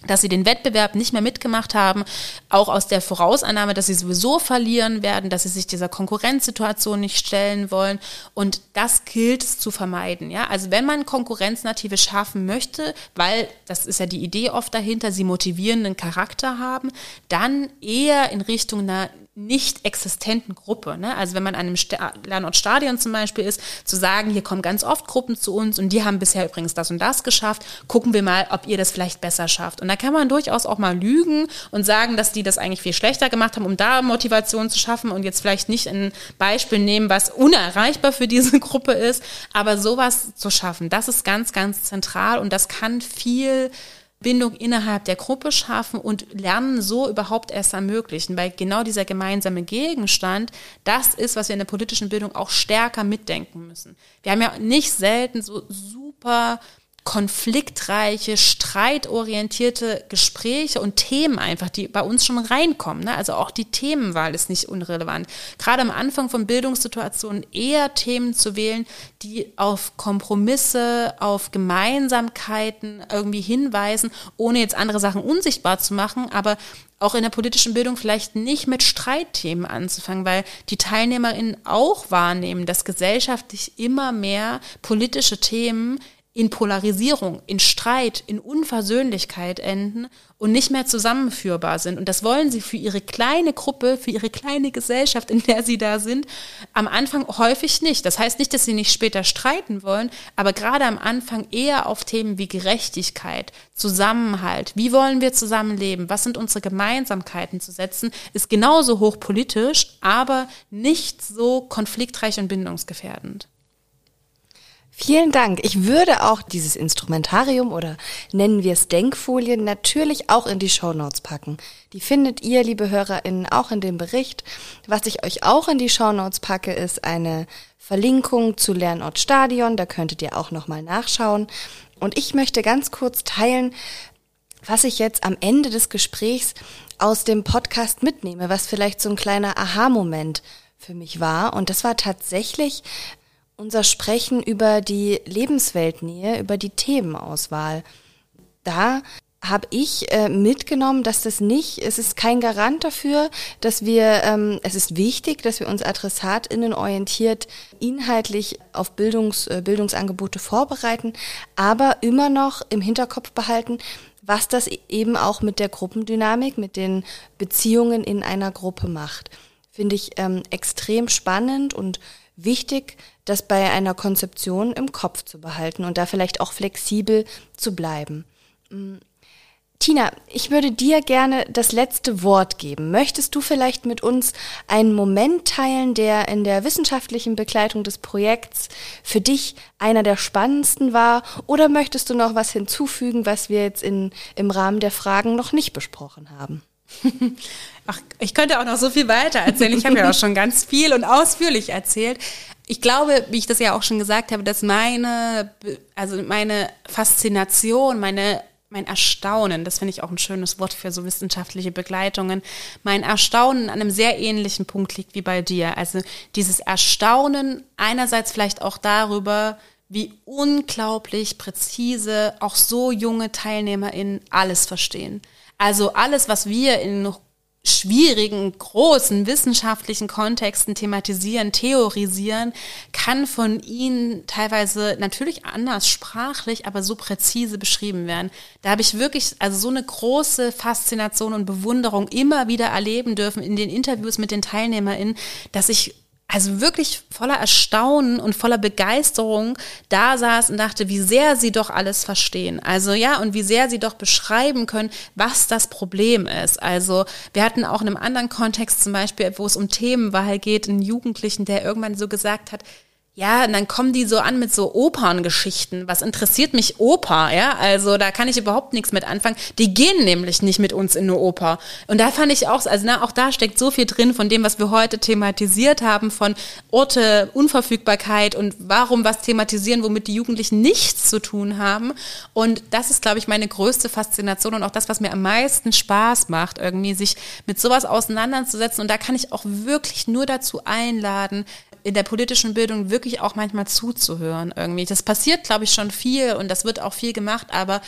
Dass 0.08 0.22
sie 0.22 0.30
den 0.30 0.46
Wettbewerb 0.46 0.96
nicht 0.96 1.14
mehr 1.14 1.22
mitgemacht 1.22 1.76
haben, 1.76 2.04
auch 2.50 2.70
aus 2.70 2.88
der 2.88 3.02
Vorausannahme, 3.02 3.74
dass 3.74 3.88
sie 3.88 3.94
sowieso 3.94 4.40
verlieren 4.40 5.04
werden, 5.04 5.30
dass 5.30 5.44
sie 5.44 5.50
sich 5.50 5.68
dieser 5.68 5.90
Konkurrenzsituation 5.90 7.00
nicht 7.00 7.26
stellen 7.26 7.72
wollen. 7.72 8.00
Und 8.34 8.62
das 8.74 9.06
gilt 9.06 9.44
es 9.44 9.60
zu 9.60 9.72
vermeiden. 9.72 10.32
Ja, 10.32 10.48
also 10.48 10.72
wenn 10.72 10.86
man 10.86 11.06
Konkurrenznative 11.06 11.98
schaffen 11.98 12.46
möchte, 12.46 12.94
weil 13.16 13.48
das 13.66 13.86
ist 13.86 14.00
ja 14.00 14.06
die 14.06 14.24
Idee 14.24 14.50
oft 14.50 14.74
dahinter, 14.74 15.12
sie 15.12 15.24
motivierenden 15.24 15.98
Charakter 15.98 16.60
haben, 16.60 16.92
dann 17.30 17.70
eher 17.82 18.32
in 18.32 18.42
Richtung 18.42 18.82
einer 18.82 19.10
nicht 19.36 19.84
existenten 19.84 20.54
Gruppe. 20.54 20.96
Ne? 20.96 21.18
Also 21.18 21.34
wenn 21.34 21.42
man 21.42 21.56
an 21.56 21.62
einem 21.62 21.76
Lernortstadion 22.26 23.00
zum 23.00 23.14
Beispiel 23.14 23.44
ist, 23.44 23.60
zu 23.84 23.96
sagen, 23.96 24.30
hier 24.30 24.44
kommen 24.44 24.62
ganz 24.62 24.84
oft 24.84 25.08
Gruppen 25.08 25.36
zu 25.36 25.56
uns 25.56 25.80
und 25.80 25.90
die 25.90 26.04
haben 26.04 26.20
bisher 26.20 26.46
übrigens 26.46 26.76
das 26.76 26.92
und 26.92 27.00
das 27.00 27.24
geschafft, 27.24 27.66
gucken 27.88 28.14
wir 28.14 28.22
mal, 28.22 28.46
ob 28.52 28.68
ihr 28.68 28.78
das 28.78 28.92
vielleicht 28.92 29.22
besser 29.22 29.48
schafft. 29.48 29.82
Und 29.82 29.88
da 29.88 29.96
kann 29.96 30.14
man 30.14 30.30
durchaus 30.30 30.68
auch 30.68 30.78
mal 30.78 30.96
lügen 30.96 31.48
und 31.72 31.84
sagen, 31.84 32.16
dass 32.16 32.32
die 32.32 32.44
das 32.44 32.60
eigentlich 32.60 32.84
viel 32.84 32.94
schlechter 32.94 33.30
gemacht 33.30 33.56
haben, 33.56 33.66
um 33.66 33.76
da 33.76 34.04
Motivation 34.04 34.70
zu 34.70 34.78
schaffen 34.78 35.10
und 35.10 35.24
jetzt 35.24 35.42
vielleicht 35.42 35.68
nicht 35.68 35.88
ein 35.88 36.12
Beispiel 36.38 36.78
nehmen, 36.78 37.10
was 37.10 37.32
unerreichbar 37.32 38.12
für 38.12 38.28
diese 38.28 38.60
Gruppe 38.60 38.92
ist, 38.92 39.24
aber 39.52 39.80
sowas 39.80 40.36
zu 40.36 40.52
schaffen, 40.52 40.90
das 40.90 41.08
ist 41.08 41.26
ganz, 41.26 41.54
ganz 41.54 41.84
zentral 41.84 42.38
und 42.38 42.54
das 42.54 42.68
kann 42.68 43.02
viel 43.02 43.72
Bindung 44.24 44.56
innerhalb 44.56 45.06
der 45.06 45.16
Gruppe 45.16 45.52
schaffen 45.52 46.00
und 46.00 46.26
Lernen 46.34 46.82
so 46.82 47.08
überhaupt 47.08 47.52
erst 47.52 47.74
ermöglichen, 47.74 48.36
weil 48.36 48.50
genau 48.50 48.82
dieser 48.84 49.06
gemeinsame 49.06 49.62
Gegenstand, 49.62 50.52
das 50.84 51.14
ist, 51.14 51.36
was 51.36 51.50
wir 51.50 51.54
in 51.54 51.60
der 51.60 51.66
politischen 51.66 52.10
Bildung 52.10 52.34
auch 52.34 52.50
stärker 52.50 53.04
mitdenken 53.04 53.68
müssen. 53.68 53.96
Wir 54.24 54.32
haben 54.32 54.42
ja 54.42 54.58
nicht 54.58 54.92
selten 54.92 55.44
so 55.44 55.64
super 55.70 56.60
konfliktreiche, 57.04 58.38
streitorientierte 58.38 60.06
Gespräche 60.08 60.80
und 60.80 60.96
Themen 60.96 61.38
einfach, 61.38 61.70
die 61.70 61.88
bei 61.90 62.02
uns 62.02 62.26
schon 62.26 62.38
reinkommen. 62.38 63.04
Ne? 63.04 63.16
Also 63.16 63.34
auch 63.34 63.52
die 63.52 63.66
Themenwahl 63.66 64.34
ist 64.34 64.50
nicht 64.50 64.70
unrelevant. 64.70 65.28
Gerade 65.58 65.82
am 65.82 65.92
Anfang 65.92 66.30
von 66.30 66.48
Bildungssituationen 66.48 67.46
eher 67.52 67.94
Themen 67.94 68.34
zu 68.34 68.56
wählen, 68.56 68.86
die 69.22 69.52
auf 69.58 69.98
Kompromisse, 69.98 71.14
auf 71.20 71.52
Gemeinsamkeiten 71.52 73.04
irgendwie 73.12 73.42
hinweisen, 73.42 74.10
ohne 74.38 74.60
jetzt 74.60 74.76
andere 74.76 75.02
Sachen 75.02 75.22
unsichtbar 75.22 75.80
zu 75.80 75.94
machen, 75.94 76.30
aber 76.32 76.58
auch 77.00 77.16
in 77.16 77.24
der 77.24 77.30
politischen 77.30 77.74
Bildung 77.74 77.98
vielleicht 77.98 78.38
nicht 78.38 78.66
mit 78.68 78.82
Streitthemen 78.82 79.66
anzufangen, 79.66 80.24
weil 80.24 80.46
die 80.70 80.78
TeilnehmerInnen 80.78 81.58
auch 81.66 82.12
wahrnehmen, 82.12 82.66
dass 82.66 82.86
gesellschaftlich 82.86 83.74
immer 83.78 84.14
mehr 84.14 84.62
politische 84.82 85.38
Themen 85.38 86.00
in 86.36 86.50
Polarisierung, 86.50 87.44
in 87.46 87.60
Streit, 87.60 88.24
in 88.26 88.40
Unversöhnlichkeit 88.40 89.60
enden 89.60 90.08
und 90.40 90.52
nicht 90.52 90.72
mehr 90.72 90.88
zusammenführbar 90.88 91.78
sind. 91.78 92.00
Und 92.00 92.10
das 92.10 92.24
wollen 92.24 92.50
sie 92.50 92.60
für 92.60 92.76
ihre 92.76 93.02
kleine 93.02 93.54
Gruppe, 93.54 93.98
für 93.98 94.10
ihre 94.10 94.32
kleine 94.32 94.72
Gesellschaft, 94.72 95.30
in 95.30 95.44
der 95.44 95.62
sie 95.62 95.78
da 95.78 96.00
sind, 96.00 96.26
am 96.74 96.88
Anfang 96.88 97.28
häufig 97.28 97.84
nicht. 97.84 98.04
Das 98.08 98.18
heißt 98.18 98.40
nicht, 98.40 98.52
dass 98.52 98.66
sie 98.66 98.74
nicht 98.74 98.92
später 98.92 99.24
streiten 99.24 99.84
wollen, 99.84 100.10
aber 100.36 100.54
gerade 100.54 100.86
am 100.86 100.98
Anfang 100.98 101.48
eher 101.52 101.86
auf 101.86 102.04
Themen 102.04 102.40
wie 102.40 102.48
Gerechtigkeit, 102.48 103.54
Zusammenhalt, 103.76 104.72
wie 104.76 104.92
wollen 104.92 105.22
wir 105.22 105.34
zusammenleben, 105.34 106.10
was 106.10 106.24
sind 106.24 106.38
unsere 106.38 106.62
Gemeinsamkeiten 106.62 107.60
zu 107.60 107.72
setzen, 107.72 108.12
ist 108.34 108.50
genauso 108.50 109.00
hochpolitisch, 109.00 109.98
aber 110.02 110.48
nicht 110.72 111.22
so 111.24 111.62
konfliktreich 111.62 112.40
und 112.40 112.48
bindungsgefährdend. 112.48 113.48
Vielen 114.96 115.32
Dank. 115.32 115.60
Ich 115.64 115.86
würde 115.86 116.22
auch 116.24 116.44
dieses 116.44 116.76
Instrumentarium 116.76 117.74
oder 117.74 117.98
nennen 118.32 118.64
wir 118.64 118.74
es 118.74 118.88
Denkfolien 118.88 119.64
natürlich 119.64 120.30
auch 120.30 120.46
in 120.46 120.60
die 120.60 120.70
Show 120.70 120.94
Notes 120.94 121.20
packen. 121.20 121.58
Die 121.94 122.00
findet 122.00 122.42
ihr, 122.44 122.64
liebe 122.64 122.92
HörerInnen, 122.92 123.48
auch 123.48 123.72
in 123.72 123.82
dem 123.82 123.98
Bericht. 123.98 124.44
Was 124.86 125.08
ich 125.08 125.26
euch 125.26 125.44
auch 125.44 125.68
in 125.68 125.80
die 125.80 125.90
Show 125.90 126.12
Notes 126.12 126.40
packe, 126.40 126.72
ist 126.72 127.04
eine 127.04 127.48
Verlinkung 127.80 128.56
zu 128.56 128.72
Lernort 128.72 129.18
Stadion. 129.18 129.78
Da 129.78 129.88
könntet 129.88 130.22
ihr 130.22 130.38
auch 130.38 130.52
nochmal 130.52 130.84
nachschauen. 130.84 131.48
Und 132.00 132.16
ich 132.16 132.36
möchte 132.36 132.62
ganz 132.62 132.92
kurz 132.92 133.24
teilen, 133.24 133.74
was 134.64 134.84
ich 134.84 135.00
jetzt 135.00 135.24
am 135.24 135.36
Ende 135.40 135.72
des 135.72 135.90
Gesprächs 135.90 136.54
aus 137.00 137.24
dem 137.24 137.44
Podcast 137.44 138.04
mitnehme, 138.04 138.48
was 138.48 138.68
vielleicht 138.68 139.02
so 139.02 139.10
ein 139.10 139.16
kleiner 139.16 139.58
Aha-Moment 139.58 140.44
für 140.78 140.94
mich 140.94 141.20
war. 141.20 141.54
Und 141.54 141.72
das 141.72 141.84
war 141.84 141.98
tatsächlich 141.98 142.84
unser 143.64 143.84
Sprechen 143.86 144.44
über 144.44 144.82
die 144.82 145.22
Lebensweltnähe, 145.26 146.38
über 146.38 146.58
die 146.58 146.70
Themenauswahl. 146.70 147.84
Da 148.66 149.02
habe 149.42 149.68
ich 149.70 150.12
äh, 150.12 150.28
mitgenommen, 150.28 151.04
dass 151.04 151.22
das 151.22 151.40
nicht, 151.40 151.80
es 151.80 151.98
ist 151.98 152.18
kein 152.18 152.42
Garant 152.42 152.84
dafür, 152.84 153.30
dass 153.62 153.86
wir, 153.86 154.24
ähm, 154.26 154.60
es 154.64 154.76
ist 154.76 154.98
wichtig, 154.98 155.42
dass 155.44 155.62
wir 155.62 155.70
uns 155.70 155.82
AdressatInnen 155.82 156.74
orientiert 156.74 157.48
inhaltlich 157.80 158.60
auf 158.74 158.92
Bildungs, 158.92 159.48
äh, 159.48 159.62
Bildungsangebote 159.64 160.40
vorbereiten, 160.40 161.14
aber 161.56 161.98
immer 162.02 162.28
noch 162.28 162.64
im 162.70 162.82
Hinterkopf 162.82 163.32
behalten, 163.32 163.78
was 164.22 164.50
das 164.50 164.68
eben 164.90 165.16
auch 165.16 165.42
mit 165.42 165.60
der 165.60 165.70
Gruppendynamik, 165.70 166.58
mit 166.58 166.76
den 166.76 167.06
Beziehungen 167.38 168.04
in 168.04 168.24
einer 168.24 168.52
Gruppe 168.52 168.90
macht. 168.90 169.30
Finde 169.72 169.96
ich 169.96 170.12
ähm, 170.18 170.44
extrem 170.52 171.08
spannend 171.08 171.74
und 171.74 172.00
wichtig, 172.36 172.98
das 173.26 173.48
bei 173.48 173.72
einer 173.72 173.94
Konzeption 173.94 174.74
im 174.74 174.92
Kopf 174.92 175.24
zu 175.24 175.40
behalten 175.40 175.86
und 175.86 175.98
da 175.98 176.06
vielleicht 176.06 176.42
auch 176.42 176.52
flexibel 176.52 177.26
zu 177.56 177.76
bleiben. 177.76 178.26
Mm. 178.70 178.96
Tina, 179.80 180.12
ich 180.28 180.50
würde 180.50 180.72
dir 180.72 181.02
gerne 181.02 181.46
das 181.50 181.74
letzte 181.74 182.24
Wort 182.24 182.58
geben. 182.58 182.90
Möchtest 182.92 183.36
du 183.36 183.42
vielleicht 183.42 183.86
mit 183.86 184.02
uns 184.02 184.32
einen 184.66 184.94
Moment 184.94 185.46
teilen, 185.46 185.94
der 185.94 186.30
in 186.30 186.46
der 186.46 186.64
wissenschaftlichen 186.64 187.36
Begleitung 187.36 187.84
des 187.84 187.98
Projekts 187.98 188.70
für 189.04 189.20
dich 189.20 189.56
einer 189.80 190.02
der 190.02 190.16
spannendsten 190.16 190.94
war? 190.94 191.22
Oder 191.48 191.68
möchtest 191.68 192.10
du 192.10 192.14
noch 192.14 192.34
was 192.34 192.54
hinzufügen, 192.54 193.26
was 193.26 193.50
wir 193.50 193.62
jetzt 193.62 193.84
in, 193.84 194.12
im 194.36 194.52
Rahmen 194.52 194.80
der 194.80 194.92
Fragen 194.92 195.36
noch 195.36 195.52
nicht 195.52 195.74
besprochen 195.74 196.30
haben? 196.30 196.64
Ach, 197.88 198.00
ich 198.20 198.34
könnte 198.34 198.60
auch 198.60 198.66
noch 198.66 198.78
so 198.78 198.90
viel 198.90 199.08
weiter 199.08 199.40
erzählen. 199.40 199.78
Ich 199.78 199.86
habe 199.86 199.98
ja 199.98 200.10
auch 200.10 200.14
schon 200.14 200.34
ganz 200.34 200.64
viel 200.64 200.94
und 200.94 201.04
ausführlich 201.04 201.70
erzählt. 201.70 202.18
Ich 202.66 202.80
glaube, 202.80 203.26
wie 203.30 203.38
ich 203.38 203.46
das 203.46 203.60
ja 203.60 203.76
auch 203.76 203.84
schon 203.84 204.00
gesagt 204.00 204.32
habe, 204.32 204.44
dass 204.44 204.62
meine, 204.62 205.52
also 205.96 206.22
meine 206.24 206.70
Faszination, 206.88 208.00
meine 208.00 208.42
mein 208.74 208.88
Erstaunen, 208.88 209.64
das 209.64 209.80
finde 209.80 209.92
ich 209.92 210.04
auch 210.04 210.10
ein 210.10 210.18
schönes 210.18 210.60
Wort 210.60 210.74
für 210.74 210.92
so 210.92 211.06
wissenschaftliche 211.06 211.72
Begleitungen, 211.72 212.42
mein 212.82 213.04
Erstaunen 213.04 213.70
an 213.70 213.80
einem 213.80 213.92
sehr 213.92 214.20
ähnlichen 214.20 214.66
Punkt 214.66 214.98
liegt 214.98 215.16
wie 215.16 215.22
bei 215.22 215.42
dir. 215.42 215.78
Also 215.78 216.02
dieses 216.36 216.60
Erstaunen 216.60 217.64
einerseits 217.78 218.32
vielleicht 218.32 218.64
auch 218.64 218.80
darüber, 218.80 219.60
wie 219.90 220.14
unglaublich 220.26 221.38
präzise 221.38 222.34
auch 222.40 222.56
so 222.56 222.92
junge 222.92 223.32
TeilnehmerInnen 223.32 224.22
alles 224.32 224.66
verstehen. 224.66 225.22
Also 225.58 225.94
alles, 225.94 226.28
was 226.28 226.48
wir 226.48 226.80
in 226.82 227.14
schwierigen, 227.66 228.52
großen 228.58 229.26
wissenschaftlichen 229.26 230.10
Kontexten 230.10 230.76
thematisieren, 230.76 231.54
theorisieren, 231.54 232.52
kann 232.92 233.26
von 233.26 233.62
ihnen 233.62 234.28
teilweise 234.28 234.98
natürlich 235.00 235.46
anders 235.46 235.88
sprachlich, 235.88 236.68
aber 236.68 236.84
so 236.84 236.96
präzise 236.96 237.58
beschrieben 237.58 238.06
werden. 238.06 238.32
Da 238.62 238.72
habe 238.72 238.82
ich 238.82 239.00
wirklich 239.00 239.36
also 239.40 239.58
so 239.58 239.70
eine 239.70 239.84
große 239.84 240.52
Faszination 240.52 241.34
und 241.34 241.46
Bewunderung 241.46 242.10
immer 242.10 242.50
wieder 242.50 242.66
erleben 242.66 243.16
dürfen 243.16 243.42
in 243.42 243.56
den 243.56 243.70
Interviews 243.70 244.18
mit 244.18 244.32
den 244.32 244.42
TeilnehmerInnen, 244.42 245.16
dass 245.54 245.70
ich 245.70 245.96
also 246.28 246.62
wirklich 246.62 247.04
voller 247.12 247.36
Erstaunen 247.36 248.20
und 248.20 248.36
voller 248.36 248.58
Begeisterung 248.58 249.58
da 249.90 250.18
saß 250.18 250.50
und 250.50 250.58
dachte, 250.58 250.90
wie 250.90 251.00
sehr 251.00 251.36
sie 251.36 251.52
doch 251.52 251.70
alles 251.70 252.04
verstehen. 252.04 252.60
Also 252.60 252.94
ja, 252.94 253.20
und 253.20 253.36
wie 253.36 253.44
sehr 253.44 253.70
sie 253.70 253.78
doch 253.78 253.94
beschreiben 253.94 254.66
können, 254.66 254.90
was 255.14 255.48
das 255.48 255.68
Problem 255.68 256.26
ist. 256.26 256.62
Also 256.62 257.06
wir 257.34 257.44
hatten 257.44 257.66
auch 257.66 257.82
in 257.82 257.88
einem 257.88 257.98
anderen 257.98 258.30
Kontext 258.30 258.84
zum 258.84 258.94
Beispiel, 258.94 259.32
wo 259.38 259.46
es 259.46 259.56
um 259.56 259.70
Themenwahl 259.70 260.40
geht, 260.40 260.68
einen 260.68 260.82
Jugendlichen, 260.82 261.46
der 261.46 261.64
irgendwann 261.64 261.96
so 261.96 262.08
gesagt 262.08 262.52
hat, 262.52 262.64
ja, 263.16 263.46
und 263.46 263.54
dann 263.54 263.68
kommen 263.68 263.94
die 263.94 264.06
so 264.06 264.18
an 264.18 264.40
mit 264.40 264.52
so 264.52 264.74
Operngeschichten. 264.74 265.88
Was 265.88 266.02
interessiert 266.02 266.56
mich 266.56 266.80
Oper, 266.80 267.32
ja? 267.32 267.56
Also 267.60 268.00
da 268.00 268.10
kann 268.10 268.28
ich 268.28 268.38
überhaupt 268.38 268.74
nichts 268.74 268.92
mit 268.92 269.04
anfangen. 269.04 269.36
Die 269.60 269.72
gehen 269.72 270.04
nämlich 270.04 270.42
nicht 270.42 270.58
mit 270.58 270.74
uns 270.74 270.96
in 270.96 271.04
eine 271.04 271.20
Oper. 271.20 271.60
Und 271.86 272.00
da 272.00 272.10
fand 272.10 272.32
ich 272.32 272.48
auch, 272.48 272.66
also 272.66 272.86
na, 272.88 273.04
auch 273.04 273.12
da 273.12 273.32
steckt 273.32 273.60
so 273.60 273.70
viel 273.70 273.86
drin 273.86 274.16
von 274.16 274.30
dem, 274.30 274.44
was 274.44 274.58
wir 274.58 274.72
heute 274.72 274.98
thematisiert 274.98 275.84
haben, 275.84 276.10
von 276.10 276.34
Orte, 276.72 277.30
Unverfügbarkeit 277.36 278.34
und 278.34 278.56
warum 278.58 279.04
was 279.04 279.22
thematisieren, 279.22 279.84
womit 279.84 280.08
die 280.08 280.16
Jugendlichen 280.16 280.62
nichts 280.62 281.08
zu 281.08 281.20
tun 281.20 281.60
haben. 281.60 281.94
Und 282.34 282.64
das 282.72 282.90
ist, 282.90 283.04
glaube 283.04 283.20
ich, 283.20 283.28
meine 283.28 283.48
größte 283.48 283.90
Faszination 283.90 284.56
und 284.56 284.64
auch 284.64 284.72
das, 284.72 284.90
was 284.90 285.02
mir 285.02 285.14
am 285.14 285.22
meisten 285.22 285.72
Spaß 285.72 286.30
macht, 286.30 286.58
irgendwie 286.58 286.96
sich 286.96 287.16
mit 287.46 287.62
sowas 287.62 287.86
auseinanderzusetzen. 287.86 288.82
Und 288.82 288.88
da 288.88 288.98
kann 288.98 289.14
ich 289.14 289.32
auch 289.32 289.44
wirklich 289.46 290.08
nur 290.08 290.26
dazu 290.26 290.62
einladen, 290.66 291.46
in 291.84 291.94
der 291.94 292.04
politischen 292.04 292.54
Bildung 292.54 292.90
wirklich 292.90 293.20
auch 293.20 293.36
manchmal 293.36 293.68
zuzuhören 293.68 294.54
irgendwie. 294.56 294.86
Das 294.86 295.04
passiert, 295.04 295.44
glaube 295.44 295.66
ich, 295.66 295.74
schon 295.74 295.92
viel 295.92 296.34
und 296.34 296.48
das 296.48 296.66
wird 296.66 296.82
auch 296.82 296.94
viel 296.94 297.14
gemacht, 297.14 297.48
aber 297.52 297.82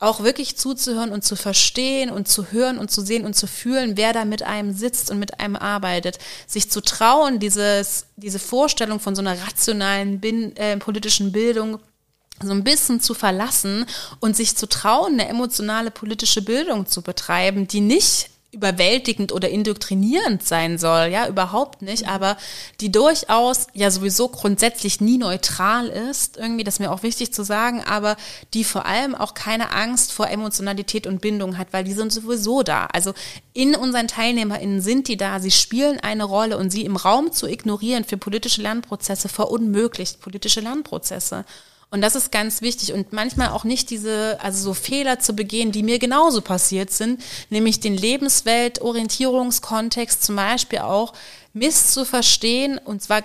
auch 0.00 0.22
wirklich 0.22 0.56
zuzuhören 0.56 1.10
und 1.10 1.24
zu 1.24 1.34
verstehen 1.34 2.10
und 2.10 2.28
zu 2.28 2.52
hören 2.52 2.78
und 2.78 2.90
zu 2.90 3.00
sehen 3.00 3.26
und 3.26 3.34
zu 3.34 3.48
fühlen, 3.48 3.96
wer 3.96 4.12
da 4.12 4.24
mit 4.24 4.44
einem 4.44 4.72
sitzt 4.72 5.10
und 5.10 5.18
mit 5.18 5.40
einem 5.40 5.56
arbeitet. 5.56 6.18
Sich 6.46 6.70
zu 6.70 6.80
trauen, 6.80 7.40
dieses, 7.40 8.06
diese 8.16 8.38
Vorstellung 8.38 9.00
von 9.00 9.16
so 9.16 9.22
einer 9.22 9.40
rationalen 9.42 10.20
bin, 10.20 10.56
äh, 10.56 10.76
politischen 10.76 11.32
Bildung 11.32 11.80
so 12.40 12.52
ein 12.52 12.62
bisschen 12.62 13.00
zu 13.00 13.14
verlassen 13.14 13.86
und 14.20 14.36
sich 14.36 14.56
zu 14.56 14.68
trauen, 14.68 15.14
eine 15.14 15.28
emotionale 15.28 15.90
politische 15.90 16.42
Bildung 16.42 16.86
zu 16.86 17.02
betreiben, 17.02 17.66
die 17.66 17.80
nicht 17.80 18.30
überwältigend 18.50 19.30
oder 19.32 19.50
indoktrinierend 19.50 20.42
sein 20.42 20.78
soll, 20.78 21.08
ja, 21.08 21.28
überhaupt 21.28 21.82
nicht, 21.82 22.04
mhm. 22.04 22.08
aber 22.08 22.38
die 22.80 22.90
durchaus 22.90 23.66
ja 23.74 23.90
sowieso 23.90 24.28
grundsätzlich 24.28 25.02
nie 25.02 25.18
neutral 25.18 25.88
ist, 25.88 26.38
irgendwie, 26.38 26.64
das 26.64 26.76
ist 26.76 26.80
mir 26.80 26.90
auch 26.90 27.02
wichtig 27.02 27.32
zu 27.34 27.44
sagen, 27.44 27.84
aber 27.84 28.16
die 28.54 28.64
vor 28.64 28.86
allem 28.86 29.14
auch 29.14 29.34
keine 29.34 29.70
Angst 29.72 30.12
vor 30.12 30.28
Emotionalität 30.28 31.06
und 31.06 31.20
Bindung 31.20 31.58
hat, 31.58 31.68
weil 31.72 31.84
die 31.84 31.92
sind 31.92 32.10
sowieso 32.10 32.62
da. 32.62 32.86
Also 32.86 33.12
in 33.52 33.74
unseren 33.74 34.08
TeilnehmerInnen 34.08 34.80
sind 34.80 35.08
die 35.08 35.18
da, 35.18 35.40
sie 35.40 35.50
spielen 35.50 36.00
eine 36.00 36.24
Rolle 36.24 36.56
und 36.56 36.70
sie 36.70 36.86
im 36.86 36.96
Raum 36.96 37.32
zu 37.32 37.46
ignorieren 37.46 38.04
für 38.04 38.16
politische 38.16 38.62
Lernprozesse 38.62 39.28
verunmöglicht 39.28 40.20
politische 40.20 40.60
Lernprozesse. 40.60 41.44
Und 41.90 42.02
das 42.02 42.14
ist 42.14 42.30
ganz 42.30 42.60
wichtig. 42.60 42.92
Und 42.92 43.14
manchmal 43.14 43.48
auch 43.48 43.64
nicht 43.64 43.88
diese, 43.90 44.38
also 44.42 44.62
so 44.62 44.74
Fehler 44.74 45.20
zu 45.20 45.32
begehen, 45.34 45.72
die 45.72 45.82
mir 45.82 45.98
genauso 45.98 46.42
passiert 46.42 46.90
sind, 46.90 47.22
nämlich 47.48 47.80
den 47.80 47.96
Lebensweltorientierungskontext 47.96 50.22
zum 50.22 50.36
Beispiel 50.36 50.80
auch 50.80 51.14
misszuverstehen. 51.54 52.76
Und 52.78 53.02
zwar 53.02 53.22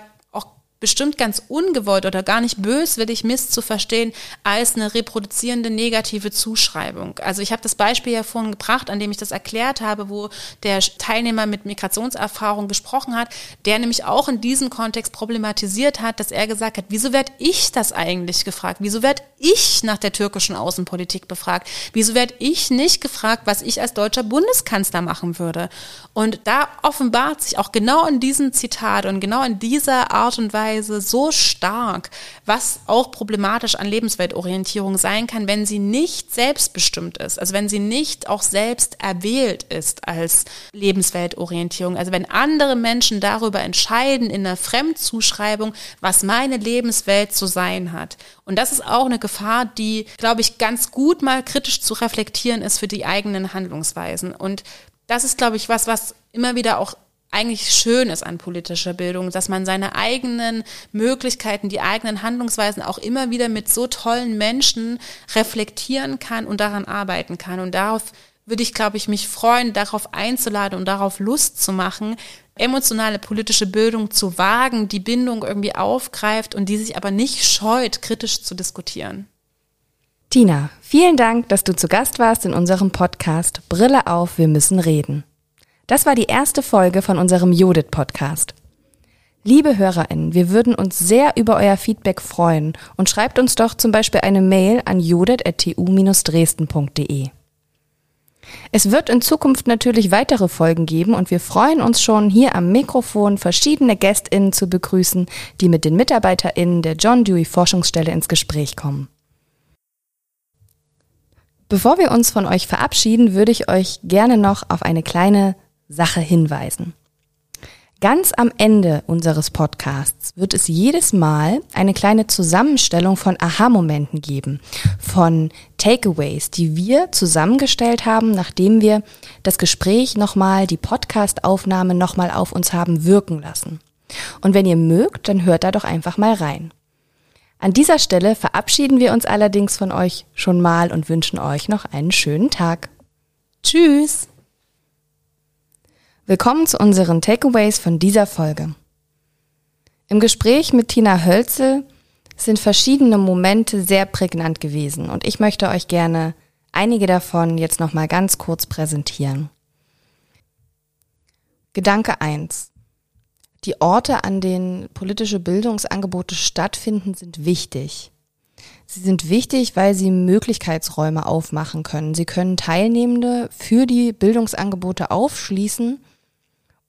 bestimmt 0.80 1.16
ganz 1.16 1.42
ungewollt 1.48 2.04
oder 2.04 2.22
gar 2.22 2.42
nicht 2.42 2.60
böswillig 2.60 3.24
misszuverstehen 3.24 4.12
als 4.42 4.74
eine 4.74 4.92
reproduzierende 4.92 5.70
negative 5.70 6.30
Zuschreibung. 6.30 7.18
Also 7.20 7.40
ich 7.40 7.52
habe 7.52 7.62
das 7.62 7.74
Beispiel 7.74 8.12
ja 8.12 8.22
vorhin 8.22 8.50
gebracht, 8.50 8.90
an 8.90 8.98
dem 8.98 9.10
ich 9.10 9.16
das 9.16 9.30
erklärt 9.30 9.80
habe, 9.80 10.10
wo 10.10 10.28
der 10.62 10.80
Teilnehmer 10.80 11.46
mit 11.46 11.64
Migrationserfahrung 11.64 12.68
gesprochen 12.68 13.16
hat, 13.16 13.28
der 13.64 13.78
nämlich 13.78 14.04
auch 14.04 14.28
in 14.28 14.42
diesem 14.42 14.68
Kontext 14.68 15.12
problematisiert 15.12 16.02
hat, 16.02 16.20
dass 16.20 16.30
er 16.30 16.46
gesagt 16.46 16.76
hat, 16.76 16.86
wieso 16.90 17.14
werde 17.14 17.32
ich 17.38 17.72
das 17.72 17.92
eigentlich 17.92 18.44
gefragt? 18.44 18.78
Wieso 18.80 19.02
werde 19.02 19.22
ich 19.38 19.84
nach 19.84 19.98
der 19.98 20.12
türkischen 20.12 20.54
Außenpolitik 20.54 21.28
befragt? 21.28 21.66
Wieso 21.94 22.14
werde 22.14 22.34
ich 22.40 22.70
nicht 22.70 23.00
gefragt, 23.00 23.42
was 23.46 23.62
ich 23.62 23.80
als 23.80 23.94
deutscher 23.94 24.22
Bundeskanzler 24.22 25.00
machen 25.00 25.38
würde? 25.38 25.70
Und 26.12 26.40
da 26.44 26.68
offenbart 26.82 27.42
sich 27.42 27.58
auch 27.58 27.72
genau 27.72 28.06
in 28.06 28.20
diesem 28.20 28.52
Zitat 28.52 29.06
und 29.06 29.20
genau 29.20 29.42
in 29.44 29.58
dieser 29.58 30.10
Art 30.12 30.38
und 30.38 30.52
Weise, 30.52 30.63
Weise 30.64 31.00
so 31.00 31.30
stark, 31.30 32.10
was 32.46 32.80
auch 32.86 33.10
problematisch 33.10 33.74
an 33.74 33.86
Lebensweltorientierung 33.86 34.96
sein 34.96 35.26
kann, 35.26 35.46
wenn 35.46 35.66
sie 35.66 35.78
nicht 35.78 36.32
selbstbestimmt 36.32 37.18
ist, 37.18 37.38
also 37.38 37.52
wenn 37.52 37.68
sie 37.68 37.78
nicht 37.78 38.28
auch 38.28 38.42
selbst 38.42 38.96
erwählt 39.02 39.64
ist 39.64 40.08
als 40.08 40.44
Lebensweltorientierung. 40.72 41.96
Also 41.96 42.12
wenn 42.12 42.30
andere 42.30 42.76
Menschen 42.76 43.20
darüber 43.20 43.60
entscheiden 43.60 44.30
in 44.30 44.46
einer 44.46 44.56
Fremdzuschreibung, 44.56 45.74
was 46.00 46.22
meine 46.22 46.56
Lebenswelt 46.56 47.34
zu 47.34 47.46
sein 47.46 47.92
hat. 47.92 48.16
Und 48.44 48.56
das 48.56 48.72
ist 48.72 48.84
auch 48.84 49.06
eine 49.06 49.18
Gefahr, 49.18 49.66
die, 49.66 50.06
glaube 50.16 50.40
ich, 50.40 50.58
ganz 50.58 50.90
gut 50.90 51.22
mal 51.22 51.42
kritisch 51.42 51.80
zu 51.80 51.94
reflektieren 51.94 52.62
ist 52.62 52.78
für 52.78 52.88
die 52.88 53.04
eigenen 53.04 53.52
Handlungsweisen. 53.52 54.34
Und 54.34 54.64
das 55.06 55.24
ist, 55.24 55.36
glaube 55.36 55.56
ich, 55.56 55.68
was, 55.68 55.86
was 55.86 56.14
immer 56.32 56.54
wieder 56.54 56.78
auch 56.78 56.94
eigentlich 57.34 57.70
schön 57.70 58.10
ist 58.10 58.24
an 58.24 58.38
politischer 58.38 58.94
Bildung, 58.94 59.30
dass 59.30 59.48
man 59.48 59.66
seine 59.66 59.96
eigenen 59.96 60.62
Möglichkeiten, 60.92 61.68
die 61.68 61.80
eigenen 61.80 62.22
Handlungsweisen 62.22 62.82
auch 62.82 62.98
immer 62.98 63.30
wieder 63.30 63.48
mit 63.48 63.68
so 63.68 63.86
tollen 63.88 64.38
Menschen 64.38 65.00
reflektieren 65.34 66.18
kann 66.20 66.46
und 66.46 66.60
daran 66.60 66.84
arbeiten 66.84 67.36
kann. 67.36 67.58
Und 67.58 67.74
darauf 67.74 68.12
würde 68.46 68.62
ich, 68.62 68.72
glaube 68.72 68.96
ich, 68.96 69.08
mich 69.08 69.26
freuen, 69.26 69.72
darauf 69.72 70.14
einzuladen 70.14 70.78
und 70.78 70.86
darauf 70.86 71.18
Lust 71.18 71.62
zu 71.62 71.72
machen, 71.72 72.16
emotionale 72.54 73.18
politische 73.18 73.66
Bildung 73.66 74.10
zu 74.10 74.38
wagen, 74.38 74.88
die 74.88 75.00
Bindung 75.00 75.42
irgendwie 75.42 75.74
aufgreift 75.74 76.54
und 76.54 76.68
die 76.68 76.76
sich 76.76 76.96
aber 76.96 77.10
nicht 77.10 77.44
scheut, 77.44 78.00
kritisch 78.00 78.42
zu 78.42 78.54
diskutieren. 78.54 79.26
Tina, 80.30 80.70
vielen 80.80 81.16
Dank, 81.16 81.48
dass 81.48 81.64
du 81.64 81.74
zu 81.74 81.88
Gast 81.88 82.18
warst 82.18 82.44
in 82.44 82.54
unserem 82.54 82.90
Podcast 82.90 83.60
Brille 83.68 84.06
auf, 84.06 84.38
wir 84.38 84.48
müssen 84.48 84.78
reden. 84.78 85.24
Das 85.86 86.06
war 86.06 86.14
die 86.14 86.24
erste 86.24 86.62
Folge 86.62 87.02
von 87.02 87.18
unserem 87.18 87.52
Judith-Podcast. 87.52 88.54
Liebe 89.46 89.76
HörerInnen, 89.76 90.32
wir 90.32 90.48
würden 90.48 90.74
uns 90.74 90.98
sehr 90.98 91.32
über 91.36 91.56
euer 91.56 91.76
Feedback 91.76 92.22
freuen 92.22 92.72
und 92.96 93.10
schreibt 93.10 93.38
uns 93.38 93.54
doch 93.54 93.74
zum 93.74 93.92
Beispiel 93.92 94.22
eine 94.22 94.40
Mail 94.40 94.80
an 94.86 94.98
judith.tu-dresden.de. 94.98 97.28
Es 98.72 98.90
wird 98.90 99.10
in 99.10 99.20
Zukunft 99.20 99.66
natürlich 99.66 100.10
weitere 100.10 100.48
Folgen 100.48 100.86
geben 100.86 101.12
und 101.12 101.30
wir 101.30 101.40
freuen 101.40 101.82
uns 101.82 102.00
schon, 102.00 102.30
hier 102.30 102.54
am 102.54 102.72
Mikrofon 102.72 103.36
verschiedene 103.36 103.96
GästInnen 103.96 104.54
zu 104.54 104.68
begrüßen, 104.68 105.26
die 105.60 105.68
mit 105.68 105.84
den 105.84 105.96
MitarbeiterInnen 105.96 106.80
der 106.80 106.94
John 106.94 107.24
Dewey 107.24 107.44
Forschungsstelle 107.44 108.10
ins 108.10 108.28
Gespräch 108.28 108.76
kommen. 108.76 109.08
Bevor 111.68 111.98
wir 111.98 112.10
uns 112.10 112.30
von 112.30 112.46
euch 112.46 112.66
verabschieden, 112.66 113.34
würde 113.34 113.52
ich 113.52 113.68
euch 113.68 114.00
gerne 114.02 114.38
noch 114.38 114.62
auf 114.70 114.80
eine 114.82 115.02
kleine 115.02 115.56
Sache 115.94 116.20
hinweisen. 116.20 116.92
Ganz 118.00 118.32
am 118.36 118.52
Ende 118.58 119.02
unseres 119.06 119.50
Podcasts 119.50 120.32
wird 120.36 120.52
es 120.52 120.68
jedes 120.68 121.14
Mal 121.14 121.60
eine 121.72 121.94
kleine 121.94 122.26
Zusammenstellung 122.26 123.16
von 123.16 123.36
Aha-Momenten 123.40 124.20
geben, 124.20 124.60
von 124.98 125.50
Takeaways, 125.78 126.50
die 126.50 126.76
wir 126.76 127.12
zusammengestellt 127.12 128.04
haben, 128.04 128.32
nachdem 128.32 128.82
wir 128.82 129.02
das 129.42 129.56
Gespräch 129.56 130.18
nochmal, 130.18 130.66
die 130.66 130.76
Podcast-Aufnahme 130.76 131.94
nochmal 131.94 132.30
auf 132.30 132.52
uns 132.52 132.74
haben 132.74 133.04
wirken 133.04 133.40
lassen. 133.40 133.80
Und 134.42 134.52
wenn 134.52 134.66
ihr 134.66 134.76
mögt, 134.76 135.28
dann 135.28 135.44
hört 135.44 135.64
da 135.64 135.70
doch 135.70 135.84
einfach 135.84 136.18
mal 136.18 136.34
rein. 136.34 136.74
An 137.58 137.72
dieser 137.72 137.98
Stelle 137.98 138.34
verabschieden 138.34 139.00
wir 139.00 139.14
uns 139.14 139.24
allerdings 139.24 139.78
von 139.78 139.92
euch 139.92 140.26
schon 140.34 140.60
mal 140.60 140.92
und 140.92 141.08
wünschen 141.08 141.38
euch 141.38 141.70
noch 141.70 141.86
einen 141.86 142.12
schönen 142.12 142.50
Tag. 142.50 142.90
Tschüss! 143.62 144.28
Willkommen 146.26 146.66
zu 146.66 146.78
unseren 146.78 147.20
Takeaways 147.20 147.78
von 147.78 147.98
dieser 147.98 148.26
Folge. 148.26 148.74
Im 150.08 150.20
Gespräch 150.20 150.72
mit 150.72 150.88
Tina 150.88 151.22
Hölzel 151.22 151.84
sind 152.34 152.58
verschiedene 152.58 153.18
Momente 153.18 153.82
sehr 153.82 154.06
prägnant 154.06 154.58
gewesen 154.58 155.10
und 155.10 155.26
ich 155.26 155.38
möchte 155.38 155.68
euch 155.68 155.86
gerne 155.86 156.34
einige 156.72 157.06
davon 157.06 157.58
jetzt 157.58 157.78
nochmal 157.78 158.08
ganz 158.08 158.38
kurz 158.38 158.64
präsentieren. 158.64 159.50
Gedanke 161.74 162.22
1. 162.22 162.72
Die 163.64 163.82
Orte, 163.82 164.24
an 164.24 164.40
denen 164.40 164.88
politische 164.94 165.40
Bildungsangebote 165.40 166.34
stattfinden, 166.34 167.12
sind 167.12 167.44
wichtig. 167.44 168.12
Sie 168.86 169.00
sind 169.00 169.28
wichtig, 169.28 169.76
weil 169.76 169.94
sie 169.94 170.10
Möglichkeitsräume 170.10 171.26
aufmachen 171.26 171.82
können. 171.82 172.14
Sie 172.14 172.24
können 172.24 172.56
Teilnehmende 172.56 173.50
für 173.54 173.84
die 173.84 174.14
Bildungsangebote 174.14 175.10
aufschließen 175.10 176.00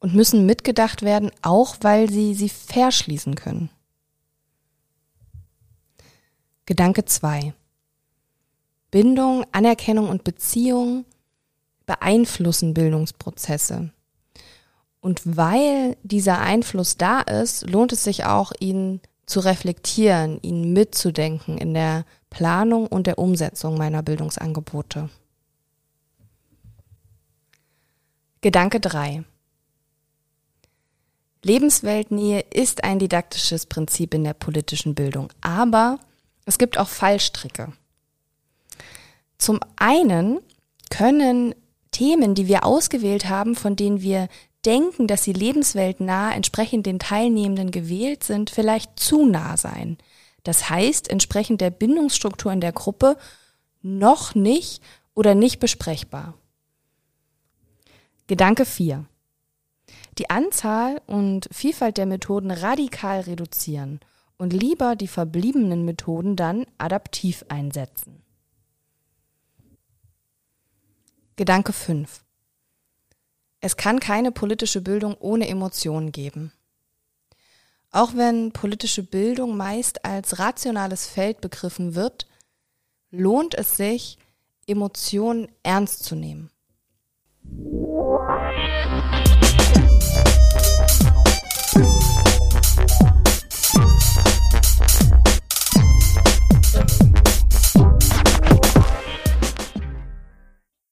und 0.06 0.14
müssen 0.14 0.46
mitgedacht 0.46 1.02
werden, 1.02 1.32
auch 1.42 1.78
weil 1.82 2.12
sie 2.12 2.36
sie 2.36 2.50
verschließen 2.50 3.34
können. 3.34 3.72
Gedanke 6.68 7.06
2. 7.06 7.56
Bindung, 8.92 9.48
Anerkennung 9.52 10.08
und 10.08 10.24
Beziehung 10.24 11.06
beeinflussen 11.88 12.76
Bildungsprozesse. 12.76 13.90
Und 15.02 15.22
weil 15.26 15.98
dieser 16.04 16.40
Einfluss 16.40 16.98
da 16.98 17.22
ist, 17.22 17.68
lohnt 17.68 17.92
es 17.92 18.04
sich 18.04 18.26
auch, 18.26 18.52
ihn 18.60 19.02
zu 19.26 19.40
reflektieren, 19.40 20.38
ihn 20.44 20.72
mitzudenken 20.72 21.58
in 21.58 21.74
der 21.74 22.06
Planung 22.30 22.86
und 22.86 23.08
der 23.08 23.18
Umsetzung 23.18 23.76
meiner 23.76 24.04
Bildungsangebote. 24.04 25.10
Gedanke 28.42 28.80
3. 28.80 29.24
Lebensweltnähe 31.46 32.44
ist 32.52 32.84
ein 32.84 32.98
didaktisches 32.98 33.68
Prinzip 33.68 34.16
in 34.16 34.24
der 34.24 34.34
politischen 34.34 34.96
Bildung, 34.96 35.32
aber 35.42 36.00
es 36.46 36.58
gibt 36.58 36.80
auch 36.80 36.88
Fallstricke. 36.88 37.72
Zum 39.38 39.60
einen 39.76 40.40
können 40.90 41.54
Themen, 41.92 42.34
die 42.34 42.48
wir 42.48 42.66
ausgewählt 42.66 43.30
haben, 43.30 43.54
von 43.54 43.76
denen 43.76 44.02
wir 44.02 44.28
denken, 44.66 45.06
dass 45.06 45.24
sie 45.24 45.34
lebensweltnah 45.34 46.34
entsprechend 46.34 46.88
den 46.88 46.98
Teilnehmenden 46.98 47.70
gewählt 47.70 48.24
sind, 48.24 48.50
vielleicht 48.50 49.00
zu 49.00 49.28
nah 49.28 49.56
sein. 49.56 50.00
Das 50.42 50.72
heißt, 50.72 51.12
entsprechend 51.12 51.62
der 51.62 51.70
Bindungsstruktur 51.70 52.52
in 52.54 52.60
der 52.62 52.72
Gruppe 52.72 53.18
noch 53.84 54.34
nicht 54.34 54.82
oder 55.14 55.36
nicht 55.36 55.60
besprechbar. 55.60 56.34
Gedanke 58.26 58.66
4 58.66 59.06
die 60.18 60.30
Anzahl 60.30 61.02
und 61.08 61.48
Vielfalt 61.52 61.98
der 61.98 62.06
Methoden 62.06 62.52
radikal 62.52 63.22
reduzieren 63.22 64.00
und 64.38 64.54
lieber 64.54 64.96
die 64.96 65.08
verbliebenen 65.08 65.86
Methoden 65.86 66.36
dann 66.36 66.66
adaptiv 66.78 67.46
einsetzen. 67.50 68.22
Gedanke 71.36 71.74
5. 71.74 72.24
Es 73.60 73.76
kann 73.78 74.00
keine 74.00 74.32
politische 74.32 74.82
Bildung 74.82 75.16
ohne 75.20 75.48
Emotionen 75.48 76.12
geben. 76.12 76.54
Auch 77.92 78.14
wenn 78.16 78.52
politische 78.52 79.04
Bildung 79.04 79.58
meist 79.58 80.06
als 80.06 80.40
rationales 80.40 81.08
Feld 81.08 81.42
begriffen 81.42 81.96
wird, 81.96 82.28
lohnt 83.10 83.56
es 83.56 83.78
sich, 83.78 84.18
Emotionen 84.68 85.48
ernst 85.64 86.04
zu 86.04 86.16
nehmen. 86.16 86.50